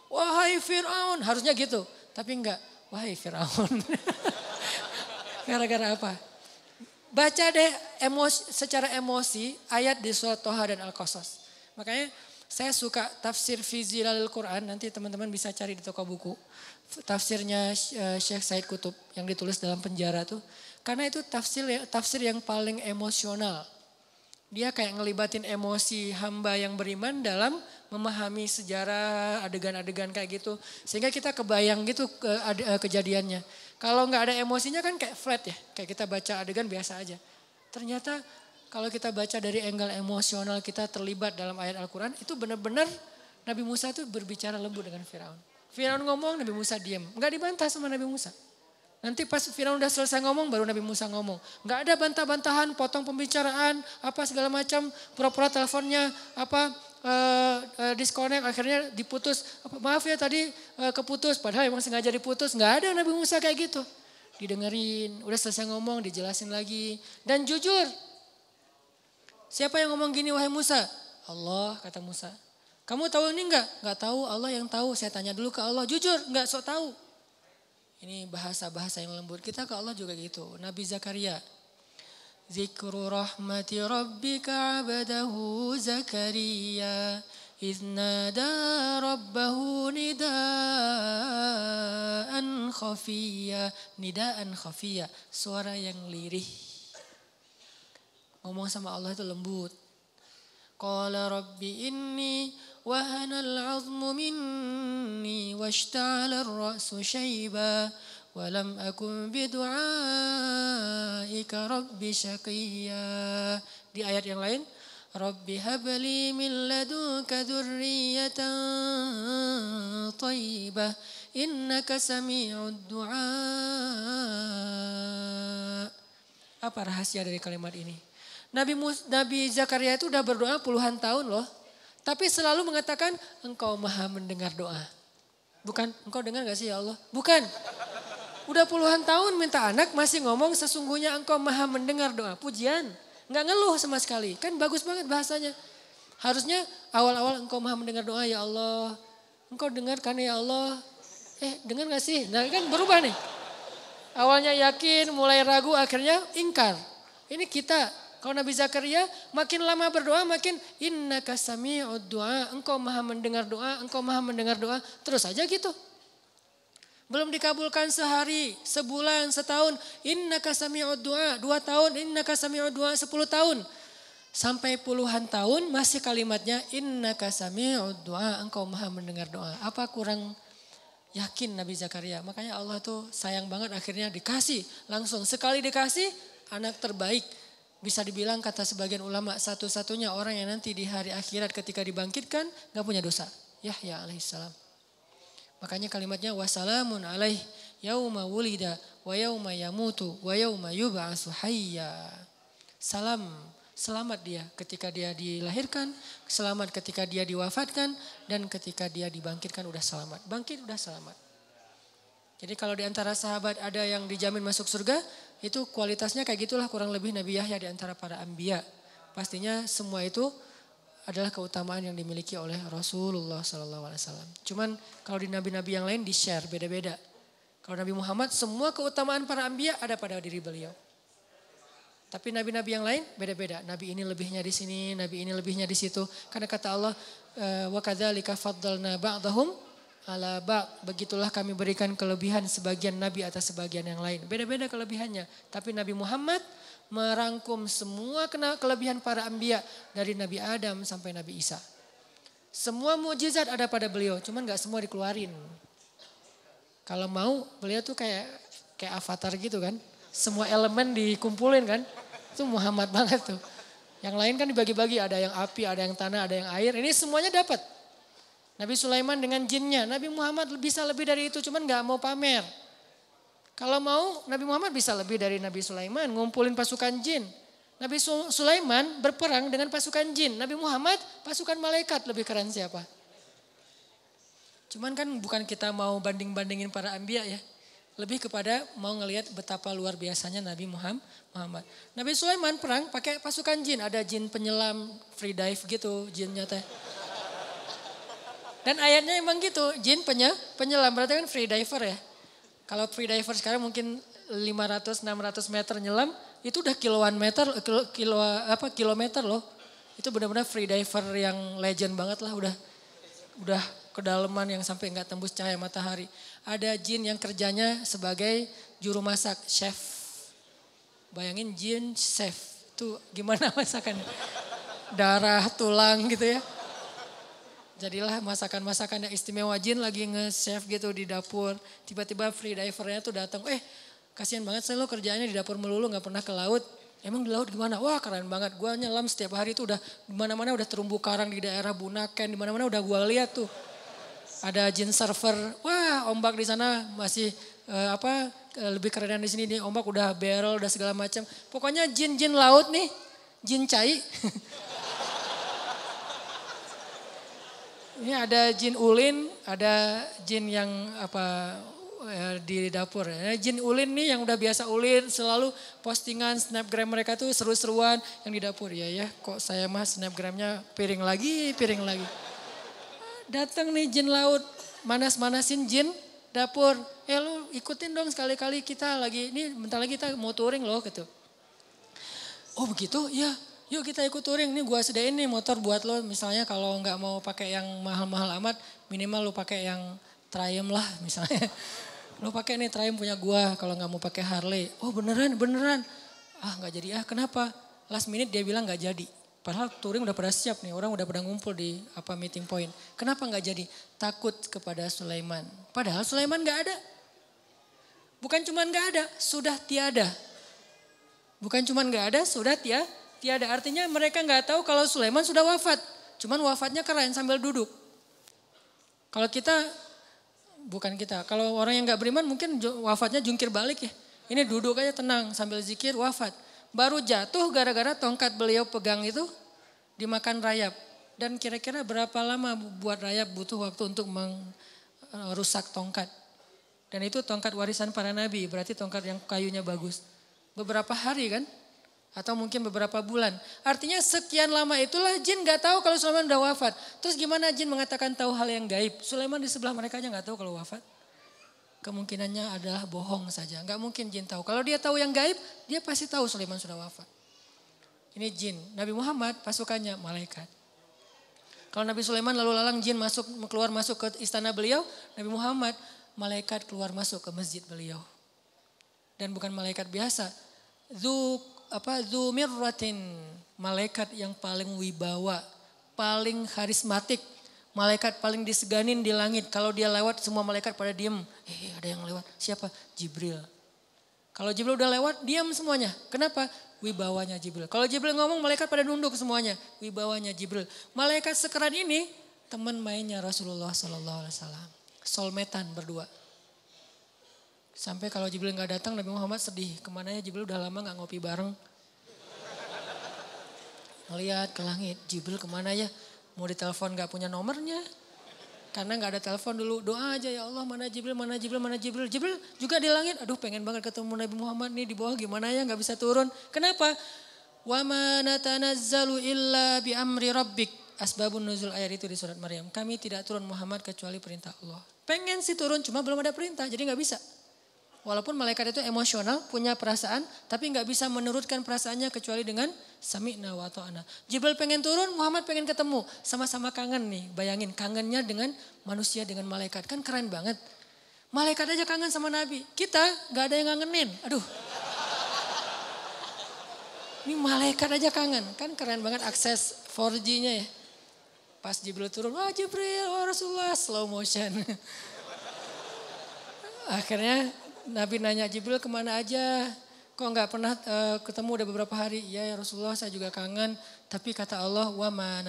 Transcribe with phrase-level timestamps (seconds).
[0.10, 1.86] Wahai Firaun, harusnya gitu.
[2.18, 2.58] Tapi enggak,
[2.90, 3.78] wahai Firaun.
[5.50, 6.29] Gara-gara apa?
[7.10, 7.72] Baca deh
[8.06, 11.42] emosi, secara emosi ayat di surat Toha dan Al-Qasas.
[11.74, 12.14] Makanya
[12.46, 16.34] saya suka tafsir Fizilalil Quran, nanti teman-teman bisa cari di toko buku.
[17.06, 20.42] Tafsirnya eh, Syekh Said Kutub yang ditulis dalam penjara tuh.
[20.82, 23.66] Karena itu tafsir tafsir yang paling emosional.
[24.50, 27.62] Dia kayak ngelibatin emosi hamba yang beriman dalam
[27.94, 30.58] memahami sejarah adegan-adegan kayak gitu.
[30.90, 33.46] Sehingga kita kebayang gitu ke, eh, kejadiannya.
[33.80, 37.16] Kalau nggak ada emosinya kan kayak flat ya, kayak kita baca adegan biasa aja.
[37.72, 38.20] Ternyata
[38.68, 42.86] kalau kita baca dari angle emosional kita terlibat dalam ayat Al-Quran, itu benar-benar
[43.48, 45.40] Nabi Musa itu berbicara lembut dengan Firaun.
[45.72, 47.02] Firaun ngomong, Nabi Musa diam.
[47.16, 48.36] Nggak dibantah sama Nabi Musa.
[49.00, 51.40] Nanti pas Firaun udah selesai ngomong, baru Nabi Musa ngomong.
[51.64, 59.62] Nggak ada bantah-bantahan, potong pembicaraan, apa segala macam, pura-pura teleponnya, apa uh, disconnect akhirnya diputus.
[59.80, 62.56] Maaf ya tadi uh, keputus padahal emang sengaja diputus.
[62.56, 63.82] Nggak ada Nabi Musa kayak gitu.
[64.40, 66.96] Didengerin, udah selesai ngomong dijelasin lagi.
[67.28, 67.86] Dan jujur,
[69.52, 70.80] siapa yang ngomong gini wahai Musa?
[71.28, 72.32] Allah kata Musa.
[72.88, 73.68] Kamu tahu ini enggak?
[73.84, 74.96] Enggak tahu, Allah yang tahu.
[74.96, 76.90] Saya tanya dulu ke Allah, jujur enggak sok tahu.
[78.00, 79.44] Ini bahasa-bahasa yang lembut.
[79.44, 80.56] Kita ke Allah juga gitu.
[80.58, 81.36] Nabi Zakaria,
[82.52, 85.34] ذكر رحمة ربك عبده
[85.78, 87.22] زكريا
[87.64, 88.54] إذ نادى
[89.06, 89.58] ربه
[89.92, 90.32] نداء
[92.72, 95.10] خفيا نداء خفيا.
[95.30, 96.48] Suara yang lirih.
[98.42, 99.70] Ngomong sama Allah itu lembut.
[100.80, 102.54] قال رب إني
[102.88, 107.92] وهن العظم مني واشتعل الرأس شيبا
[108.39, 109.73] ولم أكن بدعائك
[111.55, 113.07] رب شقيا
[113.95, 114.67] di ayat yang lain
[115.15, 118.51] Rabbi habli min ladunka dzurriyyatan
[120.19, 120.91] thayyibah
[121.39, 123.31] innaka sami'ud du'a
[126.59, 127.95] apa rahasia dari kalimat ini
[128.51, 131.47] Nabi Mus, Nabi Zakaria itu udah berdoa puluhan tahun loh
[132.03, 133.15] tapi selalu mengatakan
[133.47, 134.83] engkau maha mendengar doa
[135.63, 137.47] bukan engkau dengar gak sih ya Allah bukan
[138.50, 142.34] Udah puluhan tahun minta anak masih ngomong sesungguhnya engkau maha mendengar doa.
[142.34, 142.90] Pujian.
[143.30, 144.34] Nggak ngeluh sama sekali.
[144.42, 145.54] Kan bagus banget bahasanya.
[146.18, 146.58] Harusnya
[146.90, 148.98] awal-awal engkau maha mendengar doa ya Allah.
[149.54, 150.82] Engkau dengar kan ya Allah.
[151.46, 152.26] Eh dengar gak sih?
[152.34, 153.14] Nah kan berubah nih.
[154.18, 156.74] Awalnya yakin, mulai ragu, akhirnya ingkar.
[157.30, 158.10] Ini kita.
[158.20, 162.50] Kalau Nabi Zakaria makin lama berdoa makin inna kasami doa.
[162.50, 164.82] Engkau maha mendengar doa, engkau maha mendengar doa.
[165.06, 165.70] Terus aja gitu.
[167.10, 169.74] Belum dikabulkan sehari, sebulan, setahun.
[170.06, 171.98] Inna kasami'ud doa, dua tahun.
[171.98, 173.66] Inna kasami'ud doa, sepuluh tahun.
[174.30, 179.58] Sampai puluhan tahun masih kalimatnya inna kasami doa engkau maha mendengar doa.
[179.66, 180.38] Apa kurang
[181.18, 182.22] yakin Nabi Zakaria?
[182.22, 186.14] Makanya Allah tuh sayang banget akhirnya dikasih langsung sekali dikasih
[186.54, 187.26] anak terbaik.
[187.82, 192.46] Bisa dibilang kata sebagian ulama satu-satunya orang yang nanti di hari akhirat ketika dibangkitkan
[192.76, 193.26] gak punya dosa.
[193.66, 194.69] Yahya alaihissalam.
[195.60, 197.40] Makanya kalimatnya wassalamun alaih
[197.84, 202.12] yauma wulida wa yauma yamutu wa yauma yub'atsu hayya.
[202.80, 203.28] Salam
[203.80, 205.96] Selamat dia ketika dia dilahirkan,
[206.28, 207.96] selamat ketika dia diwafatkan,
[208.28, 210.20] dan ketika dia dibangkitkan udah selamat.
[210.28, 211.16] Bangkit udah selamat.
[212.44, 215.00] Jadi kalau di antara sahabat ada yang dijamin masuk surga,
[215.40, 218.60] itu kualitasnya kayak gitulah kurang lebih Nabi Yahya di antara para ambia.
[219.16, 220.28] Pastinya semua itu
[221.10, 224.46] adalah keutamaan yang dimiliki oleh Rasulullah SAW.
[224.46, 226.94] Cuman kalau di nabi-nabi yang lain di share beda-beda.
[227.66, 230.70] Kalau Nabi Muhammad semua keutamaan para ambia ada pada diri beliau.
[232.10, 233.62] Tapi nabi-nabi yang lain beda-beda.
[233.66, 236.02] Nabi ini lebihnya di sini, nabi ini lebihnya di situ.
[236.34, 236.94] Karena kata Allah,
[237.38, 239.54] eh, wa kadzalika faddalna ba'dahum
[240.10, 244.26] ala ba' begitulah kami berikan kelebihan sebagian nabi atas sebagian yang lain.
[244.26, 245.30] Beda-beda kelebihannya.
[245.54, 246.42] Tapi Nabi Muhammad
[246.90, 248.26] merangkum semua
[248.58, 249.62] kelebihan para ambia
[249.94, 251.62] dari Nabi Adam sampai Nabi Isa.
[252.50, 255.30] Semua mujizat ada pada beliau, cuman gak semua dikeluarin.
[256.84, 258.26] Kalau mau, beliau tuh kayak
[258.76, 259.78] kayak avatar gitu kan
[260.10, 261.82] semua elemen dikumpulin kan.
[262.34, 263.40] Itu Muhammad banget tuh.
[264.00, 266.72] Yang lain kan dibagi-bagi, ada yang api, ada yang tanah, ada yang air.
[266.76, 267.60] Ini semuanya dapat.
[268.60, 272.44] Nabi Sulaiman dengan jinnya, Nabi Muhammad bisa lebih dari itu, cuman gak mau pamer.
[273.60, 277.28] Kalau mau, Nabi Muhammad bisa lebih dari Nabi Sulaiman, ngumpulin pasukan jin.
[277.76, 278.00] Nabi
[278.32, 280.40] Sulaiman berperang dengan pasukan jin.
[280.40, 280.96] Nabi Muhammad
[281.28, 282.80] pasukan malaikat, lebih keren siapa?
[284.72, 287.36] Cuman kan bukan kita mau banding-bandingin para ambia ya.
[288.00, 291.68] Lebih kepada mau ngelihat betapa luar biasanya Nabi Muhammad.
[292.00, 293.84] Nabi Sulaiman perang pakai pasukan jin.
[293.84, 294.88] Ada jin penyelam,
[295.20, 296.64] free dive gitu jinnya teh.
[298.64, 301.98] Dan ayatnya emang gitu, jin penye, penyelam berarti kan free diver ya.
[302.70, 303.98] Kalau free diver sekarang mungkin
[304.30, 305.02] 500-600
[305.50, 306.14] meter nyelam,
[306.46, 309.42] itu udah kiloan meter, kilo, kilo apa kilometer loh.
[309.98, 312.54] Itu benar-benar free diver yang legend banget lah udah
[313.42, 313.64] udah
[313.98, 316.06] kedalaman yang sampai nggak tembus cahaya matahari.
[316.46, 318.46] Ada jin yang kerjanya sebagai
[318.78, 319.98] juru masak, chef.
[321.10, 323.98] Bayangin jin chef, itu gimana masakan?
[324.94, 326.40] Darah, tulang gitu ya.
[327.80, 331.56] Jadilah masakan-masakan yang istimewa jin lagi nge-chef gitu di dapur.
[331.88, 333.64] Tiba-tiba free divernya tuh datang, eh
[334.12, 336.60] kasihan banget saya lo kerjanya di dapur melulu nggak pernah ke laut.
[337.00, 337.80] Emang di laut gimana?
[337.80, 338.60] Wah keren banget.
[338.60, 342.36] Gua nyelam setiap hari itu udah di mana-mana udah terumbu karang di daerah Bunaken, di
[342.36, 343.48] mana-mana udah gua lihat tuh
[344.44, 345.36] ada jin server.
[345.64, 347.32] Wah, ombak di sana masih
[347.72, 348.28] uh, apa
[348.60, 349.64] uh, lebih keren di sini nih.
[349.64, 351.24] Ombak udah barrel, udah segala macam.
[351.48, 352.92] Pokoknya jin-jin laut nih,
[353.48, 354.04] jin cai.
[358.00, 360.72] Ini ada jin ulin, ada jin yang
[361.04, 361.56] apa
[362.08, 363.12] ya, di dapur.
[363.12, 365.52] Ya, jin ulin nih yang udah biasa ulin selalu
[365.84, 368.72] postingan snapgram mereka tuh seru-seruan yang di dapur.
[368.72, 372.08] Ya ya, kok saya mah snapgramnya piring lagi, piring lagi
[373.30, 374.42] datang nih jin laut,
[374.84, 375.88] manas-manasin jin
[376.34, 376.76] dapur.
[377.06, 381.06] Eh lu ikutin dong sekali-kali kita lagi, ini bentar lagi kita mau touring loh gitu.
[382.58, 383.08] Oh begitu?
[383.14, 383.30] Ya,
[383.70, 384.50] yuk kita ikut touring.
[384.52, 386.02] Nih gua sediain nih motor buat lo.
[386.06, 388.58] Misalnya kalau nggak mau pakai yang mahal-mahal amat,
[388.90, 389.82] minimal lu pakai yang
[390.30, 391.50] Triumph lah misalnya.
[392.20, 394.68] Lo pakai nih Triumph punya gua kalau nggak mau pakai Harley.
[394.84, 395.82] Oh beneran, beneran.
[396.42, 397.54] Ah nggak jadi ah kenapa?
[397.90, 399.08] Last minute dia bilang nggak jadi.
[399.40, 402.70] Padahal touring udah pada siap nih, orang udah pada ngumpul di apa meeting point.
[403.00, 403.64] Kenapa nggak jadi?
[403.96, 405.48] Takut kepada Sulaiman.
[405.72, 406.76] Padahal Sulaiman nggak ada.
[408.20, 410.06] Bukan cuma nggak ada, sudah tiada.
[411.40, 412.84] Bukan cuma nggak ada, sudah tia,
[413.20, 413.46] tiada.
[413.52, 415.80] Artinya mereka nggak tahu kalau Sulaiman sudah wafat.
[416.20, 417.68] Cuman wafatnya keren sambil duduk.
[419.10, 419.54] Kalau kita,
[420.68, 423.92] bukan kita, kalau orang yang nggak beriman mungkin wafatnya jungkir balik ya.
[424.30, 426.32] Ini duduk aja tenang sambil zikir wafat
[426.70, 429.26] baru jatuh gara-gara tongkat beliau pegang itu
[429.98, 430.74] dimakan rayap.
[431.20, 436.08] Dan kira-kira berapa lama buat rayap butuh waktu untuk merusak tongkat.
[436.88, 440.02] Dan itu tongkat warisan para nabi, berarti tongkat yang kayunya bagus.
[440.56, 441.44] Beberapa hari kan?
[442.18, 443.38] Atau mungkin beberapa bulan.
[443.62, 446.74] Artinya sekian lama itulah jin gak tahu kalau Sulaiman udah wafat.
[447.00, 448.98] Terus gimana jin mengatakan tahu hal yang gaib?
[449.06, 450.82] Sulaiman di sebelah mereka aja gak tahu kalau wafat
[451.80, 453.64] kemungkinannya adalah bohong saja.
[453.64, 454.44] Enggak mungkin jin tahu.
[454.44, 455.36] Kalau dia tahu yang gaib,
[455.66, 457.08] dia pasti tahu Sulaiman sudah wafat.
[458.20, 458.56] Ini jin.
[458.76, 460.48] Nabi Muhammad pasukannya malaikat.
[461.70, 464.82] Kalau Nabi Sulaiman lalu lalang jin masuk keluar masuk ke istana beliau,
[465.16, 465.76] Nabi Muhammad
[466.18, 468.02] malaikat keluar masuk ke masjid beliau.
[469.16, 470.28] Dan bukan malaikat biasa.
[470.98, 472.98] Zuk apa zumirratin
[473.60, 475.42] malaikat yang paling wibawa,
[475.94, 477.22] paling karismatik,
[477.78, 479.48] malaikat paling diseganin di langit.
[479.54, 481.22] Kalau dia lewat semua malaikat pada diem.
[481.46, 482.26] Eh ada yang lewat.
[482.40, 482.72] Siapa?
[482.98, 483.38] Jibril.
[484.34, 485.92] Kalau Jibril udah lewat diam semuanya.
[486.08, 486.48] Kenapa?
[486.80, 487.68] Wibawanya Jibril.
[487.68, 489.60] Kalau Jibril ngomong malaikat pada nunduk semuanya.
[489.84, 490.64] Wibawanya Jibril.
[490.96, 492.08] Malaikat sekeran ini
[492.48, 494.68] teman mainnya Rasulullah Wasallam.
[495.04, 496.08] Solmetan berdua.
[497.80, 499.80] Sampai kalau Jibril nggak datang Nabi Muhammad sedih.
[499.80, 501.56] Ke mana ya Jibril udah lama nggak ngopi bareng.
[504.12, 505.88] Ngeliat ke langit, Jibril ke mana ya?
[506.36, 507.80] Mau ditelepon nggak punya nomornya.
[508.76, 512.12] Karena nggak ada telepon dulu, doa aja ya Allah mana Jibril, mana Jibril, mana Jibril.
[512.12, 515.64] Jibril juga di langit, aduh pengen banget ketemu Nabi Muhammad nih di bawah gimana ya
[515.64, 516.28] nggak bisa turun.
[516.52, 516.92] Kenapa?
[517.64, 521.00] Wa ma natanazzalu illa bi amri rabbik.
[521.00, 522.68] Asbabun nuzul ayat itu di surat Maryam.
[522.76, 524.84] Kami tidak turun Muhammad kecuali perintah Allah.
[525.08, 527.16] Pengen sih turun cuma belum ada perintah jadi nggak bisa.
[528.08, 532.72] Walaupun malaikat itu emosional, punya perasaan, tapi nggak bisa menurutkan perasaannya kecuali dengan
[533.04, 534.08] sami'na wa ta'ana.
[534.32, 536.08] Jibril pengen turun, Muhammad pengen ketemu.
[536.24, 538.56] Sama-sama kangen nih, bayangin kangennya dengan
[538.88, 539.84] manusia, dengan malaikat.
[539.84, 540.56] Kan keren banget.
[541.30, 542.64] Malaikat aja kangen sama Nabi.
[542.72, 543.04] Kita
[543.36, 544.10] nggak ada yang ngangenin.
[544.32, 544.44] Aduh.
[547.28, 548.48] Ini malaikat aja kangen.
[548.56, 550.66] Kan keren banget akses 4G-nya ya.
[551.60, 554.50] Pas Jibril turun, wah Jibril, wah Rasulullah, slow motion.
[556.90, 557.52] Akhirnya
[557.90, 559.66] Nabi nanya Jibril ke mana aja?
[560.14, 562.22] Kok nggak pernah uh, ketemu udah beberapa hari?
[562.30, 563.74] Ya, ya Rasulullah saya juga kangen.
[564.12, 565.42] Tapi kata Allah, wa ma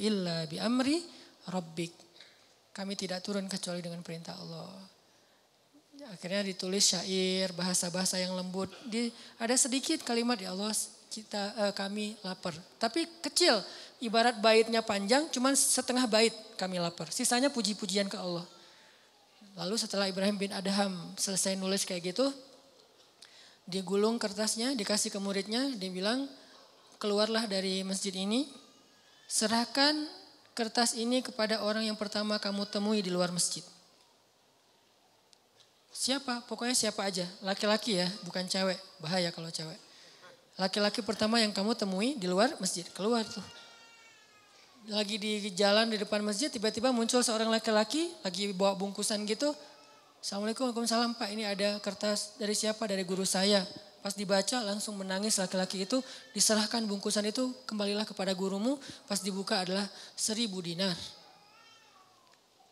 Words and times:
illa 0.00 0.46
bi 0.48 0.56
amri 0.56 1.02
rabbik. 1.50 1.92
Kami 2.70 2.94
tidak 2.94 3.20
turun 3.20 3.50
kecuali 3.50 3.82
dengan 3.82 4.00
perintah 4.00 4.38
Allah. 4.38 4.70
Akhirnya 6.08 6.40
ditulis 6.46 6.96
syair, 6.96 7.52
bahasa-bahasa 7.52 8.16
yang 8.16 8.32
lembut. 8.32 8.72
Di, 8.88 9.12
ada 9.36 9.52
sedikit 9.58 10.00
kalimat 10.00 10.40
ya 10.40 10.56
Allah 10.56 10.72
kita 11.10 11.42
uh, 11.58 11.72
kami 11.74 12.14
lapar. 12.22 12.54
Tapi 12.78 13.04
kecil, 13.20 13.58
ibarat 14.00 14.38
baitnya 14.38 14.80
panjang, 14.80 15.26
cuman 15.28 15.52
setengah 15.58 16.06
bait 16.06 16.32
kami 16.54 16.78
lapar. 16.78 17.10
Sisanya 17.10 17.50
puji-pujian 17.50 18.06
ke 18.06 18.16
Allah. 18.16 18.46
Lalu 19.60 19.76
setelah 19.76 20.08
Ibrahim 20.08 20.40
bin 20.40 20.56
Adham 20.56 21.12
selesai 21.20 21.52
nulis 21.52 21.84
kayak 21.84 22.16
gitu, 22.16 22.32
digulung 23.68 24.16
kertasnya, 24.16 24.72
dikasih 24.72 25.12
ke 25.12 25.20
muridnya, 25.20 25.68
dia 25.76 25.92
bilang, 25.92 26.24
keluarlah 26.96 27.44
dari 27.44 27.84
masjid 27.84 28.16
ini, 28.16 28.48
serahkan 29.28 30.08
kertas 30.56 30.96
ini 30.96 31.20
kepada 31.20 31.60
orang 31.60 31.84
yang 31.84 31.98
pertama 32.00 32.40
kamu 32.40 32.64
temui 32.72 33.04
di 33.04 33.12
luar 33.12 33.28
masjid. 33.36 33.60
Siapa? 35.92 36.40
Pokoknya 36.48 36.72
siapa 36.72 37.04
aja, 37.04 37.28
laki-laki 37.44 38.00
ya, 38.00 38.08
bukan 38.24 38.48
cewek, 38.48 38.80
bahaya 38.96 39.28
kalau 39.28 39.52
cewek. 39.52 39.76
Laki-laki 40.56 41.04
pertama 41.04 41.36
yang 41.36 41.52
kamu 41.52 41.76
temui 41.76 42.16
di 42.16 42.24
luar 42.24 42.56
masjid, 42.56 42.88
keluar 42.96 43.28
tuh 43.28 43.44
lagi 44.88 45.20
di 45.20 45.52
jalan 45.52 45.92
di 45.92 46.00
depan 46.00 46.24
masjid 46.24 46.48
tiba-tiba 46.48 46.88
muncul 46.88 47.20
seorang 47.20 47.52
laki-laki 47.52 48.08
lagi 48.24 48.56
bawa 48.56 48.72
bungkusan 48.80 49.20
gitu. 49.28 49.52
Assalamualaikum, 50.20 50.68
Waalaikumsalam 50.68 51.16
Pak 51.16 51.28
ini 51.32 51.44
ada 51.44 51.76
kertas 51.80 52.36
dari 52.40 52.56
siapa? 52.56 52.88
Dari 52.88 53.04
guru 53.04 53.24
saya. 53.28 53.64
Pas 54.00 54.16
dibaca 54.16 54.64
langsung 54.64 54.96
menangis 54.96 55.36
laki-laki 55.36 55.84
itu 55.84 56.00
diserahkan 56.32 56.80
bungkusan 56.88 57.28
itu 57.28 57.52
kembalilah 57.68 58.08
kepada 58.08 58.32
gurumu. 58.32 58.80
Pas 59.04 59.20
dibuka 59.20 59.60
adalah 59.60 59.84
seribu 60.16 60.64
dinar. 60.64 60.96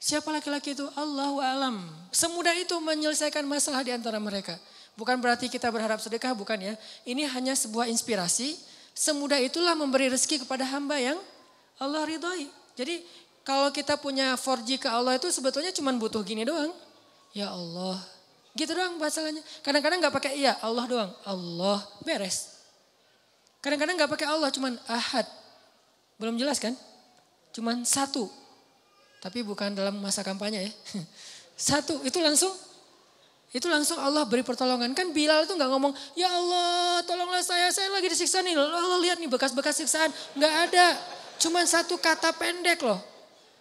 Siapa 0.01 0.29
laki-laki 0.33 0.73
itu? 0.73 0.89
Allah 0.97 1.33
alam. 1.53 1.85
Semudah 2.09 2.57
itu 2.57 2.73
menyelesaikan 2.81 3.45
masalah 3.45 3.85
di 3.85 3.93
antara 3.93 4.17
mereka. 4.17 4.57
Bukan 4.97 5.21
berarti 5.21 5.53
kita 5.53 5.69
berharap 5.69 6.01
sedekah, 6.01 6.33
bukan 6.33 6.57
ya. 6.57 6.75
Ini 7.05 7.29
hanya 7.29 7.53
sebuah 7.53 7.93
inspirasi. 7.93 8.57
Semudah 8.97 9.41
itulah 9.41 9.77
memberi 9.77 10.09
rezeki 10.09 10.49
kepada 10.49 10.65
hamba 10.65 10.97
yang 10.97 11.19
Allah 11.79 12.03
ridhoi. 12.07 12.51
Jadi 12.75 13.03
kalau 13.47 13.73
kita 13.73 13.97
punya 13.97 14.37
4G 14.37 14.77
ke 14.77 14.89
Allah 14.91 15.17
itu 15.17 15.31
sebetulnya 15.33 15.73
cuma 15.73 15.95
butuh 15.97 16.21
gini 16.21 16.45
doang. 16.45 16.71
Ya 17.33 17.49
Allah. 17.49 17.99
Gitu 18.53 18.71
doang 18.75 18.99
masalahnya. 18.99 19.41
Kadang-kadang 19.63 20.03
gak 20.03 20.15
pakai 20.15 20.37
iya 20.37 20.59
Allah 20.61 20.85
doang. 20.85 21.11
Allah 21.25 21.79
beres. 22.03 22.61
Kadang-kadang 23.63 23.97
gak 23.97 24.11
pakai 24.11 24.27
Allah 24.29 24.51
cuman 24.53 24.77
ahad. 24.85 25.27
Belum 26.19 26.35
jelas 26.37 26.59
kan? 26.59 26.75
Cuman 27.55 27.87
satu. 27.87 28.29
Tapi 29.19 29.43
bukan 29.43 29.75
dalam 29.75 29.99
masa 29.99 30.23
kampanye 30.23 30.71
ya. 30.71 30.73
Satu 31.59 31.99
itu 32.07 32.23
langsung 32.23 32.55
itu 33.49 33.65
langsung 33.67 33.97
Allah 33.99 34.29
beri 34.29 34.45
pertolongan. 34.45 34.93
Kan 34.93 35.11
Bilal 35.11 35.49
itu 35.49 35.57
nggak 35.57 35.71
ngomong, 35.73 35.91
ya 36.13 36.29
Allah 36.29 37.01
tolonglah 37.03 37.41
saya, 37.41 37.73
saya 37.73 37.89
lagi 37.89 38.13
disiksa 38.13 38.45
nih. 38.45 38.55
Allah 38.55 38.99
lihat 39.01 39.17
nih 39.19 39.27
bekas-bekas 39.27 39.81
siksaan. 39.81 40.13
Nggak 40.37 40.55
ada. 40.69 40.87
Cuma 41.39 41.63
satu 41.65 41.97
kata 41.99 42.35
pendek 42.35 42.83
loh. 42.83 42.99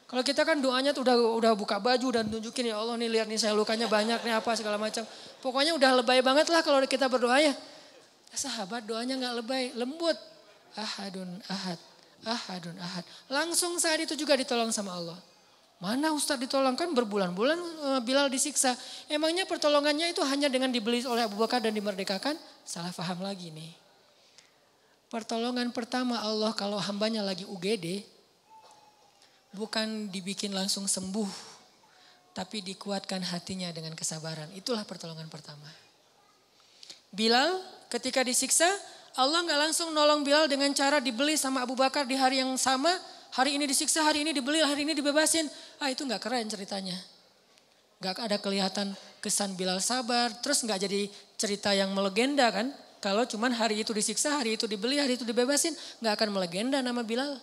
Kalau 0.08 0.24
kita 0.24 0.48
kan 0.48 0.56
doanya 0.64 0.96
tuh 0.96 1.04
udah 1.04 1.16
udah 1.36 1.52
buka 1.52 1.84
baju 1.84 2.08
dan 2.16 2.32
tunjukin 2.32 2.72
ya 2.72 2.80
Allah 2.80 2.96
nih 2.96 3.12
lihat 3.12 3.28
nih 3.28 3.36
saya 3.36 3.52
lukanya 3.52 3.92
banyak 3.92 4.24
nih 4.24 4.40
apa 4.40 4.56
segala 4.56 4.80
macam. 4.80 5.04
Pokoknya 5.44 5.76
udah 5.76 6.00
lebay 6.00 6.24
banget 6.24 6.48
lah 6.48 6.64
kalau 6.64 6.80
kita 6.88 7.12
berdoa 7.12 7.44
ya. 7.44 7.52
Sahabat 8.32 8.88
doanya 8.88 9.20
nggak 9.20 9.34
lebay, 9.44 9.64
lembut. 9.76 10.16
Ahadun 10.80 11.42
ahad, 11.50 11.80
ahadun 12.24 12.78
ahad. 12.80 13.04
Langsung 13.28 13.76
saat 13.82 14.00
itu 14.00 14.16
juga 14.16 14.40
ditolong 14.40 14.72
sama 14.72 14.96
Allah. 14.96 15.20
Mana 15.78 16.10
Ustadz 16.10 16.42
ditolong 16.42 16.74
kan 16.74 16.90
berbulan-bulan 16.90 17.60
eh, 17.60 18.02
Bilal 18.02 18.32
disiksa. 18.34 18.74
Emangnya 19.12 19.46
pertolongannya 19.46 20.10
itu 20.10 20.26
hanya 20.26 20.50
dengan 20.50 20.74
dibeli 20.74 21.06
oleh 21.06 21.28
Abu 21.28 21.38
Bakar 21.38 21.62
dan 21.62 21.76
dimerdekakan? 21.76 22.34
Salah 22.66 22.90
paham 22.96 23.22
lagi 23.22 23.54
nih. 23.54 23.87
Pertolongan 25.08 25.72
pertama 25.72 26.20
Allah 26.20 26.52
kalau 26.52 26.76
hambanya 26.76 27.24
lagi 27.24 27.48
UGD, 27.48 28.04
bukan 29.56 30.12
dibikin 30.12 30.52
langsung 30.52 30.84
sembuh, 30.84 31.32
tapi 32.36 32.60
dikuatkan 32.60 33.24
hatinya 33.24 33.72
dengan 33.72 33.96
kesabaran. 33.96 34.52
Itulah 34.52 34.84
pertolongan 34.84 35.32
pertama. 35.32 35.72
Bilal 37.08 37.64
ketika 37.88 38.20
disiksa, 38.22 38.68
Allah 39.16 39.42
nggak 39.48 39.72
langsung 39.72 39.96
nolong 39.96 40.28
Bilal 40.28 40.52
dengan 40.52 40.70
cara 40.76 41.00
dibeli 41.00 41.40
sama 41.40 41.64
Abu 41.64 41.74
Bakar 41.74 42.04
di 42.04 42.20
hari 42.20 42.44
yang 42.44 42.52
sama, 42.60 42.92
hari 43.32 43.56
ini 43.56 43.66
disiksa, 43.66 44.04
hari 44.04 44.28
ini 44.28 44.36
dibeli, 44.36 44.60
hari 44.60 44.84
ini 44.84 44.94
dibebasin. 44.94 45.48
Ah 45.80 45.90
itu 45.90 46.04
nggak 46.04 46.22
keren 46.22 46.46
ceritanya. 46.52 47.00
Gak 47.98 48.22
ada 48.22 48.38
kelihatan 48.38 48.94
kesan 49.24 49.58
Bilal 49.58 49.82
sabar, 49.82 50.30
terus 50.46 50.62
nggak 50.62 50.86
jadi 50.86 51.10
cerita 51.34 51.74
yang 51.74 51.98
melegenda 51.98 52.46
kan. 52.54 52.70
Kalau 52.98 53.24
cuman 53.30 53.54
hari 53.54 53.86
itu 53.86 53.94
disiksa, 53.94 54.42
hari 54.42 54.58
itu 54.58 54.66
dibeli, 54.66 54.98
hari 54.98 55.14
itu 55.14 55.26
dibebasin, 55.26 55.74
nggak 56.02 56.14
akan 56.18 56.30
melegenda 56.34 56.82
nama 56.82 57.06
Bilal. 57.06 57.38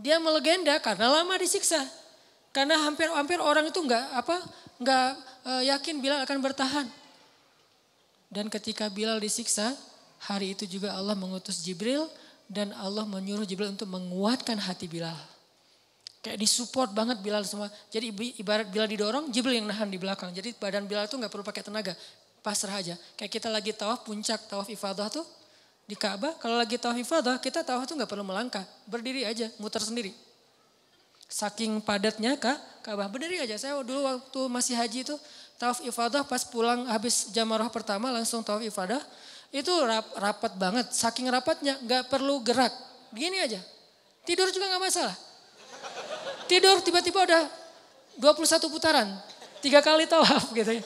Dia 0.00 0.16
melegenda 0.16 0.78
karena 0.80 1.20
lama 1.20 1.34
disiksa. 1.36 1.84
Karena 2.48 2.80
hampir-hampir 2.80 3.36
orang 3.44 3.68
itu 3.68 3.76
nggak 3.76 4.04
apa 4.16 4.36
nggak 4.80 5.08
e, 5.44 5.52
yakin 5.68 5.94
Bilal 6.00 6.24
akan 6.24 6.38
bertahan. 6.40 6.86
Dan 8.32 8.48
ketika 8.48 8.88
Bilal 8.88 9.20
disiksa, 9.20 9.76
hari 10.24 10.56
itu 10.56 10.64
juga 10.64 10.96
Allah 10.96 11.12
mengutus 11.12 11.60
Jibril 11.60 12.08
dan 12.48 12.72
Allah 12.72 13.04
menyuruh 13.04 13.44
Jibril 13.44 13.76
untuk 13.76 13.92
menguatkan 13.92 14.56
hati 14.56 14.88
Bilal. 14.88 15.16
Kayak 16.24 16.40
disupport 16.40 16.88
banget 16.88 17.20
Bilal 17.20 17.44
semua. 17.44 17.68
Jadi 17.92 18.10
ibarat 18.40 18.72
Bilal 18.72 18.88
didorong, 18.88 19.28
Jibril 19.28 19.60
yang 19.60 19.68
nahan 19.68 19.92
di 19.92 20.00
belakang. 20.00 20.32
Jadi 20.32 20.56
badan 20.56 20.88
Bilal 20.88 21.04
itu 21.04 21.20
nggak 21.20 21.30
perlu 21.30 21.44
pakai 21.44 21.60
tenaga 21.60 21.92
pasrah 22.40 22.80
aja. 22.80 22.94
Kayak 23.18 23.32
kita 23.40 23.48
lagi 23.50 23.72
tawaf 23.74 24.06
puncak 24.06 24.48
tawaf 24.48 24.68
ifadah 24.70 25.10
tuh 25.10 25.26
di 25.88 25.96
Ka'bah. 25.96 26.36
Kalau 26.36 26.56
lagi 26.56 26.76
tawaf 26.76 26.96
ifadah 26.96 27.36
kita 27.40 27.64
tawaf 27.64 27.88
tuh 27.88 27.96
nggak 27.96 28.10
perlu 28.10 28.24
melangkah, 28.24 28.64
berdiri 28.88 29.24
aja, 29.24 29.48
muter 29.60 29.80
sendiri. 29.82 30.12
Saking 31.28 31.84
padatnya 31.84 32.40
kak 32.40 32.56
Ka'bah 32.80 33.08
berdiri 33.08 33.44
aja. 33.44 33.60
Saya 33.60 33.76
dulu 33.84 34.04
waktu 34.04 34.40
masih 34.48 34.74
haji 34.76 35.04
itu 35.04 35.14
tawaf 35.60 35.84
ifadah 35.84 36.24
pas 36.24 36.40
pulang 36.46 36.88
habis 36.88 37.28
jamarah 37.34 37.68
pertama 37.68 38.08
langsung 38.08 38.40
tawaf 38.40 38.64
ifadah. 38.64 39.00
Itu 39.48 39.72
rap, 39.84 40.12
rapat 40.16 40.60
banget, 40.60 40.92
saking 40.92 41.28
rapatnya 41.32 41.80
nggak 41.80 42.12
perlu 42.12 42.44
gerak. 42.44 42.72
Gini 43.12 43.40
aja, 43.40 43.60
tidur 44.28 44.52
juga 44.52 44.68
nggak 44.68 44.82
masalah. 44.84 45.16
Tidur 46.44 46.80
tiba-tiba 46.84 47.24
udah 47.24 47.44
21 48.20 48.72
putaran, 48.72 49.08
tiga 49.64 49.80
kali 49.80 50.04
tawaf 50.04 50.52
gitu 50.52 50.80
ya. 50.80 50.84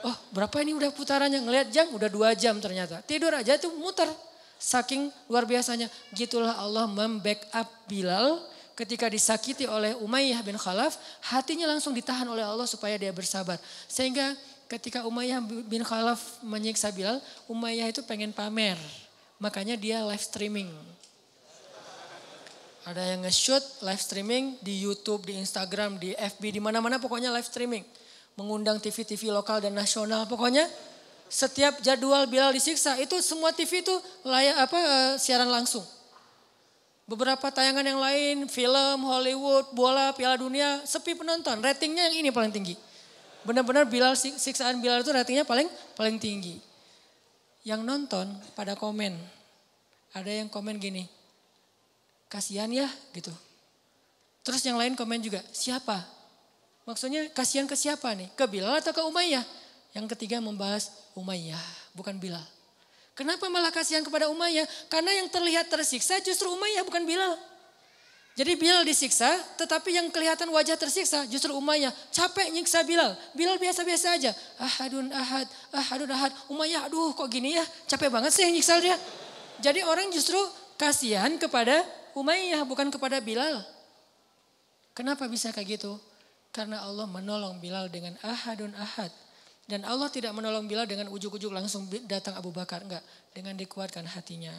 Oh 0.00 0.16
berapa 0.32 0.64
ini 0.64 0.72
udah 0.72 0.90
putarannya, 0.96 1.44
ngelihat 1.44 1.68
jam 1.68 1.86
udah 1.92 2.08
dua 2.08 2.32
jam 2.32 2.56
ternyata. 2.56 3.04
Tidur 3.04 3.36
aja 3.36 3.56
itu 3.56 3.68
muter, 3.76 4.08
saking 4.56 5.12
luar 5.28 5.44
biasanya. 5.44 5.92
Gitulah 6.16 6.56
Allah 6.56 6.88
membackup 6.88 7.68
Bilal 7.84 8.40
ketika 8.80 9.12
disakiti 9.12 9.68
oleh 9.68 9.92
Umayyah 10.00 10.40
bin 10.40 10.56
Khalaf, 10.56 10.96
hatinya 11.28 11.68
langsung 11.68 11.92
ditahan 11.92 12.24
oleh 12.24 12.40
Allah 12.40 12.64
supaya 12.64 12.96
dia 12.96 13.12
bersabar. 13.12 13.60
Sehingga 13.84 14.32
ketika 14.72 15.04
Umayyah 15.04 15.44
bin 15.68 15.84
Khalaf 15.84 16.40
menyiksa 16.40 16.88
Bilal, 16.88 17.20
Umayyah 17.44 17.92
itu 17.92 18.00
pengen 18.00 18.32
pamer. 18.32 18.80
Makanya 19.36 19.76
dia 19.76 20.00
live 20.04 20.24
streaming. 20.24 20.72
Ada 22.88 23.12
yang 23.12 23.28
nge-shoot 23.28 23.84
live 23.84 24.00
streaming 24.00 24.56
di 24.64 24.80
YouTube, 24.80 25.28
di 25.28 25.36
Instagram, 25.36 26.00
di 26.00 26.16
FB, 26.16 26.56
di 26.56 26.60
mana-mana 26.64 26.96
pokoknya 26.96 27.28
live 27.28 27.44
streaming. 27.44 27.84
Mengundang 28.40 28.80
TV-TV 28.80 29.28
lokal 29.28 29.60
dan 29.60 29.76
nasional 29.76 30.24
pokoknya 30.24 30.64
setiap 31.28 31.84
jadwal 31.84 32.24
Bilal 32.24 32.56
disiksa 32.56 32.96
itu 32.96 33.20
semua 33.20 33.52
TV 33.52 33.84
itu 33.84 33.92
layak 34.24 34.64
apa 34.64 34.78
uh, 34.80 35.12
siaran 35.20 35.52
langsung. 35.52 35.84
Beberapa 37.04 37.52
tayangan 37.52 37.84
yang 37.84 38.00
lain, 38.00 38.36
film, 38.48 38.98
Hollywood, 39.04 39.76
bola, 39.76 40.16
Piala 40.16 40.40
Dunia, 40.40 40.80
sepi 40.88 41.12
penonton. 41.12 41.60
Ratingnya 41.60 42.08
yang 42.08 42.16
ini 42.24 42.30
paling 42.32 42.48
tinggi. 42.48 42.80
Benar-benar 43.44 43.84
Bilal 43.84 44.16
siksaan 44.16 44.80
Bilal 44.80 45.04
itu 45.04 45.12
ratingnya 45.12 45.44
paling 45.44 45.68
paling 45.92 46.16
tinggi. 46.16 46.56
Yang 47.62 47.84
nonton 47.84 48.26
pada 48.56 48.72
komen. 48.72 49.20
Ada 50.16 50.40
yang 50.40 50.48
komen 50.48 50.80
gini. 50.80 51.04
Kasihan 52.32 52.72
ya 52.72 52.88
gitu. 53.12 53.34
Terus 54.40 54.64
yang 54.64 54.80
lain 54.80 54.96
komen 54.96 55.20
juga, 55.20 55.44
siapa? 55.52 56.19
Maksudnya 56.90 57.30
kasihan 57.30 57.70
ke 57.70 57.78
siapa 57.78 58.10
nih? 58.18 58.26
Ke 58.34 58.50
Bilal 58.50 58.82
atau 58.82 58.90
ke 58.90 58.98
Umayyah? 59.06 59.46
Yang 59.94 60.10
ketiga 60.18 60.42
membahas 60.42 60.90
Umayyah, 61.14 61.62
bukan 61.94 62.18
Bilal. 62.18 62.42
Kenapa 63.14 63.46
malah 63.46 63.70
kasihan 63.70 64.02
kepada 64.02 64.26
Umayyah? 64.26 64.66
Karena 64.90 65.14
yang 65.22 65.30
terlihat 65.30 65.70
tersiksa 65.70 66.18
justru 66.18 66.50
Umayyah 66.50 66.82
bukan 66.82 67.06
Bilal. 67.06 67.38
Jadi 68.34 68.58
Bilal 68.58 68.82
disiksa, 68.82 69.30
tetapi 69.54 70.02
yang 70.02 70.10
kelihatan 70.10 70.50
wajah 70.50 70.74
tersiksa 70.74 71.30
justru 71.30 71.54
Umayyah. 71.54 71.94
Capek 72.10 72.50
nyiksa 72.50 72.82
Bilal. 72.82 73.14
Bilal 73.38 73.62
biasa-biasa 73.62 74.18
aja. 74.18 74.34
Ahadun 74.58 75.14
ahad, 75.14 75.46
ahadun 75.70 76.10
ahad. 76.10 76.34
Umayyah 76.50 76.90
aduh 76.90 77.14
kok 77.14 77.30
gini 77.30 77.54
ya, 77.54 77.64
capek 77.86 78.10
banget 78.10 78.34
sih 78.34 78.50
nyiksa 78.50 78.82
dia. 78.82 78.98
Jadi 79.62 79.86
orang 79.86 80.10
justru 80.10 80.38
kasihan 80.74 81.30
kepada 81.38 81.86
Umayyah 82.18 82.66
bukan 82.66 82.90
kepada 82.90 83.22
Bilal. 83.22 83.62
Kenapa 84.90 85.30
bisa 85.30 85.54
kayak 85.54 85.78
gitu? 85.78 86.09
Karena 86.50 86.82
Allah 86.82 87.06
menolong 87.06 87.62
Bilal 87.62 87.86
dengan 87.86 88.18
ahadun 88.26 88.74
ahad. 88.74 89.10
Dan 89.70 89.86
Allah 89.86 90.10
tidak 90.10 90.34
menolong 90.34 90.66
Bilal 90.66 90.90
dengan 90.90 91.06
ujuk-ujuk 91.14 91.54
langsung 91.54 91.86
datang 92.10 92.34
Abu 92.34 92.50
Bakar. 92.50 92.82
Enggak, 92.82 93.06
dengan 93.30 93.54
dikuatkan 93.54 94.02
hatinya. 94.02 94.50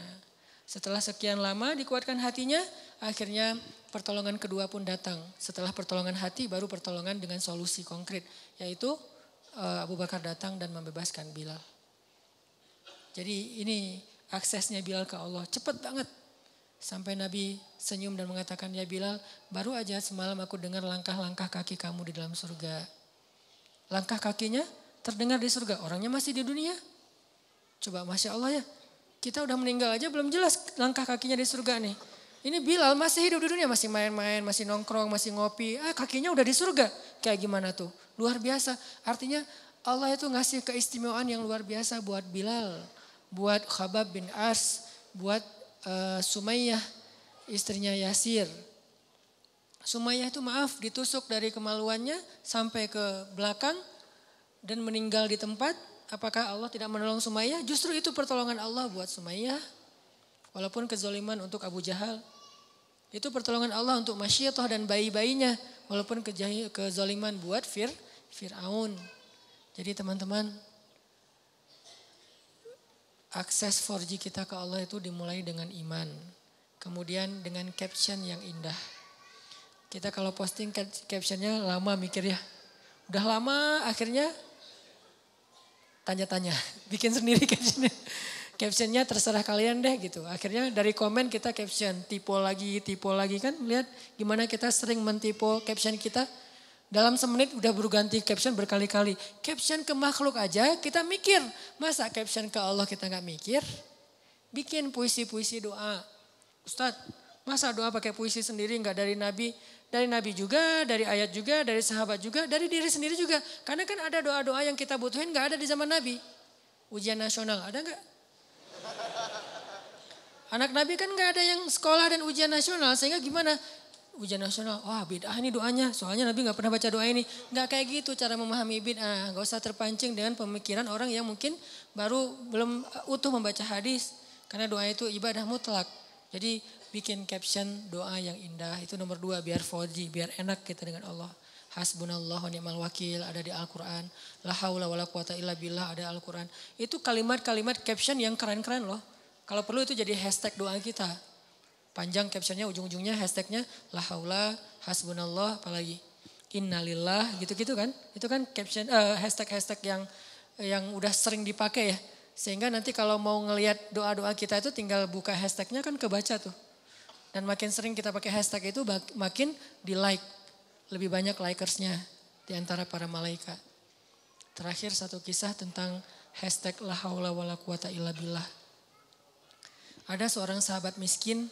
Setelah 0.63 1.03
sekian 1.03 1.43
lama 1.43 1.75
dikuatkan 1.75 2.15
hatinya, 2.23 2.63
akhirnya 3.03 3.59
pertolongan 3.91 4.39
kedua 4.39 4.71
pun 4.71 4.87
datang. 4.87 5.19
Setelah 5.35 5.75
pertolongan 5.75 6.15
hati 6.15 6.47
baru 6.47 6.71
pertolongan 6.71 7.19
dengan 7.19 7.43
solusi 7.43 7.83
konkret. 7.83 8.23
Yaitu 8.55 8.87
eh, 9.59 9.83
Abu 9.83 9.99
Bakar 9.99 10.23
datang 10.23 10.55
dan 10.55 10.71
membebaskan 10.71 11.27
Bilal. 11.35 11.59
Jadi 13.11 13.67
ini 13.67 13.99
aksesnya 14.31 14.79
Bilal 14.79 15.03
ke 15.03 15.19
Allah 15.19 15.43
cepat 15.51 15.83
banget. 15.83 16.20
Sampai 16.82 17.13
Nabi 17.13 17.61
senyum 17.77 18.17
dan 18.17 18.25
mengatakan, 18.25 18.73
ya 18.73 18.82
Bilal 18.89 19.21
baru 19.53 19.77
aja 19.77 20.01
semalam 20.01 20.34
aku 20.41 20.57
dengar 20.57 20.82
langkah-langkah 20.82 21.45
kaki 21.45 21.77
kamu 21.77 22.09
di 22.09 22.13
dalam 22.17 22.34
surga. 22.34 22.82
Langkah 23.93 24.17
kakinya 24.17 24.65
terdengar 25.05 25.38
di 25.38 25.45
surga. 25.45 25.86
Orangnya 25.86 26.09
masih 26.09 26.34
di 26.34 26.41
dunia. 26.41 26.73
Coba 27.77 28.01
Masya 28.01 28.34
Allah 28.34 28.57
ya. 28.57 28.63
Kita 29.21 29.45
udah 29.45 29.53
meninggal 29.61 29.93
aja 29.93 30.09
belum 30.09 30.34
jelas 30.34 30.57
langkah 30.82 31.05
kakinya 31.05 31.38
di 31.38 31.45
surga 31.45 31.77
nih. 31.77 31.93
Ini 32.41 32.57
Bilal 32.65 32.97
masih 32.97 33.29
hidup 33.29 33.45
di 33.45 33.53
dunia, 33.53 33.69
masih 33.69 33.86
main-main, 33.86 34.41
masih 34.41 34.65
nongkrong, 34.65 35.05
masih 35.05 35.38
ngopi. 35.38 35.77
Ah 35.77 35.93
kakinya 35.93 36.34
udah 36.34 36.41
di 36.41 36.57
surga. 36.57 36.89
Kayak 37.21 37.45
gimana 37.45 37.69
tuh? 37.69 37.93
Luar 38.17 38.41
biasa. 38.41 38.73
Artinya 39.05 39.45
Allah 39.86 40.17
itu 40.17 40.25
ngasih 40.25 40.65
keistimewaan 40.65 41.29
yang 41.29 41.45
luar 41.45 41.61
biasa 41.61 42.01
buat 42.01 42.25
Bilal. 42.34 42.82
Buat 43.29 43.69
Khabab 43.69 44.09
bin 44.09 44.25
As. 44.34 44.89
Buat 45.13 45.45
uh, 45.86 46.19
Sumayyah, 46.21 46.82
istrinya 47.49 47.93
Yasir. 47.93 48.47
Sumayyah 49.82 50.29
itu 50.29 50.39
maaf 50.39 50.77
ditusuk 50.77 51.25
dari 51.25 51.49
kemaluannya 51.49 52.17
sampai 52.45 52.86
ke 52.86 53.34
belakang 53.34 53.73
dan 54.61 54.77
meninggal 54.86 55.25
di 55.25 55.41
tempat, 55.41 55.73
apakah 56.13 56.53
Allah 56.53 56.69
tidak 56.69 56.86
menolong 56.93 57.17
Sumayyah? 57.17 57.65
Justru 57.65 57.97
itu 57.97 58.13
pertolongan 58.13 58.61
Allah 58.61 58.86
buat 58.93 59.09
Sumayyah. 59.09 59.57
Walaupun 60.51 60.86
kezoliman 60.86 61.39
untuk 61.41 61.63
Abu 61.63 61.79
Jahal. 61.79 62.19
Itu 63.11 63.32
pertolongan 63.32 63.71
Allah 63.71 63.97
untuk 63.97 64.19
Masyiatoh 64.19 64.67
dan 64.67 64.84
bayi-bayinya. 64.84 65.55
Walaupun 65.88 66.21
kezoliman 66.69 67.36
buat 67.39 67.63
Fir, 67.63 67.89
Fir'aun. 68.32 68.93
Jadi 69.75 69.95
teman-teman, 69.95 70.51
akses 73.32 73.79
4G 73.88 74.19
kita 74.19 74.43
ke 74.43 74.55
Allah 74.55 74.84
itu 74.84 74.99
dimulai 74.99 75.39
dengan 75.43 75.67
iman. 75.71 76.07
Kemudian 76.82 77.45
dengan 77.45 77.69
caption 77.77 78.19
yang 78.25 78.41
indah. 78.41 78.75
Kita 79.91 80.09
kalau 80.09 80.32
posting 80.32 80.71
captionnya 81.07 81.61
lama 81.61 81.93
mikir 81.99 82.32
ya. 82.32 82.39
Udah 83.11 83.23
lama 83.38 83.84
akhirnya 83.88 84.27
tanya-tanya, 86.07 86.55
bikin 86.91 87.11
sendiri 87.11 87.43
captionnya. 87.43 87.93
Captionnya 88.55 89.01
terserah 89.09 89.41
kalian 89.41 89.82
deh 89.82 89.97
gitu. 89.97 90.21
Akhirnya 90.29 90.69
dari 90.69 90.93
komen 90.93 91.34
kita 91.34 91.49
caption, 91.49 91.97
tipe 92.05 92.29
lagi, 92.38 92.77
tipe 92.77 93.09
lagi 93.09 93.41
kan. 93.41 93.57
Lihat 93.57 93.89
gimana 94.21 94.45
kita 94.45 94.69
sering 94.69 95.01
mentipo 95.01 95.65
caption 95.65 95.97
kita. 95.97 96.29
Dalam 96.91 97.15
semenit 97.15 97.55
udah 97.55 97.71
berganti 97.71 98.19
caption 98.19 98.51
berkali-kali. 98.51 99.15
Caption 99.39 99.80
ke 99.88 99.95
makhluk 99.95 100.35
aja 100.35 100.76
kita 100.76 101.07
mikir. 101.07 101.39
Masa 101.80 102.11
caption 102.11 102.51
ke 102.51 102.59
Allah 102.59 102.84
kita 102.84 103.07
nggak 103.07 103.23
mikir? 103.23 103.63
Bikin 104.51 104.91
puisi-puisi 104.91 105.63
doa. 105.63 106.03
Ustadz, 106.68 106.99
masa 107.47 107.72
doa 107.72 107.95
pakai 107.95 108.11
puisi 108.11 108.43
sendiri 108.43 108.76
nggak 108.76 108.91
dari 108.91 109.15
Nabi? 109.15 109.55
Dari 109.88 110.07
Nabi 110.07 110.35
juga, 110.35 110.84
dari 110.84 111.07
ayat 111.07 111.31
juga, 111.31 111.63
dari 111.68 111.80
sahabat 111.80 112.19
juga, 112.19 112.43
dari 112.47 112.68
diri 112.68 112.88
sendiri 112.88 113.15
juga. 113.15 113.39
Karena 113.68 113.88
kan 113.88 113.99
ada 114.11 114.19
doa-doa 114.23 114.59
yang 114.63 114.76
kita 114.76 114.95
butuhin 114.95 115.35
gak 115.35 115.51
ada 115.51 115.55
di 115.59 115.68
zaman 115.68 115.84
Nabi. 115.84 116.15
Ujian 116.95 117.19
nasional, 117.19 117.59
ada 117.59 117.84
gak? 117.84 117.99
Anak 120.55 120.72
Nabi 120.72 120.95
kan 120.95 121.11
gak 121.11 121.35
ada 121.35 121.43
yang 121.43 121.68
sekolah 121.68 122.07
dan 122.07 122.23
ujian 122.23 122.47
nasional. 122.47 122.95
Sehingga 122.95 123.19
gimana? 123.19 123.51
Ujian 124.19 124.43
nasional, 124.43 124.83
wah 124.83 125.07
bid'ah 125.07 125.33
ini 125.39 125.55
doanya. 125.55 125.95
Soalnya 125.95 126.27
Nabi 126.27 126.43
gak 126.43 126.59
pernah 126.59 126.71
baca 126.75 126.88
doa 126.91 127.05
ini. 127.07 127.23
Gak 127.55 127.71
kayak 127.71 127.85
gitu 128.03 128.11
cara 128.19 128.35
memahami 128.35 128.83
bid'ah. 128.83 129.31
Gak 129.31 129.43
usah 129.43 129.63
terpancing 129.63 130.11
dengan 130.11 130.35
pemikiran 130.35 130.83
orang 130.91 131.07
yang 131.07 131.23
mungkin 131.23 131.55
baru 131.95 132.27
belum 132.51 132.83
utuh 133.07 133.31
membaca 133.31 133.63
hadis. 133.63 134.11
Karena 134.51 134.67
doa 134.67 134.83
itu 134.83 135.07
ibadah 135.07 135.47
mutlak. 135.47 135.88
Jadi 136.35 136.59
bikin 136.91 137.23
caption 137.23 137.88
doa 137.88 138.19
yang 138.19 138.35
indah. 138.35 138.75
Itu 138.83 138.99
nomor 138.99 139.15
dua 139.15 139.39
biar 139.39 139.63
foji, 139.63 140.11
biar 140.11 140.35
enak 140.35 140.67
kita 140.67 140.83
dengan 140.83 141.07
Allah. 141.07 141.31
Hasbunallah 141.71 142.43
wa 142.43 142.51
ni'mal 142.51 142.83
wakil 142.83 143.23
ada 143.23 143.39
di 143.39 143.47
Al-Quran. 143.47 144.03
La 144.43 144.51
haula 144.59 144.91
wa 144.91 144.99
la 144.99 145.07
quwata 145.07 145.39
illa 145.39 145.55
billah 145.55 145.95
ada 145.95 146.11
Al-Quran. 146.11 146.43
Itu 146.75 146.99
kalimat-kalimat 146.99 147.79
caption 147.88 148.19
yang 148.19 148.35
keren-keren 148.35 148.83
loh. 148.83 148.99
Kalau 149.47 149.63
perlu 149.63 149.88
itu 149.88 149.95
jadi 149.95 150.11
hashtag 150.19 150.51
doa 150.59 150.75
kita. 150.83 151.07
Panjang 151.91 152.31
captionnya 152.31 152.72
ujung-ujungnya 152.72 153.19
hashtagnya 153.19 153.68
la 153.91 153.99
haula 154.11 154.55
hasbunallah 154.88 155.59
apalagi. 155.59 155.99
Innalillah 156.51 157.39
gitu-gitu 157.39 157.76
kan. 157.76 157.91
Itu 158.15 158.27
kan 158.31 158.47
caption 158.51 158.88
uh, 158.88 159.15
hashtag-hashtag 159.19 159.80
yang 159.84 160.01
yang 160.59 160.84
udah 160.95 161.11
sering 161.11 161.43
dipakai 161.43 161.95
ya. 161.95 161.97
Sehingga 162.35 162.72
nanti 162.72 162.95
kalau 162.95 163.19
mau 163.19 163.39
ngelihat 163.43 163.91
doa-doa 163.91 164.31
kita 164.35 164.63
itu 164.63 164.72
tinggal 164.72 165.07
buka 165.11 165.35
hashtagnya 165.35 165.84
kan 165.84 165.95
kebaca 165.99 166.39
tuh. 166.39 166.55
Dan 167.31 167.47
makin 167.47 167.72
sering 167.72 167.95
kita 167.95 168.11
pakai 168.11 168.31
hashtag 168.31 168.76
itu 168.76 168.84
makin 169.15 169.55
di 169.84 169.95
like. 169.95 170.23
Lebih 170.91 171.07
banyak 171.07 171.39
likersnya 171.39 171.95
di 172.43 172.55
antara 172.55 172.84
para 172.84 173.07
malaikat. 173.07 173.55
Terakhir 174.51 174.91
satu 174.91 175.23
kisah 175.23 175.55
tentang 175.55 176.03
hashtag 176.43 176.76
la 176.84 176.95
haula 177.07 177.31
wa 177.31 177.47
la 177.47 177.55
quwata 177.55 177.88
illa 177.88 178.11
billah. 178.11 178.43
Ada 180.11 180.27
seorang 180.27 180.59
sahabat 180.59 180.99
miskin 180.99 181.47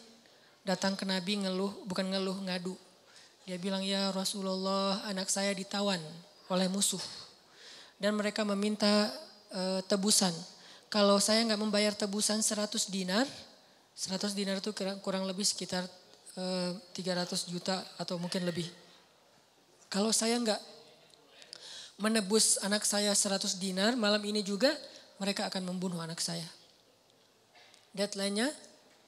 datang 0.63 0.95
ke 0.95 1.03
Nabi 1.07 1.43
ngeluh, 1.43 1.85
bukan 1.87 2.07
ngeluh, 2.07 2.37
ngadu. 2.45 2.75
Dia 3.47 3.57
bilang, 3.57 3.81
ya 3.81 4.13
Rasulullah 4.13 5.01
anak 5.09 5.31
saya 5.31 5.53
ditawan 5.55 5.99
oleh 6.49 6.67
musuh. 6.69 7.01
Dan 7.99 8.15
mereka 8.15 8.47
meminta 8.47 9.11
e, 9.51 9.83
tebusan. 9.89 10.31
Kalau 10.89 11.21
saya 11.21 11.45
nggak 11.45 11.61
membayar 11.61 11.93
tebusan 11.93 12.41
100 12.41 12.89
dinar, 12.89 13.27
100 13.99 14.31
dinar 14.31 14.57
itu 14.63 14.71
kurang 15.03 15.27
lebih 15.27 15.43
sekitar 15.43 15.83
eh, 16.39 16.71
300 16.95 17.51
juta 17.51 17.83
atau 17.99 18.15
mungkin 18.15 18.47
lebih. 18.47 18.65
Kalau 19.91 20.09
saya 20.15 20.39
nggak 20.39 20.61
menebus 21.99 22.57
anak 22.63 22.87
saya 22.87 23.11
100 23.11 23.59
dinar, 23.59 23.93
malam 23.99 24.23
ini 24.23 24.39
juga 24.39 24.71
mereka 25.19 25.51
akan 25.51 25.67
membunuh 25.67 25.99
anak 25.99 26.23
saya. 26.23 26.47
Deadline-nya 27.91 28.47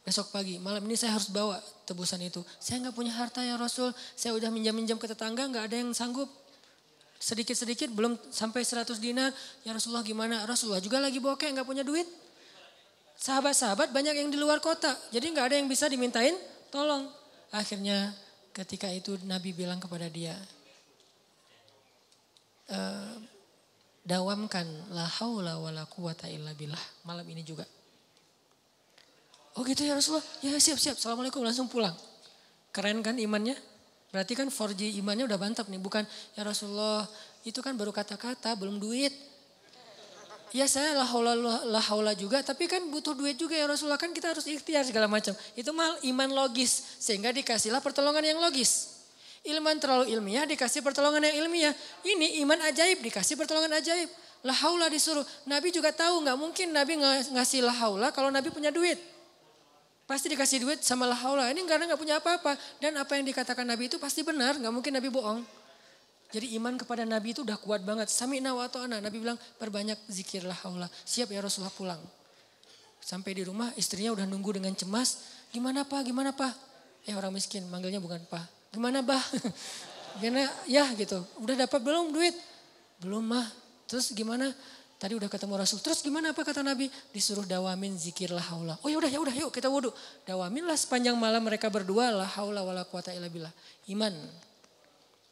besok 0.01 0.33
pagi, 0.33 0.57
malam 0.57 0.81
ini 0.89 0.97
saya 0.97 1.13
harus 1.13 1.29
bawa 1.29 1.61
tebusan 1.85 2.21
itu. 2.25 2.41
Saya 2.57 2.81
nggak 2.81 2.95
punya 2.97 3.13
harta 3.13 3.45
ya 3.45 3.53
Rasul, 3.57 3.93
saya 4.17 4.33
udah 4.33 4.49
minjam-minjam 4.49 4.97
ke 4.97 5.05
tetangga, 5.05 5.45
nggak 5.45 5.69
ada 5.69 5.75
yang 5.77 5.93
sanggup. 5.93 6.29
Sedikit-sedikit 7.21 7.93
belum 7.93 8.17
sampai 8.33 8.65
100 8.65 8.97
dinar. 8.97 9.29
Ya 9.61 9.77
Rasulullah 9.77 10.01
gimana? 10.01 10.41
Rasulullah 10.49 10.81
juga 10.81 10.97
lagi 10.97 11.21
bokeh 11.21 11.53
nggak 11.53 11.69
punya 11.69 11.85
duit. 11.85 12.09
Sahabat-sahabat 13.13 13.93
banyak 13.93 14.17
yang 14.17 14.33
di 14.33 14.41
luar 14.41 14.57
kota. 14.57 14.89
Jadi 15.13 15.29
nggak 15.29 15.45
ada 15.53 15.55
yang 15.61 15.69
bisa 15.69 15.85
dimintain 15.85 16.33
tolong. 16.73 17.05
Akhirnya 17.53 18.09
ketika 18.57 18.89
itu 18.89 19.21
Nabi 19.29 19.53
bilang 19.53 19.77
kepada 19.77 20.09
dia. 20.09 20.33
E, 22.65 22.79
dawamkan 24.01 24.65
la 24.89 25.05
haula 25.21 25.61
wala 25.61 25.85
quwata. 25.85 26.25
Malam 27.05 27.25
ini 27.29 27.45
juga. 27.45 27.69
Oh 29.59 29.67
gitu 29.67 29.83
ya 29.83 29.97
Rasulullah. 29.97 30.23
Ya 30.39 30.55
siap-siap. 30.55 30.95
Assalamualaikum 30.95 31.43
langsung 31.43 31.67
pulang. 31.67 31.95
Keren 32.71 33.03
kan 33.03 33.19
imannya? 33.19 33.59
Berarti 34.11 34.35
kan 34.35 34.47
4G 34.47 34.95
imannya 35.03 35.27
udah 35.27 35.39
mantap 35.39 35.67
nih. 35.67 35.79
Bukan 35.79 36.07
ya 36.35 36.41
Rasulullah 36.47 37.03
itu 37.43 37.59
kan 37.59 37.75
baru 37.75 37.91
kata-kata 37.91 38.55
belum 38.55 38.79
duit. 38.79 39.11
Ya 40.51 40.67
saya 40.67 40.91
la 40.91 41.07
haula, 41.07 41.31
la 41.63 41.79
haula 41.79 42.11
juga 42.11 42.43
tapi 42.43 42.67
kan 42.67 42.83
butuh 42.91 43.15
duit 43.15 43.39
juga 43.39 43.55
ya 43.55 43.71
Rasulullah 43.71 43.95
kan 43.95 44.11
kita 44.11 44.35
harus 44.35 44.43
ikhtiar 44.47 44.83
segala 44.83 45.07
macam. 45.07 45.31
Itu 45.55 45.71
mal 45.71 45.95
iman 46.03 46.29
logis 46.31 46.99
sehingga 46.99 47.31
dikasihlah 47.31 47.79
pertolongan 47.79 48.23
yang 48.23 48.39
logis. 48.39 48.99
Ilman 49.47 49.79
terlalu 49.79 50.11
ilmiah 50.11 50.43
dikasih 50.43 50.83
pertolongan 50.83 51.27
yang 51.31 51.47
ilmiah. 51.47 51.73
Ini 52.03 52.43
iman 52.43 52.59
ajaib 52.67 52.99
dikasih 52.99 53.39
pertolongan 53.39 53.79
ajaib. 53.79 54.11
La 54.43 54.51
haula 54.51 54.91
disuruh. 54.91 55.23
Nabi 55.47 55.71
juga 55.71 55.95
tahu 55.95 56.27
nggak 56.27 56.37
mungkin 56.39 56.67
Nabi 56.75 56.99
ngasih 57.31 57.63
la 57.63 57.73
haula 57.73 58.11
kalau 58.11 58.27
Nabi 58.27 58.51
punya 58.51 58.75
duit. 58.75 59.10
Pasti 60.11 60.27
dikasih 60.27 60.67
duit 60.67 60.83
sama 60.83 61.07
la 61.07 61.15
haula. 61.15 61.47
Ini 61.55 61.63
karena 61.63 61.88
nggak 61.88 62.01
punya 62.03 62.19
apa-apa. 62.19 62.59
Dan 62.83 62.99
apa 62.99 63.15
yang 63.15 63.23
dikatakan 63.23 63.63
Nabi 63.63 63.88
itu 63.88 63.95
pasti 63.95 64.27
benar. 64.27 64.59
Nggak 64.59 64.73
mungkin 64.75 64.91
Nabi 64.91 65.07
bohong. 65.07 65.39
Jadi 66.35 66.51
iman 66.59 66.75
kepada 66.75 67.07
Nabi 67.07 67.31
itu 67.31 67.47
udah 67.47 67.55
kuat 67.55 67.79
banget. 67.88 68.11
Sami'na 68.11 68.51
wa 68.51 68.67
ta'ana. 68.67 68.99
Nabi 68.99 69.23
bilang 69.23 69.39
perbanyak 69.55 69.95
zikir 70.11 70.43
la 70.43 70.51
haula. 70.67 70.91
Siap 71.07 71.31
ya 71.31 71.39
Rasulullah 71.39 71.71
pulang. 71.71 72.03
Sampai 72.99 73.39
di 73.39 73.47
rumah 73.47 73.71
istrinya 73.79 74.11
udah 74.11 74.27
nunggu 74.27 74.59
dengan 74.59 74.75
cemas. 74.75 75.23
Gimana 75.47 75.88
pak, 75.88 76.03
gimana 76.03 76.35
pak? 76.35 76.59
Eh 77.07 77.15
orang 77.15 77.31
miskin 77.31 77.63
manggilnya 77.71 78.03
bukan 78.03 78.19
pak. 78.27 78.75
Gimana 78.75 78.99
bah? 78.99 79.23
Gimana 80.19 80.43
ya 80.67 80.91
gitu. 80.99 81.23
Udah 81.39 81.55
dapat 81.55 81.79
belum 81.79 82.11
duit? 82.11 82.35
Belum 82.99 83.23
mah. 83.23 83.47
Terus 83.88 84.11
gimana? 84.11 84.51
Tadi 85.01 85.17
udah 85.17 85.25
ketemu 85.33 85.57
Rasul. 85.57 85.81
Terus 85.81 86.05
gimana 86.05 86.29
apa 86.29 86.45
kata 86.45 86.61
Nabi? 86.61 86.85
Disuruh 87.09 87.41
dawamin 87.41 87.97
zikir 87.97 88.29
la 88.29 88.45
haula. 88.53 88.77
Oh 88.85 88.89
ya 88.93 89.01
udah 89.01 89.09
ya 89.09 89.17
udah 89.17 89.33
yuk 89.33 89.49
kita 89.49 89.65
wudhu. 89.65 89.89
Dawaminlah 90.29 90.77
sepanjang 90.77 91.17
malam 91.17 91.41
mereka 91.41 91.73
berdua 91.73 92.13
la 92.13 92.29
haula 92.37 92.61
wala 92.61 92.85
quwata 92.85 93.09
illa 93.09 93.25
billah. 93.25 93.49
Iman. 93.89 94.13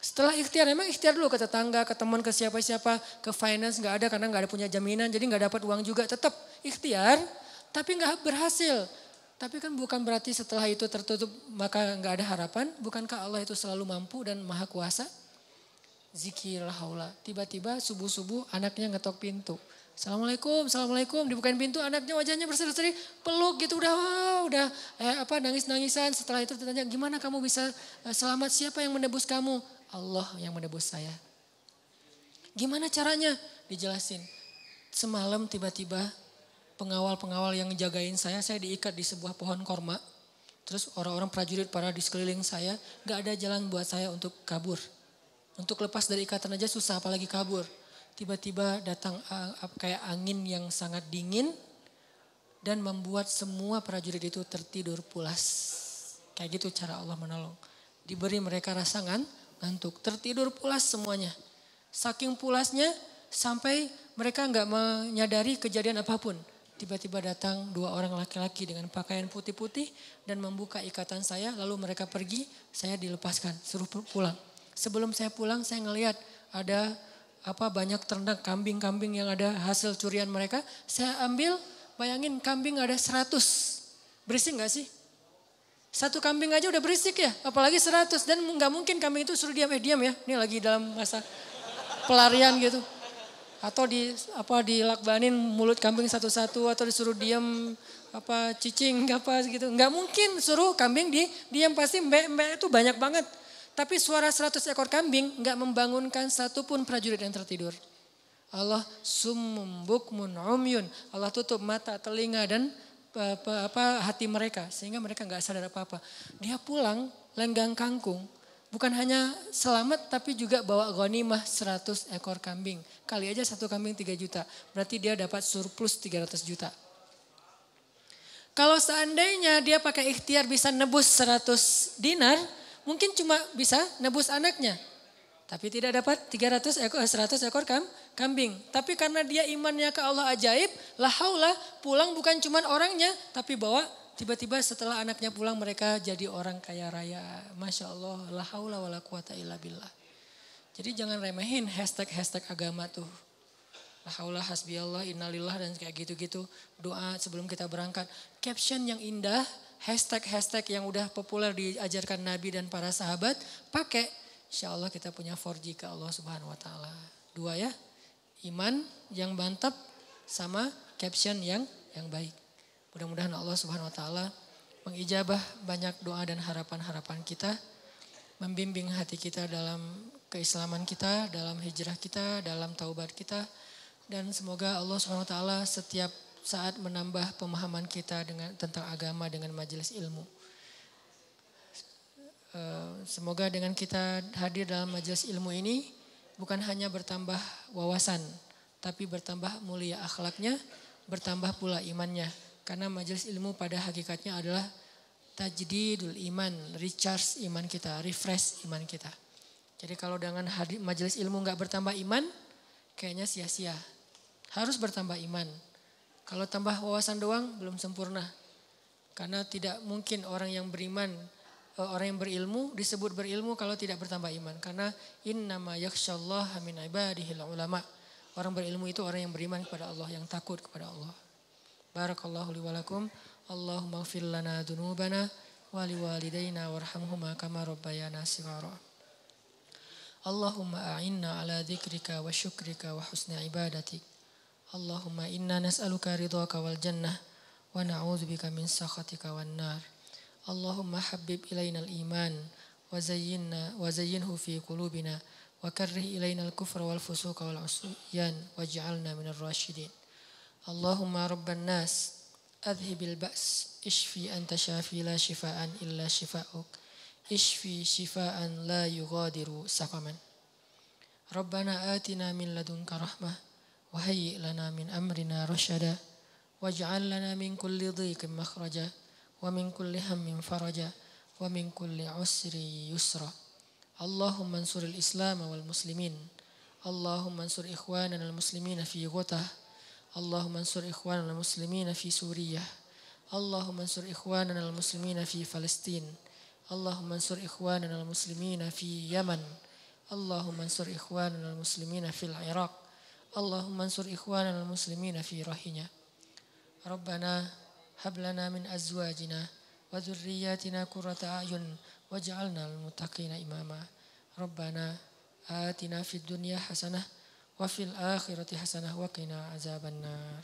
Setelah 0.02 0.34
ikhtiar, 0.34 0.66
memang 0.66 0.90
ikhtiar 0.90 1.14
dulu 1.14 1.30
ke 1.30 1.38
tetangga, 1.38 1.86
ke 1.86 1.94
teman, 1.94 2.24
ke 2.26 2.34
siapa-siapa, 2.34 2.98
ke 3.22 3.30
finance 3.30 3.78
nggak 3.78 3.94
ada 4.02 4.06
karena 4.10 4.26
nggak 4.32 4.42
ada 4.48 4.50
punya 4.50 4.66
jaminan, 4.72 5.12
jadi 5.12 5.22
nggak 5.28 5.54
dapat 5.54 5.62
uang 5.62 5.86
juga. 5.86 6.08
Tetap 6.08 6.34
ikhtiar, 6.66 7.22
tapi 7.70 7.94
nggak 7.94 8.26
berhasil. 8.26 8.90
Tapi 9.38 9.62
kan 9.62 9.70
bukan 9.78 10.02
berarti 10.02 10.34
setelah 10.34 10.66
itu 10.66 10.88
tertutup 10.90 11.30
maka 11.54 11.94
nggak 12.00 12.14
ada 12.18 12.26
harapan. 12.26 12.74
Bukankah 12.82 13.22
Allah 13.22 13.46
itu 13.46 13.54
selalu 13.54 13.86
mampu 13.86 14.26
dan 14.26 14.42
maha 14.42 14.66
kuasa? 14.66 15.06
Zikir 16.14 16.66
haula. 16.66 17.10
Tiba-tiba 17.22 17.78
subuh-subuh 17.78 18.50
anaknya 18.54 18.98
ngetok 18.98 19.22
pintu. 19.22 19.56
Assalamualaikum, 20.00 20.72
assalamualaikum. 20.72 21.28
Dibukain 21.28 21.60
pintu, 21.60 21.84
anaknya 21.84 22.16
wajahnya 22.16 22.48
berseri-seri, 22.48 22.96
peluk 23.20 23.60
gitu 23.60 23.76
udah, 23.76 23.92
wow, 23.92 24.42
udah 24.48 24.68
eh, 24.96 25.16
apa 25.20 25.44
nangis-nangisan. 25.44 26.16
Setelah 26.16 26.48
itu 26.48 26.56
ditanya, 26.56 26.88
gimana 26.88 27.20
kamu 27.20 27.44
bisa 27.44 27.68
eh, 28.08 28.16
selamat? 28.16 28.48
Siapa 28.48 28.80
yang 28.80 28.96
menebus 28.96 29.28
kamu? 29.28 29.60
Allah 29.92 30.28
yang 30.40 30.56
menebus 30.56 30.96
saya. 30.96 31.12
Gimana 32.56 32.88
caranya? 32.88 33.36
Dijelasin. 33.68 34.24
Semalam 34.90 35.52
tiba-tiba 35.52 36.00
pengawal-pengawal 36.80 37.60
yang 37.60 37.70
jagain 37.76 38.16
saya, 38.16 38.40
saya 38.40 38.56
diikat 38.64 38.96
di 38.96 39.04
sebuah 39.04 39.36
pohon 39.36 39.60
korma. 39.68 40.00
Terus 40.64 40.96
orang-orang 40.96 41.28
prajurit 41.28 41.68
para 41.68 41.92
di 41.92 42.00
sekeliling 42.00 42.40
saya, 42.40 42.78
gak 43.04 43.28
ada 43.28 43.34
jalan 43.36 43.68
buat 43.68 43.84
saya 43.84 44.08
untuk 44.16 44.32
kabur. 44.48 44.80
Untuk 45.60 45.84
lepas 45.84 46.08
dari 46.08 46.24
ikatan 46.24 46.56
aja 46.56 46.72
susah 46.72 47.04
apalagi 47.04 47.28
kabur. 47.28 47.68
Tiba-tiba 48.16 48.80
datang 48.80 49.20
kayak 49.76 50.00
angin 50.08 50.40
yang 50.48 50.66
sangat 50.72 51.04
dingin 51.12 51.52
dan 52.64 52.80
membuat 52.80 53.28
semua 53.28 53.84
prajurit 53.84 54.24
itu 54.24 54.40
tertidur 54.48 55.04
pulas. 55.04 55.44
Kayak 56.36 56.60
gitu 56.60 56.68
cara 56.84 57.00
Allah 57.04 57.20
menolong. 57.20 57.56
Diberi 58.08 58.40
mereka 58.40 58.72
rasa 58.72 59.04
ngantuk, 59.04 60.00
tertidur 60.00 60.52
pulas 60.56 60.88
semuanya. 60.88 61.32
Saking 61.92 62.40
pulasnya 62.40 62.88
sampai 63.28 63.92
mereka 64.16 64.48
nggak 64.48 64.68
menyadari 64.68 65.60
kejadian 65.60 66.00
apa 66.00 66.16
pun. 66.16 66.40
Tiba-tiba 66.80 67.20
datang 67.20 67.76
dua 67.76 67.92
orang 67.92 68.16
laki-laki 68.16 68.64
dengan 68.64 68.88
pakaian 68.88 69.28
putih-putih 69.28 69.92
dan 70.24 70.40
membuka 70.40 70.80
ikatan 70.80 71.20
saya. 71.20 71.52
Lalu 71.52 71.76
mereka 71.92 72.08
pergi, 72.08 72.48
saya 72.72 72.96
dilepaskan, 72.96 73.52
suruh 73.60 73.88
pulang. 73.88 74.36
Sebelum 74.80 75.12
saya 75.12 75.28
pulang 75.28 75.68
saya 75.68 75.84
ngelihat 75.84 76.16
ada 76.56 76.96
apa 77.44 77.68
banyak 77.68 78.00
ternak 78.08 78.40
kambing-kambing 78.48 79.20
yang 79.20 79.28
ada 79.28 79.52
hasil 79.68 80.00
curian 80.00 80.32
mereka. 80.32 80.64
Saya 80.88 81.20
ambil, 81.28 81.60
bayangin 82.00 82.40
kambing 82.40 82.80
ada 82.80 82.96
100. 82.96 83.28
Berisik 84.24 84.56
gak 84.56 84.72
sih? 84.72 84.88
Satu 85.92 86.24
kambing 86.24 86.56
aja 86.56 86.72
udah 86.72 86.80
berisik 86.80 87.18
ya, 87.18 87.34
apalagi 87.42 87.82
100 87.82 88.14
dan 88.22 88.38
nggak 88.38 88.70
mungkin 88.70 89.02
kambing 89.02 89.26
itu 89.26 89.34
suruh 89.34 89.58
diam 89.58 89.74
eh 89.74 89.82
diam 89.82 89.98
ya. 90.00 90.14
Ini 90.30 90.38
lagi 90.38 90.62
dalam 90.62 90.96
masa 90.96 91.18
pelarian 92.06 92.62
gitu. 92.62 92.78
Atau 93.60 93.90
di 93.90 94.14
apa 94.38 94.62
dilakbanin 94.64 95.34
mulut 95.34 95.82
kambing 95.82 96.06
satu-satu 96.06 96.70
atau 96.70 96.86
disuruh 96.86 97.18
diam 97.18 97.74
apa 98.14 98.54
cicing 98.56 99.10
apa 99.10 99.42
gitu. 99.50 99.66
Nggak 99.74 99.92
mungkin 99.92 100.30
suruh 100.38 100.78
kambing 100.78 101.10
di 101.10 101.26
diam 101.50 101.74
pasti 101.74 102.00
mbak-mbak 102.06 102.62
itu 102.62 102.70
banyak 102.70 102.96
banget. 103.02 103.26
Tapi 103.80 103.96
suara 103.96 104.28
100 104.28 104.60
ekor 104.76 104.92
kambing 104.92 105.40
nggak 105.40 105.56
membangunkan 105.56 106.28
satupun 106.28 106.84
prajurit 106.84 107.24
yang 107.24 107.32
tertidur. 107.32 107.72
Allah 108.52 108.84
summum 109.00 109.88
bukmun. 109.88 110.36
Allah 111.16 111.32
tutup 111.32 111.64
mata, 111.64 111.96
telinga 111.96 112.44
dan 112.44 112.76
apa, 113.16 113.72
apa 113.72 113.84
hati 114.04 114.28
mereka 114.28 114.68
sehingga 114.68 115.00
mereka 115.00 115.24
nggak 115.24 115.40
sadar 115.40 115.72
apa-apa. 115.72 116.04
Dia 116.44 116.60
pulang 116.60 117.08
lenggang 117.40 117.72
kangkung. 117.72 118.20
Bukan 118.68 118.92
hanya 118.92 119.32
selamat 119.48 120.12
tapi 120.12 120.36
juga 120.36 120.60
bawa 120.60 120.92
ghanimah 120.92 121.40
100 121.48 122.12
ekor 122.20 122.36
kambing. 122.44 122.84
Kali 123.08 123.32
aja 123.32 123.48
satu 123.48 123.72
kambing 123.72 123.96
3 123.96 124.12
juta. 124.20 124.44
Berarti 124.76 125.00
dia 125.00 125.16
dapat 125.16 125.40
surplus 125.40 125.96
300 126.04 126.36
juta. 126.44 126.68
Kalau 128.52 128.76
seandainya 128.76 129.64
dia 129.64 129.80
pakai 129.80 130.12
ikhtiar 130.12 130.44
bisa 130.52 130.68
nebus 130.68 131.08
100 131.16 131.96
dinar, 131.96 132.36
mungkin 132.84 133.12
cuma 133.16 133.36
bisa 133.56 133.80
nebus 134.00 134.30
anaknya. 134.30 134.78
Tapi 135.50 135.66
tidak 135.74 135.98
dapat 135.98 136.30
300 136.30 136.86
ekor, 136.86 137.02
100 137.02 137.42
ekor 137.50 137.66
kam, 137.66 137.82
kambing. 138.14 138.54
Tapi 138.70 138.94
karena 138.94 139.26
dia 139.26 139.50
imannya 139.50 139.90
ke 139.90 139.98
Allah 139.98 140.30
ajaib, 140.30 140.70
lah 141.02 141.10
haulah 141.10 141.56
pulang 141.82 142.14
bukan 142.14 142.38
cuma 142.38 142.62
orangnya, 142.70 143.10
tapi 143.34 143.58
bawa 143.58 143.82
tiba-tiba 144.14 144.62
setelah 144.62 145.02
anaknya 145.02 145.34
pulang 145.34 145.58
mereka 145.58 145.98
jadi 145.98 146.30
orang 146.30 146.62
kaya 146.62 146.94
raya. 146.94 147.24
Masya 147.58 147.90
Allah, 147.90 148.20
la 148.30 148.46
haula 148.54 148.78
wa 148.78 148.94
la 148.94 149.02
quwata 149.02 149.34
illa 149.34 149.58
billah. 149.58 149.90
Jadi 150.78 150.94
jangan 150.94 151.18
remehin 151.18 151.66
hashtag-hashtag 151.66 152.46
agama 152.46 152.86
tuh. 152.86 153.10
La 154.06 154.12
haula 154.22 154.46
hasbiyallah, 154.46 155.02
innalillah 155.10 155.58
dan 155.58 155.74
kayak 155.76 156.06
gitu-gitu. 156.06 156.46
Doa 156.78 157.18
sebelum 157.18 157.50
kita 157.50 157.66
berangkat. 157.66 158.06
Caption 158.38 158.86
yang 158.86 159.02
indah, 159.02 159.42
hashtag-hashtag 159.84 160.76
yang 160.76 160.84
udah 160.88 161.08
populer 161.12 161.56
diajarkan 161.56 162.20
Nabi 162.20 162.56
dan 162.56 162.68
para 162.68 162.92
sahabat, 162.92 163.40
pakai. 163.72 164.08
Insya 164.50 164.74
Allah 164.74 164.90
kita 164.90 165.14
punya 165.14 165.38
4G 165.38 165.78
ke 165.78 165.86
Allah 165.86 166.10
subhanahu 166.10 166.50
wa 166.50 166.60
ta'ala. 166.60 166.90
Dua 167.38 167.54
ya, 167.56 167.70
iman 168.50 168.82
yang 169.14 169.38
mantap 169.38 169.72
sama 170.26 170.68
caption 170.98 171.38
yang 171.40 171.64
yang 171.94 172.10
baik. 172.10 172.34
Mudah-mudahan 172.98 173.32
Allah 173.32 173.56
subhanahu 173.56 173.88
wa 173.88 173.96
ta'ala 173.96 174.26
mengijabah 174.90 175.40
banyak 175.64 175.96
doa 176.02 176.26
dan 176.26 176.42
harapan-harapan 176.42 177.22
kita. 177.22 177.54
Membimbing 178.40 178.88
hati 178.96 179.20
kita 179.20 179.52
dalam 179.52 179.84
keislaman 180.32 180.88
kita, 180.88 181.28
dalam 181.28 181.60
hijrah 181.60 181.98
kita, 182.00 182.40
dalam 182.40 182.72
taubat 182.74 183.12
kita. 183.12 183.44
Dan 184.10 184.32
semoga 184.34 184.80
Allah 184.80 184.98
subhanahu 184.98 185.28
wa 185.28 185.30
ta'ala 185.30 185.58
setiap 185.68 186.10
saat 186.44 186.80
menambah 186.82 187.38
pemahaman 187.38 187.86
kita 187.86 188.24
dengan 188.26 188.50
tentang 188.56 188.88
agama 188.90 189.30
dengan 189.30 189.54
majelis 189.54 189.94
ilmu. 189.94 190.40
Eh, 192.50 193.06
semoga 193.06 193.46
dengan 193.46 193.78
kita 193.78 194.26
hadir 194.42 194.66
dalam 194.66 194.90
majelis 194.90 195.30
ilmu 195.30 195.54
ini 195.54 195.86
bukan 196.42 196.58
hanya 196.66 196.90
bertambah 196.90 197.38
wawasan, 197.78 198.18
tapi 198.82 199.06
bertambah 199.06 199.62
mulia 199.70 200.02
akhlaknya, 200.02 200.58
bertambah 201.06 201.54
pula 201.62 201.78
imannya. 201.86 202.26
Karena 202.66 202.90
majelis 202.90 203.30
ilmu 203.30 203.54
pada 203.54 203.78
hakikatnya 203.78 204.34
adalah 204.42 204.66
tajdidul 205.38 206.18
iman, 206.34 206.52
recharge 206.82 207.38
iman 207.46 207.70
kita, 207.70 208.02
refresh 208.02 208.66
iman 208.66 208.82
kita. 208.90 209.14
Jadi 209.80 209.94
kalau 209.94 210.18
dengan 210.18 210.50
hadir 210.50 210.82
majelis 210.82 211.22
ilmu 211.22 211.46
nggak 211.46 211.56
bertambah 211.56 211.94
iman, 212.02 212.26
kayaknya 212.98 213.30
sia-sia. 213.30 213.78
Harus 214.58 214.82
bertambah 214.82 215.22
iman. 215.30 215.46
Kalau 216.30 216.46
tambah 216.46 216.78
wawasan 216.78 217.18
doang 217.18 217.58
belum 217.58 217.82
sempurna. 217.82 218.22
Karena 219.18 219.42
tidak 219.42 219.82
mungkin 219.82 220.22
orang 220.30 220.54
yang 220.54 220.70
beriman, 220.70 221.10
eh, 221.74 221.90
orang 221.90 222.14
yang 222.14 222.20
berilmu 222.22 222.78
disebut 222.78 223.18
berilmu 223.18 223.58
kalau 223.58 223.74
tidak 223.74 223.98
bertambah 223.98 224.30
iman. 224.38 224.54
Karena 224.62 224.94
innama 225.26 225.74
yakshallah 225.82 226.62
min 226.62 226.78
ibadihil 226.86 227.42
ulama. 227.42 227.82
Orang 228.38 228.54
berilmu 228.54 228.86
itu 228.86 229.02
orang 229.02 229.26
yang 229.26 229.34
beriman 229.34 229.66
kepada 229.66 229.90
Allah, 229.90 230.06
yang 230.14 230.24
takut 230.30 230.62
kepada 230.62 230.86
Allah. 230.94 231.10
Barakallahu 231.98 232.54
li 232.54 232.62
walakum. 232.62 233.10
Allahumma 233.50 234.06
gfir 234.06 234.22
lana 234.22 234.62
dunubana 234.62 235.26
wa 235.74 235.82
liwalidayna 235.82 236.70
warhamhuma 236.70 237.34
kama 237.42 237.66
rabbayana 237.66 238.22
sigara. 238.22 238.70
Allahumma 240.30 240.94
a'inna 240.94 241.42
ala 241.42 241.66
dzikrika 241.66 242.22
wa 242.22 242.30
syukrika 242.30 242.94
wa 242.94 243.02
husni 243.02 243.34
ibadatik. 243.50 244.09
اللهم 244.70 245.20
إنا 245.20 245.60
نسألك 245.60 246.08
رضاك 246.08 246.56
والجنة 246.56 247.18
ونعوذ 247.76 248.26
بك 248.26 248.46
من 248.46 248.68
سخطك 248.68 249.26
والنار 249.26 249.82
اللهم 250.50 251.00
حبب 251.00 251.40
إلينا 251.52 251.80
الإيمان 251.80 252.46
وزينا 252.94 253.74
وزينه 253.80 254.36
في 254.36 254.60
قلوبنا 254.60 255.20
وكره 255.64 256.06
إلينا 256.18 256.48
الكفر 256.48 256.82
والفسوق 256.82 257.44
والعصيان 257.44 258.46
واجعلنا 258.58 259.16
من 259.16 259.28
الراشدين 259.28 259.90
اللهم 260.70 261.18
رب 261.18 261.50
الناس 261.50 262.12
أذهب 262.68 263.02
البأس 263.02 263.68
اشفي 263.88 264.38
أنت 264.38 264.56
شافي 264.56 265.04
لا 265.04 265.18
شفاء 265.18 265.70
إلا 265.82 266.08
شفاءك 266.08 266.70
اشفي 267.32 267.86
شفاء 267.86 268.48
لا 268.70 268.88
يغادر 268.88 269.64
سقما 269.68 270.16
ربنا 271.34 271.96
آتنا 271.96 272.34
من 272.34 272.56
لدنك 272.56 272.94
رحمه 272.94 273.49
وهيئ 273.94 274.38
لنا 274.38 274.72
من 274.72 274.90
أمرنا 274.90 275.46
رشدا 275.46 275.96
واجعل 276.62 277.10
لنا 277.10 277.36
من 277.36 277.56
كل 277.56 277.92
ضيق 277.92 278.26
مخرجا 278.26 278.90
ومن 279.42 279.72
كل 279.72 279.98
هم 279.98 280.42
فرجا 280.42 280.90
ومن 281.40 281.70
كل 281.70 282.02
عسر 282.02 282.56
يسرا. 282.96 283.32
اللهم 284.02 284.56
انصر 284.56 284.80
الإسلام 284.80 285.42
والمسلمين 285.42 286.28
اللهم 286.86 287.42
انصر 287.42 287.66
إخواننا 287.74 288.30
المسلمين 288.30 288.84
في 288.84 289.08
غوته 289.08 289.44
اللهم 290.18 290.58
انصر 290.58 290.90
إخواننا 290.90 291.32
المسلمين 291.32 291.94
في 291.94 292.12
سوريا 292.12 292.64
اللهم 293.34 293.80
انصر 293.80 294.04
إخواننا 294.12 294.70
المسلمين 294.70 295.26
في 295.26 295.46
فلسطين 295.46 296.16
اللهم 296.72 297.14
انصر 297.14 297.38
إخواننا 297.46 298.02
المسلمين 298.02 298.70
في 298.70 298.86
يمن 299.16 299.44
اللهم 300.12 300.62
انصر 300.62 300.88
إخواننا 300.96 301.52
المسلمين 301.52 302.12
في 302.12 302.26
العراق. 302.26 302.89
اللهم 303.35 303.81
انصر 303.81 304.07
إخواننا 304.15 304.63
المسلمين 304.63 305.23
في 305.23 305.43
رحنا 305.43 305.87
ربنا 306.87 307.51
هب 308.07 308.19
لنا 308.19 308.49
من 308.49 308.67
أزواجنا 308.67 309.47
وذرياتنا 309.93 310.85
قرة 310.85 311.23
أعين 311.25 311.77
واجعلنا 312.11 312.63
للمتقين 312.69 313.33
إماما 313.43 313.81
ربنا 314.39 314.97
آتنا 315.51 316.03
في 316.03 316.17
الدنيا 316.17 316.59
حسنة 316.59 317.03
وفي 317.61 317.83
الآخرة 317.83 318.57
حسنة 318.57 318.91
وقنا 319.01 319.39
عذاب 319.55 319.83
النار 319.87 320.43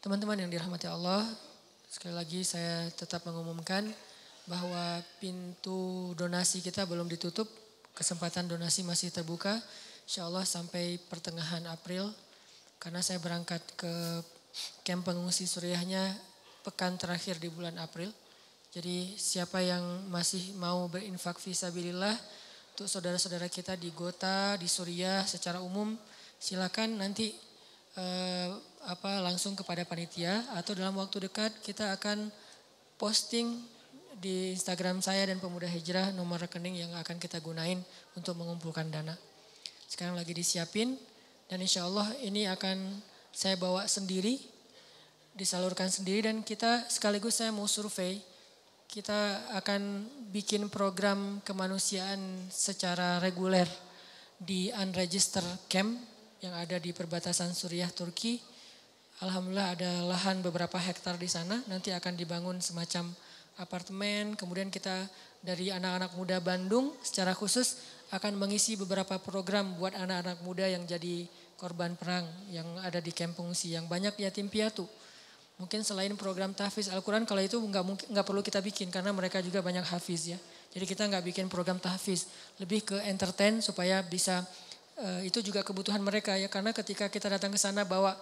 Teman-teman 0.00 0.40
yang 0.40 0.48
dirahmati 0.48 0.88
Allah, 0.88 1.28
sekali 1.84 2.16
lagi 2.16 2.40
saya 2.40 2.88
tetap 2.88 3.20
mengumumkan 3.28 3.84
bahwa 4.48 5.04
pintu 5.20 6.16
donasi 6.16 6.64
kita 6.64 6.88
belum 6.88 7.04
ditutup, 7.04 7.44
kesempatan 7.92 8.48
donasi 8.48 8.80
masih 8.80 9.12
terbuka. 9.12 9.60
Insya 10.05 10.29
Allah 10.29 10.45
sampai 10.45 11.01
pertengahan 11.09 11.65
April 11.65 12.13
karena 12.77 13.01
saya 13.01 13.17
berangkat 13.17 13.61
ke 13.73 14.21
camp 14.85 15.01
pengungsi 15.01 15.49
Suriahnya 15.49 16.13
pekan 16.61 16.93
terakhir 16.97 17.41
di 17.41 17.49
bulan 17.49 17.73
April. 17.81 18.13
Jadi 18.69 19.17
siapa 19.17 19.65
yang 19.65 19.81
masih 20.13 20.53
mau 20.61 20.85
berinfak 20.85 21.41
visabilillah 21.41 22.13
untuk 22.75 22.85
saudara-saudara 22.85 23.49
kita 23.49 23.73
di 23.79 23.89
Gota, 23.95 24.59
di 24.61 24.69
Suriah 24.69 25.25
secara 25.25 25.63
umum 25.63 25.97
silakan 26.37 27.01
nanti 27.01 27.33
eh, 27.97 28.49
apa 28.85 29.23
langsung 29.25 29.57
kepada 29.57 29.87
panitia 29.87 30.45
atau 30.53 30.77
dalam 30.77 30.93
waktu 31.01 31.25
dekat 31.25 31.49
kita 31.65 31.95
akan 31.97 32.29
posting 33.01 33.63
di 34.19 34.53
Instagram 34.53 35.01
saya 35.01 35.27
dan 35.27 35.41
Pemuda 35.41 35.65
Hijrah 35.65 36.13
nomor 36.13 36.45
rekening 36.45 36.85
yang 36.85 36.91
akan 36.99 37.17
kita 37.17 37.41
gunain 37.41 37.81
untuk 38.13 38.37
mengumpulkan 38.37 38.87
dana. 38.91 39.15
Sekarang 39.85 40.17
lagi 40.17 40.33
disiapin 40.33 40.97
dan 41.45 41.61
insya 41.61 41.85
Allah 41.85 42.09
ini 42.25 42.49
akan 42.49 42.77
saya 43.29 43.53
bawa 43.59 43.85
sendiri, 43.85 44.41
disalurkan 45.37 45.91
sendiri 45.91 46.25
dan 46.25 46.41
kita 46.41 46.89
sekaligus 46.89 47.37
saya 47.37 47.53
mau 47.53 47.69
survei. 47.69 48.17
Kita 48.85 49.51
akan 49.59 50.07
bikin 50.31 50.71
program 50.71 51.41
kemanusiaan 51.43 52.47
secara 52.47 53.19
reguler 53.19 53.67
di 54.39 54.71
unregistered 54.71 55.67
camp 55.67 55.99
yang 56.39 56.53
ada 56.55 56.77
di 56.77 56.93
perbatasan 56.93 57.51
Suriah 57.51 57.89
Turki. 57.91 58.39
Alhamdulillah 59.23 59.73
ada 59.79 59.91
lahan 60.05 60.43
beberapa 60.43 60.75
hektar 60.75 61.15
di 61.15 61.27
sana. 61.27 61.59
Nanti 61.71 61.91
akan 61.95 62.13
dibangun 62.13 62.59
semacam 62.59 63.11
apartemen. 63.57 64.35
Kemudian 64.35 64.67
kita 64.67 65.07
dari 65.39 65.71
anak-anak 65.71 66.11
muda 66.19 66.37
Bandung 66.43 66.91
secara 67.01 67.31
khusus 67.31 67.79
akan 68.15 68.39
mengisi 68.39 68.79
beberapa 68.79 69.19
program 69.19 69.75
buat 69.75 69.91
anak-anak 69.91 70.39
muda 70.47 70.65
yang 70.71 70.87
jadi 70.87 71.27
korban 71.59 71.99
perang 71.99 72.23
yang 72.51 72.67
ada 72.79 73.03
di 73.03 73.11
kampung 73.11 73.51
si 73.51 73.75
yang 73.75 73.91
banyak 73.91 74.15
yatim 74.19 74.47
piatu. 74.47 74.87
Mungkin 75.55 75.87
selain 75.87 76.11
program 76.19 76.51
tahfiz 76.51 76.91
Al-Quran 76.91 77.23
kalau 77.23 77.39
itu 77.39 77.55
nggak 77.55 77.83
mungkin 77.83 78.05
nggak 78.11 78.25
perlu 78.27 78.43
kita 78.43 78.59
bikin 78.59 78.91
karena 78.91 79.15
mereka 79.15 79.39
juga 79.39 79.63
banyak 79.63 79.87
hafiz 79.87 80.35
ya. 80.35 80.39
Jadi 80.75 80.83
kita 80.83 81.07
nggak 81.07 81.23
bikin 81.31 81.47
program 81.47 81.79
tahfiz, 81.79 82.27
lebih 82.59 82.83
ke 82.83 82.99
entertain 83.07 83.63
supaya 83.63 84.03
bisa 84.03 84.43
uh, 84.99 85.23
itu 85.23 85.39
juga 85.39 85.63
kebutuhan 85.63 86.03
mereka 86.03 86.35
ya 86.35 86.51
karena 86.51 86.75
ketika 86.75 87.07
kita 87.07 87.31
datang 87.31 87.55
ke 87.55 87.59
sana 87.59 87.87
bawa 87.87 88.19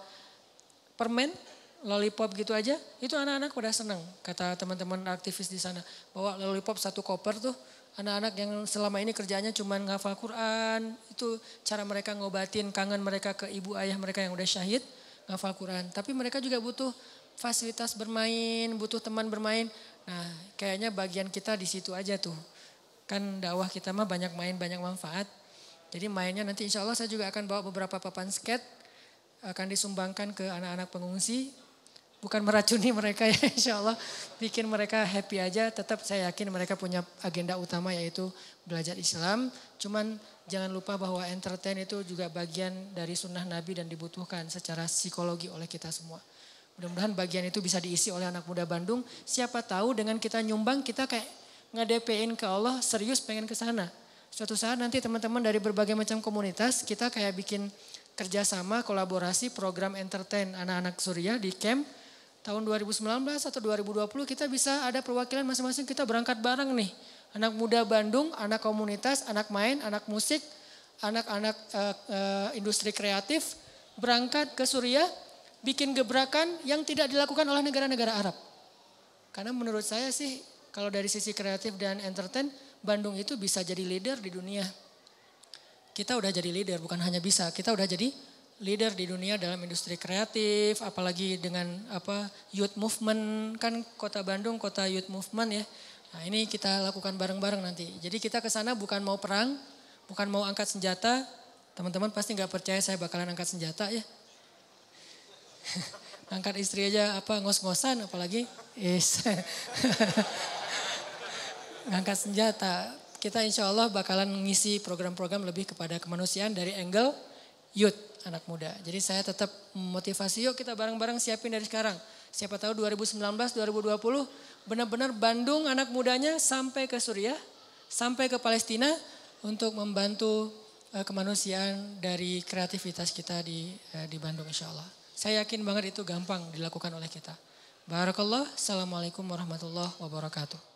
permen 0.94 1.34
lollipop 1.82 2.32
gitu 2.38 2.54
aja, 2.54 2.78
itu 3.02 3.12
anak-anak 3.18 3.50
pada 3.50 3.70
senang. 3.74 4.00
Kata 4.22 4.54
teman-teman 4.54 5.02
aktivis 5.10 5.50
di 5.50 5.58
sana, 5.58 5.82
bawa 6.14 6.38
lollipop 6.38 6.78
satu 6.78 7.02
koper 7.02 7.42
tuh 7.42 7.54
Anak-anak 7.94 8.34
yang 8.34 8.52
selama 8.66 8.98
ini 8.98 9.14
kerjanya 9.14 9.54
cuma 9.54 9.78
ngafal 9.78 10.18
Quran, 10.18 10.98
itu 11.14 11.38
cara 11.62 11.86
mereka 11.86 12.10
ngobatin 12.18 12.74
kangen 12.74 12.98
mereka 12.98 13.38
ke 13.38 13.46
ibu 13.54 13.78
ayah 13.78 13.94
mereka 13.94 14.18
yang 14.18 14.34
udah 14.34 14.42
syahid, 14.42 14.82
ngafal 15.30 15.54
Quran. 15.54 15.86
Tapi 15.94 16.10
mereka 16.10 16.42
juga 16.42 16.58
butuh 16.58 16.90
fasilitas 17.38 17.94
bermain, 17.94 18.74
butuh 18.74 18.98
teman 18.98 19.30
bermain. 19.30 19.70
Nah, 20.10 20.26
kayaknya 20.58 20.90
bagian 20.90 21.30
kita 21.30 21.54
di 21.54 21.70
situ 21.70 21.94
aja 21.94 22.18
tuh. 22.18 22.34
Kan 23.06 23.38
dakwah 23.38 23.70
kita 23.70 23.94
mah 23.94 24.10
banyak 24.10 24.34
main, 24.34 24.58
banyak 24.58 24.82
manfaat. 24.82 25.30
Jadi 25.94 26.10
mainnya 26.10 26.42
nanti 26.42 26.66
insya 26.66 26.82
Allah 26.82 26.98
saya 26.98 27.06
juga 27.06 27.30
akan 27.30 27.46
bawa 27.46 27.62
beberapa 27.62 28.02
papan 28.02 28.26
skate, 28.26 28.66
akan 29.46 29.70
disumbangkan 29.70 30.34
ke 30.34 30.50
anak-anak 30.50 30.90
pengungsi 30.90 31.54
bukan 32.24 32.40
meracuni 32.40 32.88
mereka 32.88 33.28
ya 33.28 33.36
insya 33.52 33.72
Allah 33.84 33.92
bikin 34.40 34.64
mereka 34.64 35.04
happy 35.04 35.44
aja 35.44 35.68
tetap 35.68 36.00
saya 36.00 36.32
yakin 36.32 36.48
mereka 36.48 36.72
punya 36.72 37.04
agenda 37.20 37.60
utama 37.60 37.92
yaitu 37.92 38.32
belajar 38.64 38.96
Islam. 38.96 39.52
Cuman 39.76 40.16
jangan 40.48 40.72
lupa 40.72 40.96
bahwa 40.96 41.20
entertain 41.28 41.84
itu 41.84 42.00
juga 42.08 42.32
bagian 42.32 42.72
dari 42.96 43.12
sunnah 43.12 43.44
Nabi 43.44 43.76
dan 43.76 43.92
dibutuhkan 43.92 44.48
secara 44.48 44.88
psikologi 44.88 45.52
oleh 45.52 45.68
kita 45.68 45.92
semua. 45.92 46.16
Mudah-mudahan 46.80 47.12
bagian 47.12 47.44
itu 47.44 47.60
bisa 47.60 47.78
diisi 47.78 48.08
oleh 48.08 48.26
anak 48.26 48.48
muda 48.48 48.64
Bandung. 48.64 49.04
Siapa 49.28 49.60
tahu 49.60 49.92
dengan 49.94 50.16
kita 50.16 50.40
nyumbang 50.40 50.80
kita 50.80 51.04
kayak 51.04 51.28
ngadepein 51.76 52.34
ke 52.34 52.48
Allah 52.48 52.80
serius 52.80 53.20
pengen 53.20 53.44
ke 53.44 53.52
sana. 53.52 53.92
Suatu 54.32 54.58
saat 54.58 54.80
nanti 54.80 54.98
teman-teman 54.98 55.38
dari 55.38 55.62
berbagai 55.62 55.94
macam 55.94 56.18
komunitas 56.18 56.82
kita 56.82 57.12
kayak 57.12 57.38
bikin 57.38 57.70
kerjasama 58.18 58.82
kolaborasi 58.82 59.54
program 59.54 59.94
entertain 59.94 60.50
anak-anak 60.58 60.98
Surya 60.98 61.38
di 61.38 61.54
camp 61.54 61.86
tahun 62.44 62.60
2019 62.68 63.00
atau 63.24 63.60
2020 63.64 64.04
kita 64.28 64.44
bisa 64.52 64.84
ada 64.84 65.00
perwakilan 65.00 65.48
masing-masing 65.48 65.88
kita 65.88 66.04
berangkat 66.04 66.36
bareng 66.44 66.76
nih. 66.76 66.92
Anak 67.32 67.56
muda 67.56 67.82
Bandung, 67.82 68.30
anak 68.36 68.60
komunitas, 68.60 69.24
anak 69.26 69.48
main, 69.48 69.80
anak 69.80 70.04
musik, 70.06 70.44
anak-anak 71.00 71.56
uh, 71.72 71.94
uh, 72.12 72.48
industri 72.54 72.92
kreatif 72.92 73.56
berangkat 73.96 74.52
ke 74.52 74.62
Suriah 74.68 75.08
bikin 75.64 75.96
gebrakan 75.96 76.60
yang 76.68 76.84
tidak 76.84 77.08
dilakukan 77.08 77.48
oleh 77.48 77.64
negara-negara 77.64 78.12
Arab. 78.12 78.36
Karena 79.32 79.50
menurut 79.50 79.82
saya 79.82 80.12
sih 80.12 80.38
kalau 80.68 80.92
dari 80.92 81.08
sisi 81.08 81.32
kreatif 81.32 81.74
dan 81.80 81.98
entertain, 82.04 82.52
Bandung 82.84 83.16
itu 83.16 83.40
bisa 83.40 83.64
jadi 83.64 83.80
leader 83.80 84.20
di 84.20 84.28
dunia. 84.28 84.68
Kita 85.96 86.20
udah 86.20 86.28
jadi 86.28 86.52
leader, 86.52 86.78
bukan 86.84 87.00
hanya 87.00 87.24
bisa, 87.24 87.48
kita 87.54 87.72
udah 87.72 87.88
jadi 87.88 88.12
leader 88.62 88.94
di 88.94 89.10
dunia 89.10 89.34
dalam 89.34 89.58
industri 89.66 89.98
kreatif, 89.98 90.78
apalagi 90.84 91.40
dengan 91.42 91.66
apa 91.90 92.30
youth 92.54 92.78
movement 92.78 93.54
kan 93.58 93.82
kota 93.98 94.22
Bandung 94.22 94.62
kota 94.62 94.86
youth 94.86 95.10
movement 95.10 95.50
ya. 95.58 95.64
Nah 96.14 96.22
ini 96.30 96.46
kita 96.46 96.86
lakukan 96.86 97.18
bareng-bareng 97.18 97.58
nanti. 97.58 97.90
Jadi 97.98 98.22
kita 98.22 98.38
ke 98.38 98.46
sana 98.46 98.78
bukan 98.78 99.02
mau 99.02 99.18
perang, 99.18 99.58
bukan 100.06 100.30
mau 100.30 100.46
angkat 100.46 100.70
senjata. 100.70 101.26
Teman-teman 101.74 102.14
pasti 102.14 102.38
nggak 102.38 102.46
percaya 102.46 102.78
saya 102.78 102.94
bakalan 102.94 103.34
angkat 103.34 103.50
senjata 103.50 103.90
ya. 103.90 104.02
angkat 106.34 106.54
istri 106.62 106.86
aja 106.86 107.18
apa 107.18 107.42
ngos-ngosan 107.42 108.06
apalagi 108.06 108.46
yes. 108.78 109.26
ngangkat 111.90 112.18
senjata. 112.30 112.94
Kita 113.18 113.42
insya 113.42 113.66
Allah 113.66 113.90
bakalan 113.90 114.30
ngisi 114.46 114.78
program-program 114.84 115.42
lebih 115.42 115.74
kepada 115.74 115.98
kemanusiaan 115.98 116.54
dari 116.54 116.78
angle 116.78 117.10
youth 117.74 118.13
anak 118.26 118.44
muda. 118.48 118.72
Jadi 118.84 118.98
saya 119.00 119.22
tetap 119.22 119.48
motivasi 119.76 120.48
yuk 120.48 120.56
kita 120.56 120.72
bareng-bareng 120.76 121.20
siapin 121.20 121.52
dari 121.52 121.64
sekarang. 121.64 121.96
Siapa 122.34 122.58
tahu 122.58 122.74
2019, 122.82 123.20
2020 123.20 124.00
benar-benar 124.66 125.14
Bandung 125.14 125.70
anak 125.70 125.92
mudanya 125.94 126.40
sampai 126.42 126.90
ke 126.90 126.98
Suriah, 126.98 127.38
sampai 127.86 128.26
ke 128.26 128.40
Palestina 128.42 128.90
untuk 129.46 129.76
membantu 129.76 130.50
uh, 130.96 131.04
kemanusiaan 131.06 132.02
dari 132.02 132.42
kreativitas 132.42 133.14
kita 133.14 133.44
di 133.44 133.70
uh, 133.94 134.06
di 134.10 134.18
Bandung 134.18 134.48
insya 134.48 134.66
Allah. 134.72 134.88
Saya 135.14 135.46
yakin 135.46 135.62
banget 135.62 135.94
itu 135.94 136.02
gampang 136.02 136.42
dilakukan 136.50 136.90
oleh 136.90 137.06
kita. 137.06 137.32
Barakallah. 137.86 138.48
Assalamualaikum 138.56 139.22
warahmatullahi 139.22 139.94
wabarakatuh. 140.02 140.73